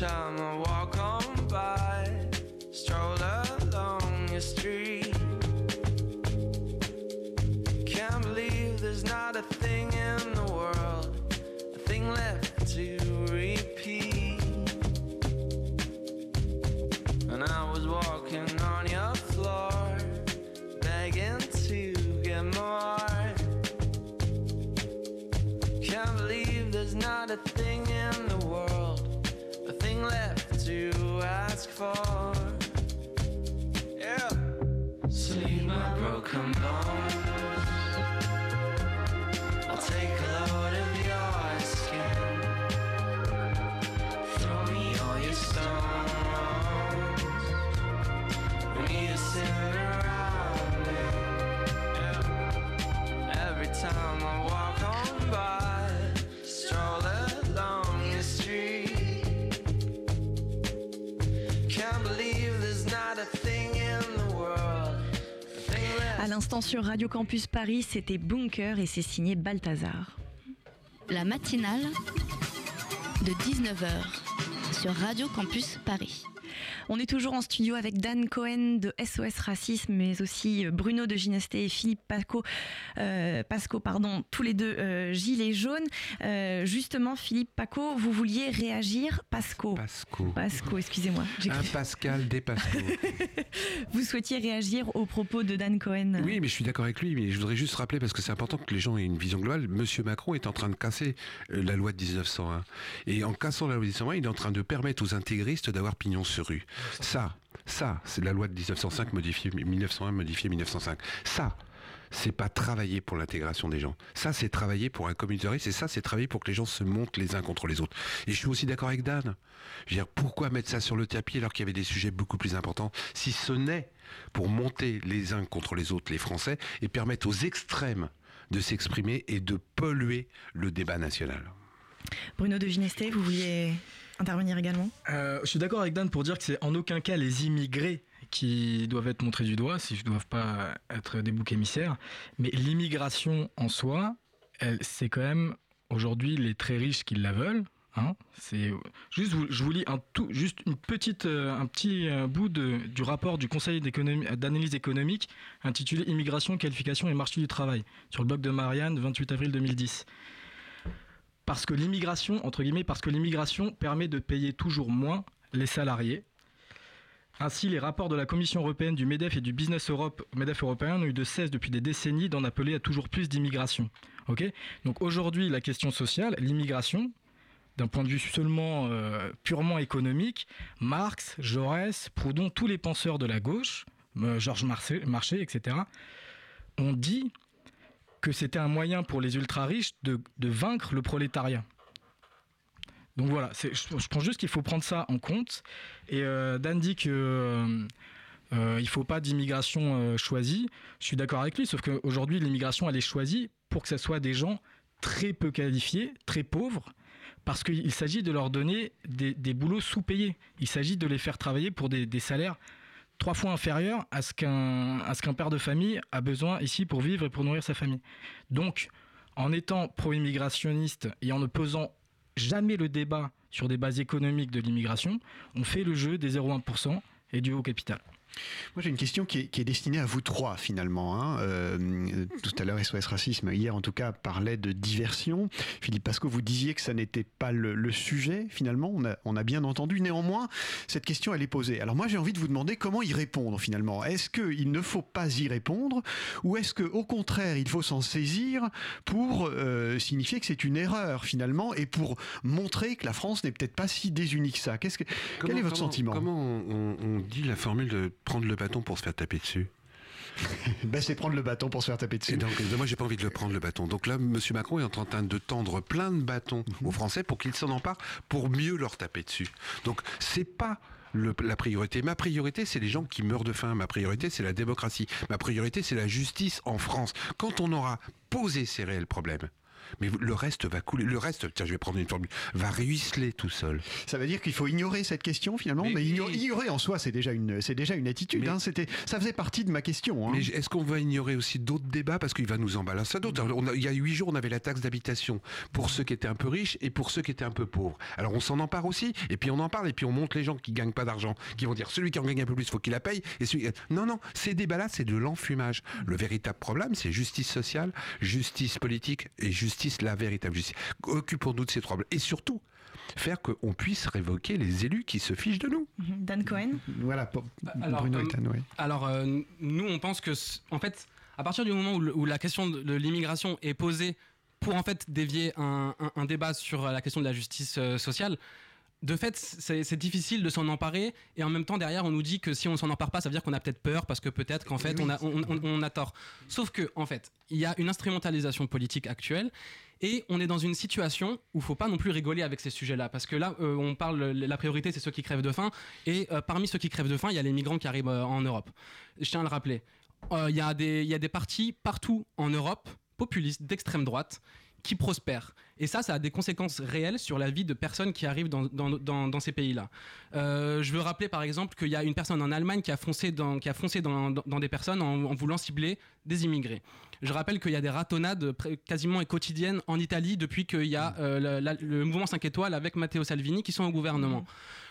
town 0.00 0.29
for. 31.80 32.32
Yeah. 33.98 34.28
Sleep 35.08 35.62
my 35.62 35.94
broken 35.98 36.52
l'instant 66.40 66.62
sur 66.62 66.84
Radio 66.86 67.06
Campus 67.06 67.46
Paris, 67.46 67.82
c'était 67.82 68.16
Bunker 68.16 68.78
et 68.78 68.86
c'est 68.86 69.02
signé 69.02 69.34
Balthazar. 69.34 70.16
La 71.10 71.26
matinale 71.26 71.82
de 73.26 73.32
19h 73.32 74.80
sur 74.80 74.94
Radio 74.94 75.28
Campus 75.28 75.78
Paris. 75.84 76.24
On 76.92 76.98
est 76.98 77.08
toujours 77.08 77.34
en 77.34 77.40
studio 77.40 77.76
avec 77.76 77.98
Dan 77.98 78.28
Cohen 78.28 78.78
de 78.80 78.92
SOS 78.98 79.38
Racisme, 79.38 79.92
mais 79.92 80.20
aussi 80.20 80.66
euh, 80.66 80.72
Bruno 80.72 81.06
de 81.06 81.14
Ginasté 81.14 81.66
et 81.66 81.68
Philippe 81.68 82.00
Pasco, 82.08 82.42
euh, 82.98 83.44
Pasco 83.44 83.78
pardon, 83.78 84.24
tous 84.32 84.42
les 84.42 84.54
deux 84.54 84.74
euh, 84.76 85.12
gilets 85.12 85.52
jaunes. 85.52 85.86
justement, 86.66 87.14
Philippe 87.14 87.50
Paco, 87.54 87.94
vous 87.96 88.10
vouliez 88.10 88.50
réagir 88.50 89.22
Pasco. 89.30 89.74
Pasco. 89.74 90.24
Pasco, 90.34 90.78
excusez-moi. 90.78 91.22
Un 91.48 91.62
Pascal 91.72 92.26
des 92.26 92.40
Pasco. 92.40 92.80
vous 93.92 94.02
souhaitiez 94.02 94.38
réagir 94.38 94.90
aux 94.96 95.06
propos 95.06 95.44
de 95.44 95.54
Dan 95.54 95.78
Cohen 95.78 96.20
Oui, 96.24 96.40
mais 96.40 96.48
je 96.48 96.52
suis 96.52 96.64
d'accord 96.64 96.86
avec 96.86 97.00
lui, 97.00 97.14
mais 97.14 97.30
je 97.30 97.38
voudrais 97.38 97.54
juste 97.54 97.76
rappeler, 97.76 98.00
parce 98.00 98.12
que 98.12 98.20
c'est 98.20 98.32
important 98.32 98.56
que 98.56 98.74
les 98.74 98.80
gens 98.80 98.98
aient 98.98 99.04
une 99.04 99.16
vision 99.16 99.38
globale, 99.38 99.68
Monsieur 99.68 100.02
Macron 100.02 100.34
est 100.34 100.48
en 100.48 100.52
train 100.52 100.68
de 100.68 100.74
casser 100.74 101.14
la 101.50 101.76
loi 101.76 101.92
de 101.92 102.02
1901. 102.02 102.64
Et 103.06 103.22
en 103.22 103.32
cassant 103.32 103.68
la 103.68 103.76
loi 103.76 103.84
de 103.84 103.90
1901, 103.90 104.14
il 104.16 104.24
est 104.24 104.28
en 104.28 104.34
train 104.34 104.50
de 104.50 104.62
permettre 104.62 105.04
aux 105.04 105.14
intégristes 105.14 105.70
d'avoir 105.70 105.94
pignon 105.94 106.24
sur 106.24 106.48
rue. 106.48 106.66
Ça, 107.00 107.36
ça, 107.66 108.00
c'est 108.04 108.24
la 108.24 108.32
loi 108.32 108.48
de 108.48 108.54
1905 108.54 109.12
modifiée, 109.12 109.50
1901 109.52 110.12
modifiée 110.12 110.48
1905. 110.48 110.98
Ça, 111.24 111.56
c'est 112.10 112.32
pas 112.32 112.48
travailler 112.48 113.00
pour 113.00 113.16
l'intégration 113.16 113.68
des 113.68 113.78
gens. 113.78 113.96
Ça, 114.14 114.32
c'est 114.32 114.48
travailler 114.48 114.90
pour 114.90 115.08
un 115.08 115.14
communautarisme 115.14 115.68
et 115.68 115.72
ça, 115.72 115.86
c'est 115.88 116.02
travailler 116.02 116.26
pour 116.26 116.40
que 116.40 116.48
les 116.48 116.54
gens 116.54 116.64
se 116.64 116.82
montent 116.82 117.16
les 117.16 117.36
uns 117.36 117.42
contre 117.42 117.66
les 117.66 117.80
autres. 117.80 117.96
Et 118.26 118.32
je 118.32 118.36
suis 118.36 118.48
aussi 118.48 118.66
d'accord 118.66 118.88
avec 118.88 119.02
Dan. 119.02 119.36
Je 119.86 119.94
veux 119.94 119.96
dire, 120.00 120.08
pourquoi 120.08 120.50
mettre 120.50 120.68
ça 120.68 120.80
sur 120.80 120.96
le 120.96 121.06
tapis 121.06 121.38
alors 121.38 121.52
qu'il 121.52 121.62
y 121.62 121.66
avait 121.66 121.72
des 121.72 121.84
sujets 121.84 122.10
beaucoup 122.10 122.36
plus 122.36 122.54
importants 122.54 122.90
si 123.14 123.30
ce 123.32 123.52
n'est 123.52 123.90
pour 124.32 124.48
monter 124.48 125.00
les 125.04 125.32
uns 125.32 125.44
contre 125.44 125.76
les 125.76 125.92
autres 125.92 126.10
les 126.10 126.18
Français 126.18 126.58
et 126.82 126.88
permettre 126.88 127.28
aux 127.28 127.32
extrêmes 127.32 128.08
de 128.50 128.60
s'exprimer 128.60 129.24
et 129.28 129.38
de 129.38 129.60
polluer 129.76 130.28
le 130.52 130.72
débat 130.72 130.98
national. 130.98 131.52
Bruno 132.36 132.58
de 132.58 132.66
Ginesté, 132.66 133.10
vous 133.10 133.22
vouliez 133.22 133.74
également 134.58 134.90
Je 135.08 135.40
suis 135.46 135.58
d'accord 135.58 135.80
avec 135.80 135.94
Dan 135.94 136.10
pour 136.10 136.22
dire 136.22 136.38
que 136.38 136.44
c'est 136.44 136.62
en 136.62 136.74
aucun 136.74 137.00
cas 137.00 137.16
les 137.16 137.46
immigrés 137.46 138.04
qui 138.30 138.86
doivent 138.88 139.08
être 139.08 139.22
montrés 139.22 139.44
du 139.44 139.56
doigt, 139.56 139.78
si 139.78 139.96
je 139.96 140.04
ne 140.04 140.10
dois 140.10 140.20
pas 140.28 140.74
être 140.88 141.20
des 141.20 141.32
boucs 141.32 141.52
émissaires. 141.52 141.96
Mais 142.38 142.50
l'immigration 142.50 143.50
en 143.56 143.68
soi, 143.68 144.14
c'est 144.80 145.08
quand 145.08 145.20
même 145.20 145.54
aujourd'hui 145.90 146.36
les 146.36 146.54
très 146.54 146.76
riches 146.76 147.04
qui 147.04 147.14
la 147.16 147.32
veulent. 147.32 147.64
Hein. 147.96 148.14
juste, 149.10 149.34
je 149.48 149.64
vous 149.64 149.72
lis 149.72 149.84
tout, 150.12 150.28
juste 150.30 150.58
une 150.64 150.76
petite, 150.76 151.26
euh, 151.26 151.52
un 151.52 151.66
petit 151.66 152.08
euh, 152.08 152.28
bout 152.28 152.48
de, 152.48 152.78
du 152.86 153.02
rapport 153.02 153.36
du 153.36 153.48
Conseil 153.48 153.80
d'analyse 153.80 154.76
économique 154.76 155.28
intitulé 155.64 156.04
Immigration, 156.04 156.56
qualification 156.56 157.08
et 157.08 157.14
marché 157.14 157.40
du 157.40 157.48
travail 157.48 157.82
sur 158.10 158.22
le 158.22 158.28
blog 158.28 158.40
de 158.40 158.50
Marianne, 158.50 158.96
28 159.00 159.32
avril 159.32 159.50
2010. 159.50 160.06
Parce 161.50 161.66
que 161.66 161.74
l'immigration, 161.74 162.46
entre 162.46 162.62
guillemets, 162.62 162.84
parce 162.84 163.00
que 163.00 163.10
l'immigration 163.10 163.72
permet 163.72 164.06
de 164.06 164.20
payer 164.20 164.52
toujours 164.52 164.88
moins 164.88 165.24
les 165.52 165.66
salariés 165.66 166.22
ainsi, 167.40 167.68
les 167.68 167.80
rapports 167.80 168.08
de 168.08 168.14
la 168.14 168.24
Commission 168.24 168.60
européenne 168.60 168.94
du 168.94 169.04
MEDEF 169.04 169.36
et 169.36 169.40
du 169.40 169.52
Business 169.52 169.90
Europe, 169.90 170.22
MEDEF 170.36 170.62
européen, 170.62 170.98
n'ont 170.98 171.06
eu 171.06 171.12
de 171.12 171.24
cesse 171.24 171.50
depuis 171.50 171.72
des 171.72 171.80
décennies 171.80 172.28
d'en 172.28 172.44
appeler 172.44 172.76
à 172.76 172.78
toujours 172.78 173.08
plus 173.08 173.28
d'immigration. 173.28 173.90
Donc 174.84 175.02
aujourd'hui, 175.02 175.48
la 175.48 175.60
question 175.60 175.90
sociale, 175.90 176.36
l'immigration, 176.38 177.10
d'un 177.78 177.88
point 177.88 178.04
de 178.04 178.08
vue 178.10 178.20
seulement 178.20 178.86
euh, 178.86 179.32
purement 179.42 179.78
économique, 179.78 180.46
Marx, 180.80 181.34
Jaurès, 181.40 182.10
Proudhon, 182.10 182.50
tous 182.50 182.68
les 182.68 182.78
penseurs 182.78 183.18
de 183.18 183.26
la 183.26 183.40
gauche, 183.40 183.86
euh, 184.18 184.38
Georges 184.38 184.62
Marchais, 184.62 185.42
etc., 185.42 185.78
ont 186.78 186.92
dit 186.92 187.32
que 188.20 188.32
c'était 188.32 188.58
un 188.58 188.68
moyen 188.68 189.02
pour 189.02 189.20
les 189.20 189.36
ultra-riches 189.36 189.92
de 190.02 190.20
vaincre 190.40 190.94
le 190.94 191.02
prolétariat. 191.02 191.64
Donc 193.20 193.28
voilà, 193.28 193.50
je, 193.52 194.08
pense 194.08 194.24
juste 194.24 194.40
qu'il 194.40 194.48
faut 194.48 194.62
prendre 194.62 194.82
ça 194.82 195.04
en 195.08 195.18
compte. 195.18 195.62
Et 196.08 196.22
euh, 196.22 196.58
Dan 196.58 196.78
dit 196.78 196.94
qu'il 196.94 197.10
euh, 197.10 197.86
euh, 198.54 198.76
il 198.78 198.84
ne 198.84 198.88
faut 198.88 199.04
pas 199.04 199.20
d'immigration 199.20 200.16
choisie. 200.16 200.70
Je 201.00 201.06
suis 201.06 201.16
d'accord 201.16 201.42
avec 201.42 201.58
lui, 201.58 201.66
sauf 201.66 201.82
qu'aujourd'hui, 201.82 202.40
l'immigration, 202.40 202.88
elle 202.88 202.96
est 202.96 203.02
choisie 203.02 203.50
pour 203.68 203.82
que 203.82 203.88
ce 203.88 203.98
soit 203.98 204.20
des 204.20 204.32
gens 204.32 204.60
très 205.02 205.34
peu 205.34 205.50
qualifiés, 205.50 206.14
très 206.24 206.42
pauvres, 206.42 206.94
parce 207.44 207.62
qu'il 207.62 207.92
s'agit 207.92 208.22
de 208.22 208.32
leur 208.32 208.48
donner 208.48 208.92
des, 209.06 209.54
boulots 209.54 209.80
sous-payés. 209.80 210.36
Il 210.58 210.66
s'agit 210.66 210.96
de 210.96 211.06
les 211.06 211.18
faire 211.18 211.36
travailler 211.36 211.70
pour 211.70 211.88
des, 211.90 212.20
salaires 212.20 212.56
trois 213.20 213.34
fois 213.34 213.52
inférieurs 213.52 214.04
à 214.10 214.22
ce 214.22 214.32
qu'un 214.32 215.34
père 215.34 215.50
de 215.50 215.58
famille 215.58 216.00
a 216.10 216.20
besoin 216.20 216.58
ici 216.60 216.86
pour 216.86 217.00
vivre 217.00 217.26
et 217.26 217.30
pour 217.30 217.44
nourrir 217.44 217.62
sa 217.62 217.74
famille. 217.74 218.00
Donc, 218.50 218.88
en 219.36 219.52
étant 219.52 219.86
pro-immigrationniste 219.86 221.08
et 221.22 221.30
en 221.30 221.38
ne 221.38 221.46
pesant 221.46 221.92
jamais 222.36 222.76
le 222.76 222.88
débat 222.88 223.30
sur 223.50 223.68
des 223.68 223.76
bases 223.76 224.00
économiques 224.00 224.50
de 224.50 224.60
l'immigration. 224.60 225.20
On 225.54 225.64
fait 225.64 225.84
le 225.84 225.94
jeu 225.94 226.18
des 226.18 226.36
0,1% 226.36 227.00
et 227.32 227.40
du 227.40 227.52
haut 227.52 227.62
capital. 227.62 228.00
Moi, 228.76 228.82
j'ai 228.82 228.90
une 228.90 228.96
question 228.96 229.24
qui 229.24 229.38
est, 229.38 229.64
destinée 229.64 229.98
à 229.98 230.06
vous 230.06 230.20
trois, 230.20 230.56
finalement. 230.56 231.20
Hein. 231.20 231.38
Euh, 231.40 232.26
tout 232.42 232.52
à 232.58 232.64
l'heure, 232.64 232.78
SOS 232.78 233.06
Racisme, 233.06 233.52
hier 233.52 233.74
en 233.74 233.80
tout 233.80 233.92
cas, 233.92 234.12
parlait 234.12 234.56
de 234.56 234.72
diversion. 234.72 235.48
Philippe 235.80 236.04
Pasco, 236.04 236.28
vous 236.28 236.40
disiez 236.40 236.74
que 236.74 236.80
ça 236.80 236.94
n'était 236.94 237.24
pas 237.24 237.52
le, 237.52 237.90
sujet, 237.90 238.46
finalement. 238.48 238.92
On 238.94 239.04
a, 239.04 239.16
on 239.24 239.36
a, 239.36 239.42
bien 239.42 239.64
entendu. 239.64 240.00
Néanmoins, 240.00 240.48
cette 240.86 241.04
question, 241.04 241.34
elle 241.34 241.42
est 241.42 241.48
posée. 241.48 241.80
Alors, 241.80 241.96
moi, 241.96 242.06
j'ai 242.06 242.18
envie 242.18 242.32
de 242.32 242.38
vous 242.38 242.48
demander 242.48 242.76
comment 242.76 243.02
y 243.02 243.12
répondre, 243.12 243.60
finalement. 243.60 244.04
Est-ce 244.04 244.30
qu'il 244.30 244.70
ne 244.70 244.80
faut 244.80 245.02
pas 245.02 245.28
y 245.38 245.48
répondre 245.48 246.02
ou 246.44 246.56
est-ce 246.56 246.74
qu'au 246.74 247.04
contraire, 247.04 247.56
il 247.56 247.68
faut 247.68 247.82
s'en 247.82 248.00
saisir 248.00 248.68
pour 249.04 249.48
euh, 249.52 249.98
signifier 249.98 250.40
que 250.40 250.46
c'est 250.46 250.64
une 250.64 250.76
erreur, 250.76 251.24
finalement, 251.24 251.74
et 251.74 251.86
pour 251.86 252.16
montrer 252.44 252.96
que 252.96 253.04
la 253.06 253.12
France 253.12 253.44
n'est 253.44 253.52
peut-être 253.52 253.74
pas 253.74 253.88
si 253.88 254.10
désunie 254.10 254.52
que 254.52 254.58
ça? 254.58 254.78
Que, 254.78 254.88
Quel 255.44 255.58
est 255.58 255.62
votre 255.62 255.76
sentiment? 255.76 256.12
Comment 256.12 256.40
on, 256.40 256.96
on 257.02 257.18
dit 257.18 257.42
la 257.42 257.56
formule 257.56 257.88
de 257.88 258.12
prendre 258.24 258.46
le 258.46 258.56
bâton 258.56 258.82
pour 258.82 258.98
se 258.98 259.04
faire 259.04 259.14
taper 259.14 259.38
dessus 259.38 259.68
ben, 260.84 261.00
c'est 261.02 261.14
prendre 261.14 261.34
le 261.34 261.42
bâton 261.42 261.68
pour 261.68 261.82
se 261.82 261.86
faire 261.86 261.98
taper 261.98 262.18
dessus. 262.18 262.36
donc, 262.36 262.50
moi, 262.76 262.86
j'ai 262.86 262.96
pas 262.96 263.04
envie 263.04 263.16
de 263.16 263.22
le 263.22 263.30
prendre 263.30 263.52
le 263.52 263.58
bâton. 263.58 263.86
Donc 263.86 264.06
là, 264.06 264.14
M. 264.14 264.38
Macron 264.52 264.78
est 264.78 264.84
en 264.84 265.04
train 265.04 265.22
de 265.22 265.38
tendre 265.38 265.80
plein 265.80 266.10
de 266.10 266.22
bâtons 266.22 266.64
mhm. 266.80 266.86
aux 266.86 266.92
Français 266.92 267.22
pour 267.22 267.38
qu'ils 267.38 267.54
s'en 267.54 267.70
emparent 267.70 267.98
pour 268.28 268.48
mieux 268.48 268.76
leur 268.76 268.96
taper 268.96 269.22
dessus. 269.22 269.48
Donc, 269.84 270.00
c'est 270.18 270.44
pas 270.44 270.78
la 271.14 271.56
priorité. 271.56 272.02
Ma 272.02 272.14
priorité, 272.14 272.64
c'est 272.64 272.78
les 272.78 272.88
gens 272.88 273.04
qui 273.04 273.22
meurent 273.22 273.44
de 273.44 273.52
faim. 273.52 273.74
Ma 273.74 273.86
priorité, 273.86 274.30
c'est 274.30 274.42
la 274.42 274.52
démocratie. 274.52 275.06
Ma 275.28 275.38
priorité, 275.38 275.82
c'est 275.82 275.96
la 275.96 276.06
justice 276.06 276.62
en 276.64 276.78
France. 276.78 277.12
Quand 277.36 277.60
on 277.60 277.72
aura 277.72 277.98
posé 278.30 278.64
ces 278.64 278.84
réels 278.84 279.06
problèmes, 279.06 279.48
mais 280.00 280.10
le 280.20 280.34
reste 280.34 280.66
va 280.66 280.80
couler. 280.80 281.04
Le 281.04 281.18
reste, 281.18 281.52
tiens, 281.54 281.66
je 281.66 281.72
vais 281.72 281.78
prendre 281.78 281.98
une 281.98 282.08
formule, 282.08 282.28
va 282.54 282.70
ruisseler 282.70 283.32
tout 283.32 283.48
seul. 283.48 283.80
Ça 284.06 284.18
veut 284.18 284.26
dire 284.26 284.40
qu'il 284.40 284.52
faut 284.52 284.66
ignorer 284.66 285.04
cette 285.04 285.22
question 285.22 285.58
finalement, 285.58 285.86
mais, 285.88 286.04
ignorer, 286.04 286.68
en 286.68 286.78
soi, 286.78 286.98
c'est 286.98 287.12
déjà 287.12 287.32
une, 287.32 287.60
c'est 287.60 287.74
déjà 287.74 287.94
une 287.94 288.08
attitude. 288.08 288.46
Hein. 288.48 288.58
C'était, 288.58 288.86
ça 289.06 289.18
faisait 289.18 289.32
partie 289.32 289.64
de 289.64 289.70
ma 289.70 289.82
question. 289.82 290.28
Hein. 290.28 290.32
Mais 290.34 290.40
est-ce 290.40 290.68
qu'on 290.68 290.82
va 290.82 290.98
ignorer 290.98 291.36
aussi 291.36 291.58
d'autres 291.58 291.86
débats? 291.86 292.18
Parce 292.18 292.34
qu'il 292.34 292.46
va 292.46 292.58
nous 292.58 292.76
emballer 292.76 293.04
ça 293.04 293.20
d'autres. 293.20 293.46
Il 293.74 293.82
y 293.82 293.88
a 293.88 293.92
huit 293.92 294.14
jours, 294.14 294.28
on 294.28 294.34
avait 294.34 294.48
la 294.48 294.60
taxe 294.60 294.80
d'habitation 294.80 295.40
pour 295.72 295.90
ceux 295.90 296.04
qui 296.04 296.12
étaient 296.12 296.28
un 296.28 296.34
peu 296.34 296.48
riches 296.48 296.78
et 296.80 296.90
pour 296.90 297.10
ceux 297.10 297.22
qui 297.22 297.30
étaient 297.30 297.44
un 297.44 297.50
peu 297.50 297.66
pauvres. 297.66 297.98
Alors 298.16 298.32
on 298.34 298.40
s'en 298.40 298.60
empare 298.60 298.84
aussi, 298.84 299.12
et 299.28 299.36
puis 299.36 299.50
on 299.50 299.58
en 299.58 299.68
parle, 299.68 299.88
et 299.88 299.92
puis 299.92 300.06
on 300.06 300.12
montre 300.12 300.36
les 300.36 300.44
gens 300.44 300.56
qui 300.56 300.72
gagnent 300.72 300.92
pas 300.92 301.04
d'argent, 301.04 301.34
qui 301.56 301.66
vont 301.66 301.74
dire 301.74 301.90
celui 301.90 302.10
qui 302.10 302.18
en 302.18 302.24
gagne 302.24 302.42
un 302.42 302.46
peu 302.46 302.54
plus, 302.54 302.68
faut 302.68 302.78
qu'il 302.78 302.92
la 302.92 303.00
paye. 303.00 303.22
Et 303.40 303.46
celui... 303.46 303.68
Non, 303.90 304.06
non, 304.06 304.20
ces 304.34 304.54
débats-là, 304.54 304.88
c'est 304.88 305.04
de 305.04 305.16
l'enfumage. 305.16 305.82
Le 306.06 306.16
véritable 306.16 306.58
problème, 306.58 306.94
c'est 306.94 307.12
justice 307.12 307.48
sociale, 307.48 307.92
justice 308.20 308.78
politique 308.78 309.28
et 309.38 309.50
justice 309.50 309.79
la 310.02 310.14
véritable 310.14 310.58
Occupons-nous 311.04 311.64
de 311.64 311.70
ces 311.70 311.80
problèmes. 311.80 312.06
Et 312.10 312.18
surtout, 312.18 312.60
faire 313.16 313.40
qu'on 313.40 313.72
puisse 313.72 314.06
révoquer 314.06 314.56
les 314.56 314.84
élus 314.84 315.04
qui 315.04 315.18
se 315.18 315.34
fichent 315.34 315.58
de 315.58 315.68
nous. 315.68 315.86
Mhm. 315.98 316.24
Dan 316.24 316.44
Cohen 316.44 316.70
Voilà, 317.00 317.30
alors, 317.82 318.02
Bruno 318.02 318.18
euh, 318.18 318.52
Alors, 318.78 319.06
euh, 319.06 319.40
nous, 319.60 319.86
on 319.86 319.98
pense 319.98 320.20
que, 320.20 320.32
en 320.70 320.78
fait, 320.78 321.06
à 321.38 321.44
partir 321.44 321.64
du 321.64 321.72
moment 321.72 321.94
où, 321.94 322.24
la 322.24 322.38
question 322.38 322.68
de, 322.68 322.94
l'immigration 322.94 323.58
est 323.62 323.74
posée 323.74 324.16
pour 324.60 324.74
en 324.74 324.82
fait 324.82 325.06
dévier 325.08 325.52
un, 325.56 325.94
débat 326.26 326.52
sur 326.52 326.86
la 326.90 327.00
question 327.00 327.20
de 327.20 327.26
la 327.26 327.32
justice 327.32 327.76
euh, 327.78 327.96
sociale, 327.96 328.36
de 329.02 329.16
fait, 329.16 329.36
c'est 329.36 329.96
difficile 329.96 330.42
de 330.42 330.50
s'en 330.50 330.68
emparer 330.68 331.14
et 331.36 331.42
en 331.42 331.48
même 331.48 331.64
temps 331.64 331.78
derrière 331.78 332.04
on 332.04 332.10
nous 332.10 332.22
dit 332.22 332.38
que 332.38 332.52
si 332.52 332.68
on 332.68 332.76
s'en 332.76 332.90
empare 332.90 333.10
pas, 333.10 333.20
ça 333.20 333.28
veut 333.28 333.32
dire 333.32 333.42
qu'on 333.42 333.54
a 333.54 333.60
peut-être 333.60 333.80
peur 333.80 334.04
parce 334.04 334.20
que 334.20 334.28
peut-être 334.28 334.66
qu'en 334.66 334.76
fait 334.76 335.00
on, 335.00 335.08
a, 335.08 335.18
on, 335.22 335.82
a 335.82 335.90
tort. 335.90 336.12
Sauf 336.48 336.70
que 336.70 336.90
en 336.96 337.06
fait, 337.06 337.32
il 337.48 337.58
y 337.58 337.64
a 337.64 337.74
une 337.78 337.88
instrumentalisation 337.88 338.66
politique 338.66 339.06
actuelle 339.06 339.50
et 340.02 340.24
on 340.28 340.40
est 340.40 340.46
dans 340.46 340.58
une 340.58 340.74
situation 340.74 341.38
où 341.54 341.58
il 341.58 341.62
faut 341.62 341.74
pas 341.74 341.88
non 341.88 341.96
plus 341.96 342.10
rigoler 342.10 342.42
avec 342.42 342.60
ces 342.60 342.70
sujets-là. 342.70 343.08
Parce 343.08 343.26
que 343.26 343.36
là, 343.36 343.54
euh, 343.60 343.76
on 343.76 343.94
parle, 343.94 344.22
la 344.22 344.56
priorité, 344.56 344.92
c'est 344.92 345.00
ceux 345.00 345.10
qui 345.10 345.22
crèvent 345.22 345.42
de 345.42 345.52
faim. 345.52 345.70
Et 346.06 346.26
euh, 346.30 346.40
parmi 346.40 346.68
ceux 346.68 346.78
qui 346.78 346.88
crèvent 346.88 347.08
de 347.08 347.16
faim, 347.18 347.28
il 347.30 347.36
y 347.36 347.38
a 347.38 347.42
les 347.42 347.52
migrants 347.52 347.78
qui 347.78 347.86
arrivent 347.86 348.08
euh, 348.08 348.24
en 348.24 348.40
Europe. 348.40 348.70
Je 349.20 349.28
tiens 349.30 349.40
à 349.40 349.42
le 349.42 349.48
rappeler. 349.48 349.82
Il 350.48 350.54
y, 350.54 350.60
a 350.60 350.74
des, 350.74 351.02
y 351.04 351.14
a 351.14 351.18
des 351.18 351.30
partis 351.30 351.72
partout 351.72 352.26
en 352.36 352.50
Europe, 352.50 352.90
populistes, 353.16 353.62
d'extrême 353.62 354.04
droite, 354.04 354.42
qui 354.82 354.94
prospèrent. 354.94 355.54
Et 355.78 355.86
ça, 355.86 356.02
ça 356.02 356.14
a 356.14 356.18
des 356.18 356.30
conséquences 356.30 356.80
réelles 356.80 357.18
sur 357.18 357.38
la 357.38 357.50
vie 357.50 357.64
de 357.64 357.72
personnes 357.72 358.12
qui 358.12 358.26
arrivent 358.26 358.48
dans, 358.48 359.40
ces 359.40 359.52
pays-là. 359.52 359.88
Euh, 360.34 360.82
je 360.82 360.92
veux 360.92 361.00
rappeler 361.00 361.28
par 361.28 361.42
exemple 361.42 361.74
qu'il 361.74 361.88
y 361.88 361.96
a 361.96 362.02
une 362.02 362.14
personne 362.14 362.42
en 362.42 362.52
Allemagne 362.52 362.82
qui 362.82 362.92
a 362.92 362.96
foncé 362.98 363.32
dans, 363.32 363.56
des 363.58 364.68
personnes 364.68 365.00
en, 365.00 365.34
voulant 365.34 365.56
cibler 365.56 365.98
des 366.26 366.44
immigrés. 366.44 366.82
Je 367.22 367.32
rappelle 367.32 367.60
qu'il 367.60 367.72
y 367.72 367.76
a 367.76 367.80
des 367.80 367.90
ratonnades 367.90 368.54
quasiment 368.86 369.22
quotidiennes 369.24 369.80
en 369.86 369.98
Italie 369.98 370.36
depuis 370.36 370.66
qu'il 370.66 370.86
y 370.86 370.96
a 370.96 371.14
euh, 371.18 371.60
le 371.80 372.04
mouvement 372.04 372.26
5 372.26 372.44
étoiles 372.44 372.74
avec 372.74 372.96
Matteo 372.96 373.24
Salvini 373.24 373.62
qui 373.62 373.72
sont 373.72 373.84
au 373.84 373.90
gouvernement. 373.90 374.44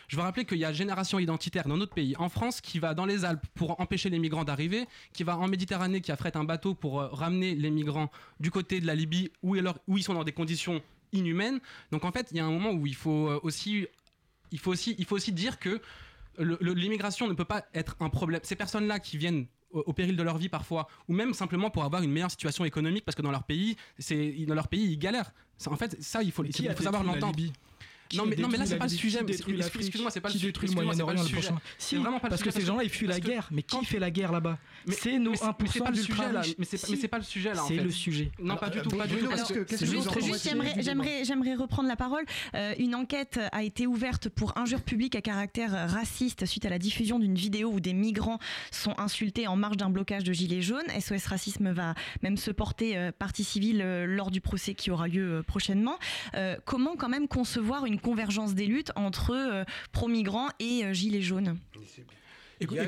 Je 0.09 0.15
veux 0.15 0.23
rappeler 0.23 0.43
qu'il 0.43 0.57
y 0.57 0.65
a 0.65 0.73
Génération 0.73 1.19
Identitaire 1.19 1.67
dans 1.67 1.77
notre 1.77 1.93
pays, 1.93 2.15
en 2.17 2.29
France, 2.29 2.61
qui 2.61 2.79
va 2.79 2.95
dans 2.95 3.05
les 3.05 3.25
Alpes 3.25 3.45
pour 3.53 3.79
empêcher 3.79 4.09
les 4.09 4.17
migrants 4.17 4.43
d'arriver, 4.43 4.87
qui 5.13 5.23
va 5.23 5.37
en 5.37 5.47
Méditerranée, 5.47 6.01
qui 6.01 6.11
affrète 6.11 6.35
un 6.35 6.43
bateau 6.43 6.73
pour 6.73 6.99
euh, 6.99 7.07
ramener 7.09 7.53
les 7.53 7.69
migrants 7.69 8.09
du 8.39 8.49
côté 8.49 8.81
de 8.81 8.87
la 8.87 8.95
Libye, 8.95 9.31
où, 9.43 9.55
où 9.87 9.97
ils 9.97 10.03
sont 10.03 10.15
dans 10.15 10.23
des 10.23 10.31
conditions 10.31 10.81
inhumaines. 11.13 11.59
Donc 11.91 12.05
en 12.05 12.11
fait, 12.11 12.29
il 12.31 12.37
y 12.37 12.39
a 12.39 12.45
un 12.45 12.49
moment 12.49 12.71
où 12.71 12.87
il 12.87 12.95
faut 12.95 13.29
euh, 13.29 13.39
aussi, 13.43 13.85
il 14.51 14.57
faut 14.57 14.71
aussi, 14.71 14.95
il 14.97 15.05
faut 15.05 15.15
aussi 15.15 15.31
dire 15.31 15.59
que 15.59 15.79
l'immigration 16.39 17.27
ne 17.27 17.33
peut 17.33 17.45
pas 17.45 17.65
être 17.75 17.95
un 17.99 18.09
problème. 18.09 18.41
Ces 18.43 18.55
personnes-là 18.55 18.99
qui 18.99 19.15
viennent 19.17 19.45
au, 19.69 19.93
péril 19.93 20.15
de 20.15 20.23
leur 20.23 20.39
vie 20.39 20.49
parfois, 20.49 20.87
ou 21.07 21.13
même 21.13 21.35
simplement 21.35 21.69
pour 21.69 21.83
avoir 21.83 22.01
une 22.01 22.11
meilleure 22.11 22.31
situation 22.31 22.65
économique 22.65 23.05
parce 23.05 23.15
que 23.15 23.21
dans 23.21 23.29
leur 23.29 23.43
pays, 23.43 23.75
dans 24.47 24.55
leur 24.55 24.69
pays 24.69 24.93
ils 24.93 24.97
galèrent. 24.97 25.31
En 25.67 25.75
fait, 25.75 26.01
ça 26.01 26.23
il 26.23 26.31
faut, 26.31 26.43
il 26.43 26.73
faut 26.75 26.83
savoir 26.83 27.03
l'entendre. 27.03 27.37
Non, 28.15 28.25
mais, 28.25 28.35
non, 28.35 28.47
mais 28.47 28.57
là, 28.57 28.65
c'est 28.65 28.77
pas 28.77 28.85
le 28.85 28.89
sujet. 28.89 29.19
Excuse-moi, 29.27 30.09
c'est 30.11 30.21
pas 30.21 30.29
le 30.29 30.33
sujet. 30.33 30.53
C'est 31.77 31.97
vraiment 31.97 32.19
pas 32.19 32.29
Parce 32.29 32.41
que 32.41 32.51
ces 32.51 32.61
gens-là, 32.61 32.83
ils 32.83 32.89
fuient 32.89 33.07
la 33.07 33.19
guerre. 33.19 33.47
Mais 33.51 33.63
qui 33.63 33.85
fait 33.85 33.99
la 33.99 34.11
guerre 34.11 34.31
là-bas? 34.31 34.57
C'est 34.87 35.19
nos 35.19 35.33
1% 35.33 35.91
du 35.91 36.01
sujet 36.01 36.31
là. 36.31 36.41
Mais 36.57 36.65
c'est 36.65 37.07
pas 37.07 37.17
le 37.17 37.23
sujet 37.23 37.53
là. 37.53 37.63
C'est 37.67 37.75
le 37.75 37.91
sujet. 37.91 38.31
Non, 38.39 38.55
pas 38.55 38.69
du 38.69 38.81
tout. 38.81 38.89
Pas 38.89 39.07
du 39.07 39.17
tout. 39.17 39.29
J'aimerais 41.23 41.55
reprendre 41.55 41.87
la 41.87 41.95
parole. 41.95 42.23
Une 42.77 42.95
enquête 42.95 43.39
a 43.51 43.63
été 43.63 43.87
ouverte 43.87 44.29
pour 44.29 44.57
injure 44.57 44.81
publique 44.81 45.15
à 45.15 45.21
caractère 45.21 45.89
raciste 45.89 46.45
suite 46.45 46.65
à 46.65 46.69
la 46.69 46.79
diffusion 46.79 47.19
d'une 47.19 47.35
vidéo 47.35 47.71
où 47.71 47.79
des 47.79 47.93
migrants 47.93 48.39
sont 48.71 48.97
insultés 48.99 49.47
en 49.47 49.55
marge 49.55 49.77
d'un 49.77 49.89
blocage 49.89 50.23
de 50.23 50.33
gilets 50.33 50.61
jaunes. 50.61 50.87
SOS 50.99 51.25
Racisme 51.25 51.71
va 51.71 51.93
même 52.23 52.37
se 52.37 52.51
porter 52.51 53.11
partie 53.19 53.43
civile 53.43 53.83
lors 54.05 54.31
du 54.31 54.41
procès 54.41 54.73
qui 54.73 54.91
aura 54.91 55.07
lieu 55.07 55.43
prochainement. 55.45 55.97
Comment 56.65 56.95
quand 56.95 57.09
même 57.09 57.27
concevoir 57.27 57.85
une 57.85 57.98
convergence 57.99 58.55
des 58.55 58.65
luttes 58.65 58.91
entre 58.95 59.65
pro-migrants 59.91 60.49
et 60.59 60.93
gilets 60.93 61.21
jaunes 61.21 61.57
Écoute, 62.59 62.79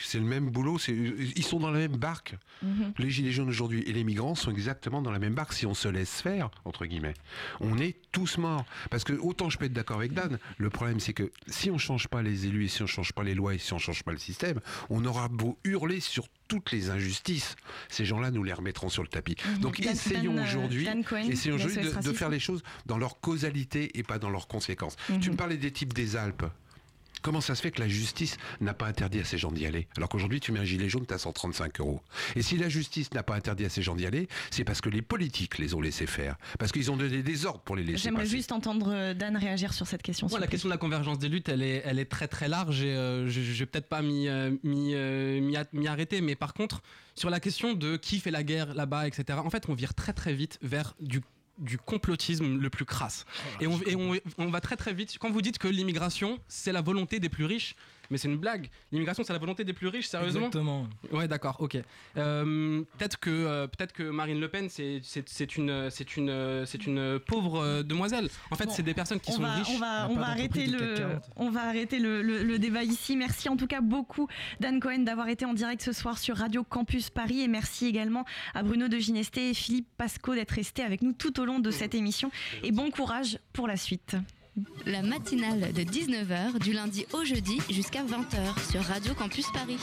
c'est 0.00 0.18
le 0.18 0.24
même 0.24 0.50
boulot, 0.50 0.78
ils 0.88 1.44
sont 1.44 1.60
dans 1.60 1.70
la 1.70 1.78
même 1.78 1.96
barque. 1.96 2.36
Mhm. 2.62 2.92
Les 2.98 3.10
gilets 3.10 3.32
jaunes 3.32 3.48
aujourd'hui 3.48 3.82
et 3.86 3.92
les 3.92 4.04
migrants 4.04 4.34
sont 4.34 4.50
exactement 4.50 5.02
dans 5.02 5.10
la 5.10 5.18
même 5.18 5.34
barque. 5.34 5.52
Si 5.52 5.66
on 5.66 5.74
se 5.74 5.88
laisse 5.88 6.22
faire, 6.22 6.50
entre 6.64 6.86
guillemets, 6.86 7.14
on 7.60 7.78
est 7.78 7.96
tous 8.12 8.38
morts. 8.38 8.64
Parce 8.90 9.04
que 9.04 9.12
autant 9.12 9.50
je 9.50 9.58
peux 9.58 9.66
être 9.66 9.72
d'accord 9.72 9.98
avec 9.98 10.12
Dan, 10.12 10.38
le 10.58 10.70
problème 10.70 11.00
c'est 11.00 11.12
que 11.12 11.30
si 11.46 11.70
on 11.70 11.78
change 11.78 12.08
pas 12.08 12.22
les 12.22 12.46
élus 12.46 12.64
et 12.64 12.68
si 12.68 12.82
on 12.82 12.86
change 12.86 13.12
pas 13.12 13.22
les 13.22 13.34
lois 13.34 13.54
et 13.54 13.58
si 13.58 13.72
on 13.72 13.78
change 13.78 14.02
pas 14.02 14.12
le 14.12 14.18
système, 14.18 14.60
on 14.88 15.04
aura 15.04 15.28
beau 15.28 15.58
hurler 15.64 16.00
sur 16.00 16.28
toutes 16.48 16.72
les 16.72 16.90
injustices, 16.90 17.56
ces 17.88 18.04
gens-là 18.04 18.30
nous 18.30 18.42
les 18.42 18.52
remettront 18.52 18.88
sur 18.88 19.02
le 19.02 19.08
tapis. 19.08 19.36
Mhm. 19.46 19.58
Donc 19.60 19.80
essayons 19.80 20.42
aujourd'hui, 20.42 20.88
essayons 21.28 21.56
aujourd'hui 21.56 21.82
de, 21.82 22.12
faire 22.12 22.28
les 22.28 22.40
choses 22.40 22.62
dans 22.86 22.98
leur 22.98 23.20
causalité 23.20 23.98
et 23.98 24.02
pas 24.02 24.18
dans 24.18 24.30
leurs 24.30 24.48
conséquences. 24.48 24.96
Tu 25.06 25.28
me 25.28 25.32
mhm. 25.32 25.36
parlais 25.36 25.56
des 25.56 25.72
types 25.72 25.92
des 25.92 26.16
Alpes. 26.16 26.44
Comment 27.24 27.40
ça 27.40 27.54
se 27.54 27.62
fait 27.62 27.70
que 27.70 27.80
la 27.80 27.88
justice 27.88 28.36
n'a 28.60 28.74
pas 28.74 28.84
interdit 28.84 29.18
à 29.18 29.24
ces 29.24 29.38
gens 29.38 29.50
d'y 29.50 29.64
aller 29.64 29.88
Alors 29.96 30.10
qu'aujourd'hui, 30.10 30.40
tu 30.40 30.52
mets 30.52 30.60
un 30.60 30.64
gilet 30.64 30.90
jaune, 30.90 31.06
tu 31.06 31.14
as 31.14 31.16
135 31.16 31.80
euros. 31.80 32.02
Et 32.36 32.42
si 32.42 32.58
la 32.58 32.68
justice 32.68 33.14
n'a 33.14 33.22
pas 33.22 33.34
interdit 33.34 33.64
à 33.64 33.70
ces 33.70 33.80
gens 33.80 33.94
d'y 33.94 34.04
aller, 34.04 34.28
c'est 34.50 34.62
parce 34.62 34.82
que 34.82 34.90
les 34.90 35.00
politiques 35.00 35.56
les 35.56 35.72
ont 35.72 35.80
laissés 35.80 36.06
faire. 36.06 36.36
Parce 36.58 36.70
qu'ils 36.70 36.90
ont 36.90 36.98
donné 36.98 37.22
des 37.22 37.46
ordres 37.46 37.60
pour 37.60 37.76
les 37.76 37.82
laisser 37.82 38.02
J'aimerais 38.02 38.26
juste 38.26 38.52
entendre 38.52 38.92
euh, 38.92 39.14
Dan 39.14 39.38
réagir 39.38 39.72
sur 39.72 39.86
cette 39.86 40.02
question. 40.02 40.28
la 40.38 40.46
question 40.46 40.68
de 40.68 40.74
la 40.74 40.76
convergence 40.76 41.18
des 41.18 41.30
luttes, 41.30 41.48
elle 41.48 41.62
est, 41.62 41.80
elle 41.86 41.98
est 41.98 42.10
très 42.10 42.28
très 42.28 42.46
large 42.46 42.82
et 42.82 42.94
euh, 42.94 43.26
je, 43.30 43.40
ne 43.40 43.44
vais 43.44 43.64
peut-être 43.64 43.88
pas 43.88 44.02
m'y 44.02 44.28
euh, 44.28 45.62
arrêter. 45.86 46.20
Mais 46.20 46.36
par 46.36 46.52
contre, 46.52 46.82
sur 47.14 47.30
la 47.30 47.40
question 47.40 47.72
de 47.72 47.96
qui 47.96 48.20
fait 48.20 48.32
la 48.32 48.42
guerre 48.42 48.74
là-bas, 48.74 49.06
etc., 49.06 49.38
en 49.42 49.48
fait, 49.48 49.70
on 49.70 49.74
vire 49.74 49.94
très 49.94 50.12
très 50.12 50.34
vite 50.34 50.58
vers 50.60 50.94
du 51.00 51.22
du 51.58 51.78
complotisme 51.78 52.58
le 52.58 52.70
plus 52.70 52.84
crasse. 52.84 53.26
et, 53.60 53.66
on, 53.66 53.80
et 54.14 54.22
on, 54.38 54.50
va 54.50 54.60
très 54.60 54.76
très 54.76 54.92
vite. 54.92 55.16
Quand 55.18 55.30
vous 55.30 55.42
dites 55.42 55.58
que 55.58 55.68
l'immigration, 55.68 56.38
c'est 56.48 56.72
la 56.72 56.80
volonté 56.80 57.20
des 57.20 57.28
plus 57.28 57.44
riches, 57.44 57.76
mais 58.10 58.18
c'est 58.18 58.28
une 58.28 58.36
blague. 58.36 58.68
L'immigration, 58.92 59.24
c'est 59.24 59.32
la 59.32 59.38
volonté 59.38 59.64
des 59.64 59.72
plus 59.72 59.88
riches, 59.88 60.06
sérieusement 60.06 60.46
Exactement. 60.46 60.88
Ouais, 61.12 61.28
d'accord, 61.28 61.56
ok. 61.60 61.78
Euh, 62.16 62.82
peut-être 62.98 63.18
que, 63.18 63.30
euh, 63.30 63.66
peut 63.66 63.86
que 63.92 64.02
Marine 64.02 64.40
Le 64.40 64.48
Pen, 64.48 64.68
c'est 64.68 64.96
une, 65.56 65.90
c'est 65.90 66.16
une, 66.16 66.64
c'est 66.66 66.86
une 66.86 67.18
pauvre 67.26 67.60
euh, 67.60 67.82
demoiselle. 67.82 68.28
En 68.50 68.56
fait, 68.56 68.70
c'est 68.70 68.82
des 68.82 68.94
personnes 68.94 69.20
qui 69.20 69.32
sont 69.32 69.42
riches. 69.42 69.68
On 69.74 69.78
va, 69.78 70.08
on 70.10 70.16
va 70.16 70.28
arrêter 70.28 70.66
le, 70.66 70.94
on 71.36 71.50
va 71.50 71.64
arrêter 71.64 71.98
le, 71.98 72.22
le, 72.22 72.58
débat 72.58 72.82
ici. 72.82 73.16
Merci 73.16 73.48
en 73.48 73.56
tout 73.56 73.66
cas 73.66 73.80
beaucoup, 73.80 74.28
Dan 74.60 74.80
Cohen, 74.80 75.00
d'avoir 75.00 75.28
été 75.28 75.44
en 75.44 75.54
direct 75.54 75.82
ce 75.82 75.92
soir 75.92 76.18
sur 76.18 76.36
Radio 76.36 76.64
Campus 76.64 77.10
Paris. 77.10 77.42
Et 77.42 77.48
merci 77.48 77.86
également 77.86 78.24
à 78.54 78.62
Bruno 78.62 78.88
de 78.88 78.98
Ginesté 78.98 79.50
et 79.50 79.54
Philippe 79.54 79.88
Pasco 79.96 80.34
d'être 80.34 80.52
restés 80.52 80.82
avec 80.82 81.02
nous 81.02 81.12
tout 81.12 81.40
au 81.40 81.44
long 81.44 81.58
de 81.58 81.70
cette 81.70 81.94
émission. 81.94 82.30
Et 82.62 82.72
bon 82.72 82.90
courage 82.90 83.38
pour 83.52 83.66
la 83.66 83.76
suite. 83.76 84.16
La 84.86 85.02
matinale 85.02 85.72
de 85.72 85.82
19h 85.82 86.60
du 86.60 86.72
lundi 86.72 87.06
au 87.12 87.24
jeudi 87.24 87.58
jusqu'à 87.70 88.04
20h 88.04 88.70
sur 88.70 88.82
Radio 88.82 89.12
Campus 89.14 89.46
Paris. 89.52 89.80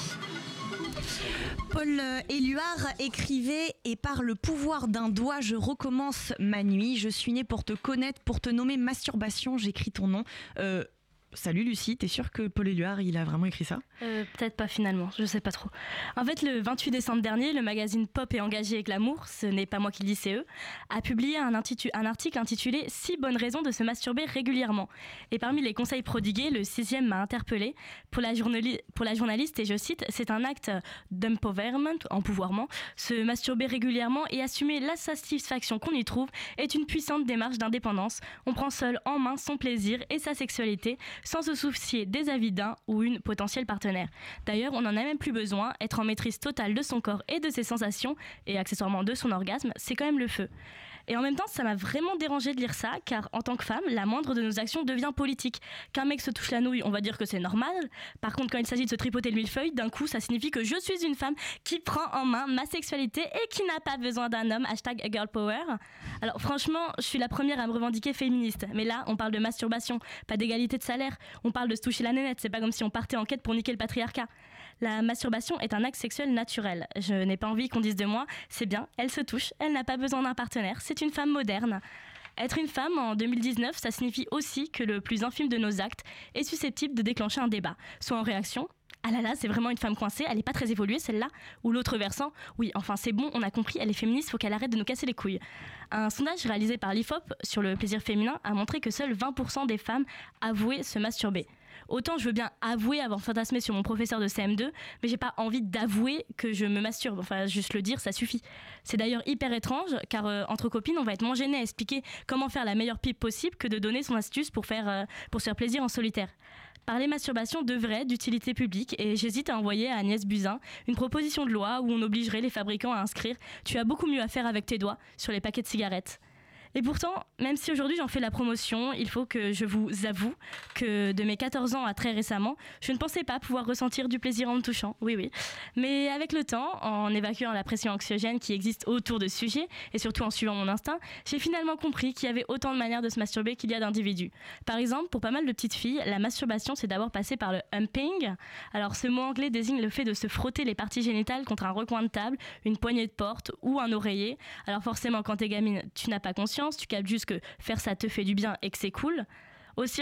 Paul 1.72 2.02
Éluard 2.30 2.88
écrivait 3.00 3.76
Et 3.84 3.98
par 3.98 4.24
le 4.24 4.36
pouvoir 4.36 4.88
d'un 4.88 5.10
doigt, 5.10 5.42
je 5.42 5.56
recommence 5.56 6.34
ma 6.40 6.64
nuit. 6.64 6.96
Je 6.96 7.10
suis 7.10 7.34
né 7.34 7.44
pour 7.44 7.66
te 7.66 7.74
connaître, 7.74 8.22
pour 8.22 8.40
te 8.40 8.50
nommer 8.50 8.78
masturbation. 8.78 9.58
J'écris 9.58 9.92
ton 9.92 10.08
nom. 10.08 10.24
Euh, 10.58 10.86
Salut 11.34 11.64
Lucie, 11.64 11.96
t'es 11.96 12.10
sûre 12.10 12.30
que 12.32 12.50
Paul 12.50 12.68
Éluard, 12.68 13.00
il 13.00 13.16
a 13.16 13.24
vraiment 13.24 13.46
écrit 13.46 13.64
ça? 13.64 13.80
Euh, 14.02 14.26
Peut-être 14.38 14.58
pas 14.58 14.68
finalement, 14.68 15.10
je 15.18 15.24
sais 15.24 15.40
pas 15.40 15.52
trop. 15.52 15.70
En 16.18 16.26
fait, 16.26 16.42
le 16.42 16.62
28 16.62 16.92
décembre 16.92 17.22
dernier, 17.22 17.54
le 17.54 17.62
magazine 17.62 18.06
Pop 18.06 18.34
et 18.34 18.42
Engagé 18.42 18.76
avec 18.76 18.90
l'amour, 18.90 19.28
ce 19.28 19.46
n'est 19.46 19.66
pas 19.66 19.80
moi 19.80 19.92
qui 19.92 20.04
le 20.04 20.08
dis, 20.08 20.16
c'est 20.16 20.34
eux, 20.34 20.46
a 20.90 21.02
publié 21.02 21.38
un, 21.38 21.54
article 21.54 22.38
intitulé 22.38 22.84
6 22.88 23.16
bonnes 23.16 23.38
raisons 23.38 23.62
de 23.62 23.72
se 23.72 23.82
masturber 23.82 24.26
régulièrement. 24.26 24.90
Et 25.32 25.40
parmi 25.40 25.62
les 25.62 25.74
conseils 25.74 26.02
prodigués, 26.02 26.50
le 26.50 26.66
sixième 26.66 27.08
m'a 27.08 27.22
interpellé. 27.22 27.76
Pour 28.12 28.22
la, 28.22 28.34
pour 28.94 29.06
la 29.06 29.14
journaliste, 29.14 29.58
et 29.60 29.66
je 29.66 29.78
cite, 29.78 30.04
c'est 30.10 30.32
un 30.32 30.44
acte 30.44 30.70
d'empowerment. 31.12 31.98
Se 32.98 33.24
masturber 33.24 33.68
régulièrement 33.68 34.28
et 34.32 34.42
assumer 34.42 34.82
la 34.82 34.98
satisfaction 34.98 35.80
qu'on 35.80 35.94
y 35.94 36.04
trouve 36.04 36.30
est 36.58 36.76
une 36.76 36.86
puissante 36.86 37.26
démarche 37.26 37.58
d'indépendance. 37.58 38.20
On 38.46 38.54
prend 38.54 38.70
seul 38.70 39.00
en 39.06 39.18
main 39.18 39.38
son 39.38 39.56
plaisir 39.56 40.00
et 40.10 40.20
sa 40.20 40.34
sexualité 40.34 40.98
sans 41.24 41.42
se 41.42 41.56
soucier 41.56 42.06
des 42.06 42.30
avis 42.30 42.52
d'un 42.52 42.76
ou 42.88 43.04
une 43.04 43.20
potentielle 43.20 43.66
partenaire. 43.66 44.08
D'ailleurs, 44.46 44.74
on 44.74 44.82
n'en 44.82 44.90
a 44.90 45.04
même 45.04 45.18
plus 45.18 45.32
besoin, 45.32 45.74
être 45.80 46.00
en 46.00 46.04
maîtrise 46.04 46.40
totale 46.40 46.74
de 46.74 46.82
son 46.82 47.02
corps 47.02 47.24
et 47.28 47.40
de 47.40 47.50
ses 47.50 47.64
sensations, 47.64 48.16
et 48.48 48.58
accessoirement 48.58 49.04
de 49.04 49.14
son 49.14 49.32
orgasme, 49.32 49.72
c'est 49.76 49.96
quand 49.96 50.06
même 50.06 50.20
le 50.20 50.28
feu. 50.28 50.50
Et 51.08 51.18
en 51.18 51.22
même 51.22 51.36
temps, 51.36 51.48
ça 51.48 51.64
m'a 51.64 51.76
vraiment 51.76 52.16
dérangé 52.16 52.54
de 52.54 52.60
lire 52.60 52.74
ça, 52.74 52.92
car 53.06 53.30
en 53.34 53.42
tant 53.42 53.56
que 53.56 53.64
femme, 53.64 53.82
la 53.88 54.06
moindre 54.06 54.34
de 54.34 54.42
nos 54.42 54.60
actions 54.60 54.84
devient 54.84 55.12
politique. 55.16 55.62
Qu'un 55.94 56.06
mec 56.06 56.22
se 56.22 56.32
touche 56.32 56.52
la 56.52 56.62
nouille, 56.62 56.84
on 56.84 56.90
va 56.90 57.02
dire 57.02 57.18
que 57.18 57.26
c'est 57.26 57.40
normal. 57.40 57.74
Par 58.22 58.34
contre, 58.36 58.52
quand 58.52 58.58
il 58.58 58.68
s'agit 58.68 58.86
de 58.86 58.90
se 58.90 58.96
tripoter 58.96 59.30
le 59.30 59.36
millefeuille, 59.36 59.72
d'un 59.72 59.90
coup, 59.90 60.08
ça 60.08 60.20
signifie 60.20 60.52
que 60.52 60.64
je 60.64 60.80
suis 60.80 61.06
une 61.06 61.16
femme 61.16 61.36
qui 61.64 61.80
prend 61.80 62.06
en 62.14 62.26
main 62.26 62.48
ma 62.48 62.66
sexualité 62.66 63.22
et 63.22 63.48
qui 63.50 63.64
n'a 63.64 63.80
pas 63.80 63.98
besoin 63.98 64.30
d'un 64.30 64.50
homme. 64.52 64.66
Hashtag 64.66 65.02
girl 65.12 65.28
power. 65.28 65.62
Alors 66.22 66.40
franchement, 66.42 66.88
je 66.98 67.04
suis 67.04 67.20
la 67.20 67.28
première 67.28 67.60
à 67.60 67.68
me 67.68 67.72
revendiquer 67.72 68.14
féministe. 68.14 68.66
Mais 68.74 68.84
là, 68.84 69.04
on 69.08 69.16
parle 69.16 69.32
de 69.32 69.40
masturbation, 69.40 70.00
pas 70.28 70.38
d'égalité 70.38 70.78
de 70.78 70.84
salaire. 70.84 71.18
On 71.44 71.52
parle 71.52 71.70
de 71.70 71.76
se 71.76 71.82
toucher 71.82 72.04
la 72.04 72.14
nénette. 72.14 72.40
C'est 72.42 72.50
pas 72.50 72.60
comme 72.60 72.72
si 72.72 72.84
on 72.84 72.90
partait 72.90 73.18
en 73.18 73.26
quête 73.26 73.42
pour 73.42 73.54
niquer 73.54 73.72
le 73.72 73.78
patriarcat. 73.78 74.28
La 74.82 75.04
masturbation 75.04 75.60
est 75.60 75.76
un 75.76 75.84
acte 75.84 75.96
sexuel 75.96 76.34
naturel. 76.34 76.88
Je 77.00 77.14
n'ai 77.14 77.38
pas 77.38 77.48
envie 77.48 77.70
qu'on 77.70 77.82
dise 77.82 77.96
de 77.96 78.06
moi, 78.06 78.26
c'est 78.50 78.66
bien, 78.66 78.88
elle 78.98 79.12
se 79.12 79.22
touche, 79.22 79.54
elle 79.60 79.74
n'a 79.74 79.84
pas 79.84 79.96
besoin 79.96 80.24
d'un 80.24 80.34
partenaire, 80.34 80.82
c'est 80.82 81.02
une 81.02 81.12
femme 81.12 81.30
moderne. 81.30 81.82
Être 82.36 82.58
une 82.58 82.68
femme 82.68 82.98
en 82.98 83.14
2019, 83.14 83.78
ça 83.78 83.92
signifie 83.92 84.28
aussi 84.32 84.72
que 84.72 84.84
le 84.84 85.00
plus 85.00 85.24
infime 85.24 85.50
de 85.50 85.58
nos 85.58 85.82
actes 85.82 86.04
est 86.34 86.44
susceptible 86.44 86.96
de 86.96 87.04
déclencher 87.04 87.42
un 87.42 87.48
débat, 87.48 87.76
soit 88.00 88.18
en 88.18 88.24
réaction, 88.24 88.68
ah 89.04 89.12
là 89.12 89.22
là, 89.22 89.34
c'est 89.36 89.48
vraiment 89.48 89.72
une 89.72 89.78
femme 89.78 89.96
coincée, 89.96 90.26
elle 90.28 90.38
n'est 90.38 90.44
pas 90.44 90.54
très 90.54 90.72
évoluée 90.72 91.00
celle-là. 91.00 91.28
Ou 91.64 91.72
l'autre 91.72 91.98
versant, 91.98 92.32
oui, 92.60 92.72
enfin 92.76 92.96
c'est 92.96 93.12
bon, 93.12 93.32
on 93.34 93.42
a 93.42 93.50
compris, 93.50 93.80
elle 93.82 93.90
est 93.90 93.94
féministe, 93.94 94.30
faut 94.30 94.38
qu'elle 94.38 94.54
arrête 94.54 94.72
de 94.72 94.78
nous 94.78 94.84
casser 94.84 95.06
les 95.06 95.14
couilles. 95.14 95.40
Un 95.90 96.10
sondage 96.10 96.46
réalisé 96.46 96.78
par 96.78 96.94
l'IFOP 96.94 97.34
sur 97.44 97.62
le 97.62 97.76
plaisir 97.76 98.02
féminin 98.02 98.40
a 98.44 98.54
montré 98.54 98.80
que 98.80 98.92
seuls 98.92 99.14
20% 99.14 99.66
des 99.66 99.78
femmes 99.78 100.06
avouaient 100.42 100.84
se 100.84 101.00
masturber. 101.00 101.48
Autant 101.92 102.18
je 102.18 102.26
veux 102.26 102.32
bien 102.32 102.50
avouer 102.62 103.02
avoir 103.02 103.20
fantasmé 103.20 103.60
sur 103.60 103.76
mon 103.76 103.84
professeur 103.84 104.22
de 104.22 104.28
CM2, 104.28 104.72
mais 105.04 105.10
j'ai 105.10 105.18
pas 105.18 105.34
envie 105.36 105.62
d'avouer 105.62 106.26
que 106.38 106.54
je 106.54 106.66
me 106.66 106.80
masturbe. 106.80 107.20
Enfin, 107.20 107.48
juste 107.48 107.74
le 107.74 107.82
dire, 107.82 108.00
ça 108.00 108.14
suffit. 108.14 108.42
C'est 108.86 108.96
d'ailleurs 108.96 109.22
hyper 109.26 109.52
étrange, 109.52 109.98
car 110.08 110.26
euh, 110.26 110.46
entre 110.48 110.70
copines, 110.70 110.98
on 110.98 111.04
va 111.04 111.12
être 111.12 111.22
moins 111.22 111.36
gêné 111.36 111.58
à 111.58 111.62
expliquer 111.62 112.02
comment 112.28 112.48
faire 112.48 112.64
la 112.64 112.76
meilleure 112.76 112.98
pipe 112.98 113.20
possible 113.20 113.58
que 113.58 113.68
de 113.68 113.78
donner 113.78 114.04
son 114.04 114.16
astuce 114.16 114.50
pour 114.50 114.66
faire, 114.66 114.88
euh, 114.88 115.04
pour 115.32 115.42
se 115.42 115.46
faire 115.46 115.56
plaisir 115.56 115.84
en 115.84 115.90
solitaire. 115.90 116.30
Parler 116.86 117.08
masturbation 117.08 117.62
devrait 117.62 118.06
d'utilité 118.06 118.54
publique 118.54 118.96
et 118.98 119.18
j'hésite 119.18 119.50
à 119.50 119.58
envoyer 119.58 119.90
à 119.90 119.98
Agnès 119.98 120.26
Buzyn 120.26 120.60
une 120.88 120.96
proposition 120.96 121.46
de 121.46 121.52
loi 121.52 121.82
où 121.82 121.92
on 121.92 122.02
obligerait 122.02 122.42
les 122.42 122.50
fabricants 122.50 122.94
à 122.94 123.02
inscrire 123.02 123.36
Tu 123.66 123.78
as 123.78 123.84
beaucoup 123.84 124.08
mieux 124.08 124.22
à 124.22 124.30
faire 124.30 124.48
avec 124.48 124.66
tes 124.66 124.78
doigts 124.78 124.98
sur 125.18 125.34
les 125.34 125.42
paquets 125.42 125.62
de 125.62 125.68
cigarettes. 125.68 126.22
Et 126.74 126.82
pourtant, 126.82 127.14
même 127.40 127.58
si 127.58 127.72
aujourd'hui 127.72 127.98
j'en 127.98 128.08
fais 128.08 128.20
la 128.20 128.32
promotion, 128.32 128.94
il 128.94 129.10
faut 129.10 129.26
que 129.26 129.52
je 129.52 129.66
vous 129.66 130.06
avoue 130.06 130.34
que 130.74 131.12
de 131.12 131.24
mes 131.24 131.36
14 131.36 131.76
ans 131.76 131.86
à 131.86 131.94
très 131.94 132.12
récemment, 132.12 132.56
je 132.82 132.92
ne 132.92 132.98
pensais 132.98 133.24
pas 133.24 133.40
pouvoir 133.40 133.66
ressentir 133.66 134.08
du 134.08 134.20
plaisir 134.20 134.50
en 134.50 134.56
me 134.56 134.62
touchant. 134.62 134.96
Oui, 135.02 135.16
oui. 135.16 135.32
Mais 135.76 136.10
avec 136.10 136.32
le 136.32 136.44
temps, 136.44 136.82
en 136.82 137.14
évacuant 137.14 137.52
la 137.52 137.64
pression 137.64 137.92
anxiogène 137.92 138.40
qui 138.40 138.54
existe 138.54 138.88
autour 138.88 139.20
de 139.20 139.28
ce 139.28 139.38
sujet, 139.38 139.68
et 139.94 140.00
surtout 140.00 140.24
en 140.24 140.32
suivant 140.32 140.56
mon 140.56 140.68
instinct, 140.68 141.00
j'ai 141.26 141.40
finalement 141.40 141.76
compris 141.76 142.14
qu'il 142.14 142.28
y 142.28 142.30
avait 142.30 142.46
autant 142.48 142.74
de 142.74 142.80
manières 142.80 143.02
de 143.02 143.10
se 143.10 143.20
masturber 143.20 143.56
qu'il 143.56 143.72
y 143.72 143.74
a 143.74 143.80
d'individus. 143.80 144.32
Par 144.66 144.78
exemple, 144.78 145.10
pour 145.10 145.20
pas 145.20 145.32
mal 145.32 145.46
de 145.46 145.52
petites 145.52 145.74
filles, 145.74 146.02
la 146.06 146.20
masturbation, 146.20 146.76
c'est 146.76 146.88
d'abord 146.88 147.12
passer 147.12 147.36
par 147.36 147.52
le 147.52 147.60
humping. 147.74 148.34
Alors, 148.74 148.96
ce 148.96 149.08
mot 149.08 149.24
anglais 149.24 149.50
désigne 149.50 149.82
le 149.82 149.90
fait 149.90 150.06
de 150.06 150.14
se 150.14 150.28
frotter 150.28 150.64
les 150.64 150.76
parties 150.76 151.02
génitales 151.02 151.44
contre 151.44 151.66
un 151.66 151.72
recoin 151.72 152.02
de 152.02 152.08
table, 152.08 152.38
une 152.66 152.78
poignée 152.78 153.08
de 153.08 153.12
porte 153.12 153.52
ou 153.62 153.80
un 153.80 153.92
oreiller. 153.92 154.38
Alors, 154.68 154.84
forcément, 154.84 155.22
quand 155.22 155.38
t'es 155.38 155.50
gamine, 155.50 155.84
tu 155.96 156.10
n'as 156.10 156.20
pas 156.20 156.34
conscience 156.34 156.61
tu 156.70 156.88
captes 156.88 157.08
juste 157.08 157.26
que 157.26 157.40
faire 157.60 157.80
ça 157.80 157.96
te 157.96 158.08
fait 158.08 158.24
du 158.24 158.36
bien 158.36 158.56
et 158.62 158.70
que 158.70 158.78
c'est 158.78 158.92
cool. 158.92 159.26
Aussi, 159.78 160.02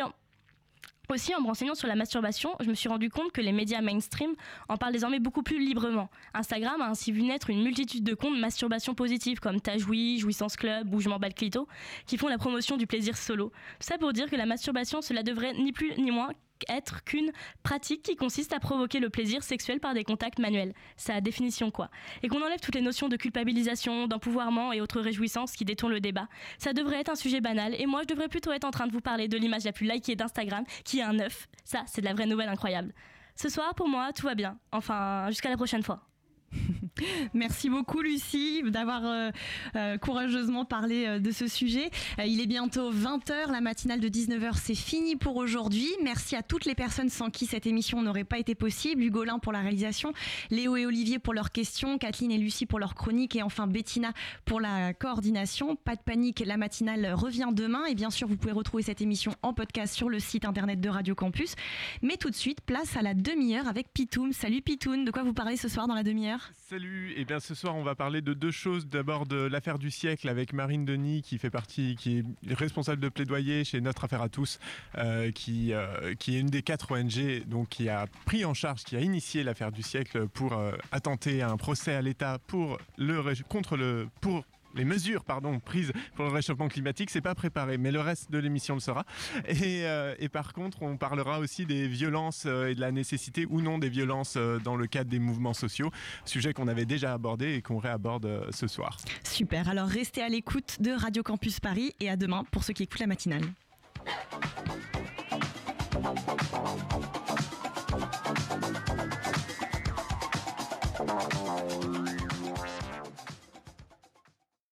Aussi, 1.11 1.33
en 1.33 1.41
me 1.41 1.47
renseignant 1.47 1.73
sur 1.73 1.87
la 1.87 1.95
masturbation, 1.95 2.55
je 2.59 2.69
me 2.69 2.75
suis 2.75 2.87
rendu 2.87 3.09
compte 3.09 3.31
que 3.31 3.41
les 3.41 3.51
médias 3.51 3.81
mainstream 3.81 4.35
en 4.67 4.77
parlent 4.77 4.93
désormais 4.93 5.19
beaucoup 5.19 5.41
plus 5.41 5.57
librement. 5.57 6.07
Instagram 6.35 6.81
a 6.81 6.89
ainsi 6.89 7.11
vu 7.11 7.23
naître 7.23 7.49
une 7.49 7.63
multitude 7.63 8.03
de 8.03 8.13
comptes 8.13 8.37
masturbation 8.37 8.93
positive 8.93 9.39
comme 9.39 9.59
Tajoui, 9.59 10.19
Jouissance 10.19 10.55
Club, 10.55 10.87
Bougement 10.87 11.17
Bal 11.17 11.33
Clito, 11.33 11.67
qui 12.05 12.17
font 12.17 12.27
la 12.27 12.37
promotion 12.37 12.77
du 12.77 12.85
plaisir 12.85 13.17
solo. 13.17 13.49
Tout 13.79 13.87
ça 13.87 13.97
pour 13.97 14.13
dire 14.13 14.29
que 14.29 14.35
la 14.35 14.45
masturbation, 14.45 15.01
cela 15.01 15.23
devrait 15.23 15.53
ni 15.53 15.71
plus 15.71 15.97
ni 15.97 16.11
moins 16.11 16.29
être 16.67 17.03
qu'une 17.03 17.31
pratique 17.63 18.03
qui 18.03 18.15
consiste 18.15 18.53
à 18.53 18.59
provoquer 18.59 18.99
le 18.99 19.09
plaisir 19.09 19.43
sexuel 19.43 19.79
par 19.79 19.93
des 19.93 20.03
contacts 20.03 20.39
manuels. 20.39 20.73
La 21.07 21.21
définition 21.21 21.71
quoi. 21.71 21.89
Et 22.23 22.27
qu'on 22.27 22.41
enlève 22.41 22.59
toutes 22.59 22.75
les 22.75 22.81
notions 22.81 23.09
de 23.09 23.15
culpabilisation, 23.15 24.07
d'empouvoirment 24.07 24.73
et 24.73 24.81
autres 24.81 25.01
réjouissances 25.01 25.53
qui 25.53 25.65
détournent 25.65 25.93
le 25.93 25.99
débat. 25.99 26.27
Ça 26.57 26.73
devrait 26.73 26.99
être 26.99 27.09
un 27.09 27.15
sujet 27.15 27.41
banal 27.41 27.75
et 27.79 27.85
moi 27.85 28.01
je 28.03 28.07
devrais 28.07 28.27
plutôt 28.27 28.51
être 28.51 28.65
en 28.65 28.71
train 28.71 28.87
de 28.87 28.91
vous 28.91 29.01
parler 29.01 29.27
de 29.27 29.37
l'image 29.37 29.63
la 29.63 29.71
plus 29.71 29.87
likée 29.87 30.15
d'Instagram 30.15 30.63
qui 30.83 30.99
est 30.99 31.03
un 31.03 31.19
œuf. 31.19 31.47
Ça, 31.63 31.83
c'est 31.87 32.01
de 32.01 32.05
la 32.05 32.13
vraie 32.13 32.25
nouvelle 32.25 32.49
incroyable. 32.49 32.93
Ce 33.35 33.49
soir, 33.49 33.73
pour 33.73 33.87
moi, 33.87 34.11
tout 34.13 34.25
va 34.25 34.35
bien. 34.35 34.57
Enfin, 34.71 35.27
jusqu'à 35.29 35.49
la 35.49 35.55
prochaine 35.55 35.83
fois. 35.83 36.01
Merci 37.33 37.69
beaucoup 37.69 38.01
Lucie 38.01 38.61
d'avoir 38.63 39.05
euh, 39.05 39.31
euh, 39.75 39.97
courageusement 39.97 40.65
parlé 40.65 41.05
euh, 41.05 41.19
de 41.19 41.31
ce 41.31 41.47
sujet. 41.47 41.89
il 42.25 42.41
est 42.41 42.47
bientôt 42.47 42.91
20h, 42.91 43.51
la 43.51 43.61
matinale 43.61 43.99
de 43.99 44.09
19h 44.09 44.53
c'est 44.55 44.75
fini 44.75 45.15
pour 45.15 45.37
aujourd'hui. 45.37 45.87
Merci 46.03 46.35
à 46.35 46.43
toutes 46.43 46.65
les 46.65 46.75
personnes 46.75 47.09
sans 47.09 47.29
qui 47.29 47.45
cette 47.45 47.67
émission 47.67 48.01
n'aurait 48.01 48.23
pas 48.23 48.39
été 48.39 48.55
possible. 48.55 49.03
Hugolin 49.03 49.39
pour 49.39 49.51
la 49.51 49.59
réalisation, 49.59 50.13
Léo 50.49 50.75
et 50.75 50.85
Olivier 50.85 51.19
pour 51.19 51.33
leurs 51.33 51.51
questions, 51.51 51.97
Kathleen 51.97 52.31
et 52.31 52.37
Lucie 52.37 52.65
pour 52.65 52.79
leurs 52.79 52.95
chroniques 52.95 53.35
et 53.35 53.43
enfin 53.43 53.67
Bettina 53.67 54.13
pour 54.45 54.59
la 54.59 54.93
coordination. 54.93 55.75
Pas 55.75 55.95
de 55.95 56.01
panique, 56.01 56.43
la 56.45 56.57
matinale 56.57 57.13
revient 57.13 57.49
demain 57.51 57.85
et 57.85 57.95
bien 57.95 58.09
sûr 58.09 58.27
vous 58.27 58.37
pouvez 58.37 58.53
retrouver 58.53 58.83
cette 58.83 59.01
émission 59.01 59.33
en 59.41 59.53
podcast 59.53 59.95
sur 59.95 60.09
le 60.09 60.19
site 60.19 60.45
internet 60.45 60.81
de 60.81 60.89
Radio 60.89 61.15
Campus. 61.15 61.55
Mais 62.01 62.17
tout 62.17 62.29
de 62.29 62.35
suite, 62.35 62.61
place 62.61 62.97
à 62.97 63.01
la 63.01 63.13
demi-heure 63.13 63.67
avec 63.67 63.93
Pitoum. 63.93 64.33
Salut 64.33 64.61
Pitoum, 64.61 65.05
de 65.05 65.11
quoi 65.11 65.23
vous 65.23 65.33
parlez 65.33 65.57
ce 65.57 65.67
soir 65.67 65.87
dans 65.87 65.95
la 65.95 66.03
demi-heure? 66.03 66.38
Salut, 66.69 67.11
et 67.11 67.21
eh 67.21 67.25
bien 67.25 67.39
ce 67.39 67.55
soir 67.55 67.75
on 67.75 67.83
va 67.83 67.95
parler 67.95 68.21
de 68.21 68.33
deux 68.33 68.51
choses. 68.51 68.87
D'abord 68.87 69.25
de 69.25 69.37
l'affaire 69.37 69.79
du 69.79 69.91
siècle 69.91 70.29
avec 70.29 70.53
Marine 70.53 70.85
Denis 70.85 71.21
qui 71.21 71.37
fait 71.37 71.49
partie, 71.49 71.95
qui 71.95 72.19
est 72.19 72.53
responsable 72.53 73.01
de 73.01 73.09
plaidoyer 73.09 73.63
chez 73.63 73.81
Notre 73.81 74.05
Affaire 74.05 74.21
à 74.21 74.29
tous, 74.29 74.59
euh, 74.97 75.31
qui, 75.31 75.73
euh, 75.73 76.13
qui 76.15 76.35
est 76.35 76.39
une 76.39 76.49
des 76.49 76.61
quatre 76.61 76.91
ONG 76.91 77.43
donc 77.47 77.69
qui 77.69 77.89
a 77.89 78.07
pris 78.25 78.45
en 78.45 78.53
charge, 78.53 78.83
qui 78.83 78.95
a 78.95 79.01
initié 79.01 79.43
l'affaire 79.43 79.71
du 79.71 79.81
siècle 79.81 80.27
pour 80.27 80.53
euh, 80.53 80.71
attenter 80.91 81.41
un 81.41 81.57
procès 81.57 81.93
à 81.93 82.01
l'État 82.01 82.37
pour 82.47 82.77
le 82.97 83.19
contre 83.47 83.75
le 83.75 84.07
pour 84.21 84.45
les 84.75 84.85
mesures 84.85 85.23
prises 85.63 85.91
pour 86.15 86.25
le 86.25 86.31
réchauffement 86.31 86.67
climatique, 86.67 87.09
c'est 87.09 87.21
pas 87.21 87.35
préparé, 87.35 87.77
mais 87.77 87.91
le 87.91 88.01
reste 88.01 88.31
de 88.31 88.37
l'émission 88.37 88.75
le 88.75 88.79
sera. 88.79 89.05
Et, 89.47 89.85
euh, 89.85 90.15
et, 90.19 90.29
par 90.29 90.53
contre, 90.53 90.81
on 90.81 90.97
parlera 90.97 91.39
aussi 91.39 91.65
des 91.65 91.87
violences 91.87 92.43
euh, 92.45 92.69
et 92.69 92.75
de 92.75 92.81
la 92.81 92.91
nécessité 92.91 93.45
ou 93.49 93.61
non 93.61 93.77
des 93.77 93.89
violences 93.89 94.35
euh, 94.37 94.59
dans 94.59 94.75
le 94.75 94.87
cadre 94.87 95.09
des 95.09 95.19
mouvements 95.19 95.53
sociaux, 95.53 95.91
sujet 96.25 96.53
qu'on 96.53 96.67
avait 96.67 96.85
déjà 96.85 97.13
abordé 97.13 97.53
et 97.53 97.61
qu'on 97.61 97.77
réaborde 97.77 98.47
ce 98.51 98.67
soir. 98.67 98.97
Super, 99.23 99.69
alors 99.69 99.87
restez 99.87 100.21
à 100.21 100.29
l'écoute 100.29 100.77
de 100.79 100.91
Radio 100.91 101.23
Campus 101.23 101.59
Paris 101.59 101.93
et 101.99 102.09
à 102.09 102.15
demain 102.15 102.43
pour 102.51 102.63
ceux 102.63 102.73
qui 102.73 102.83
écoutent 102.83 102.99
la 102.99 103.07
matinale. 103.07 103.43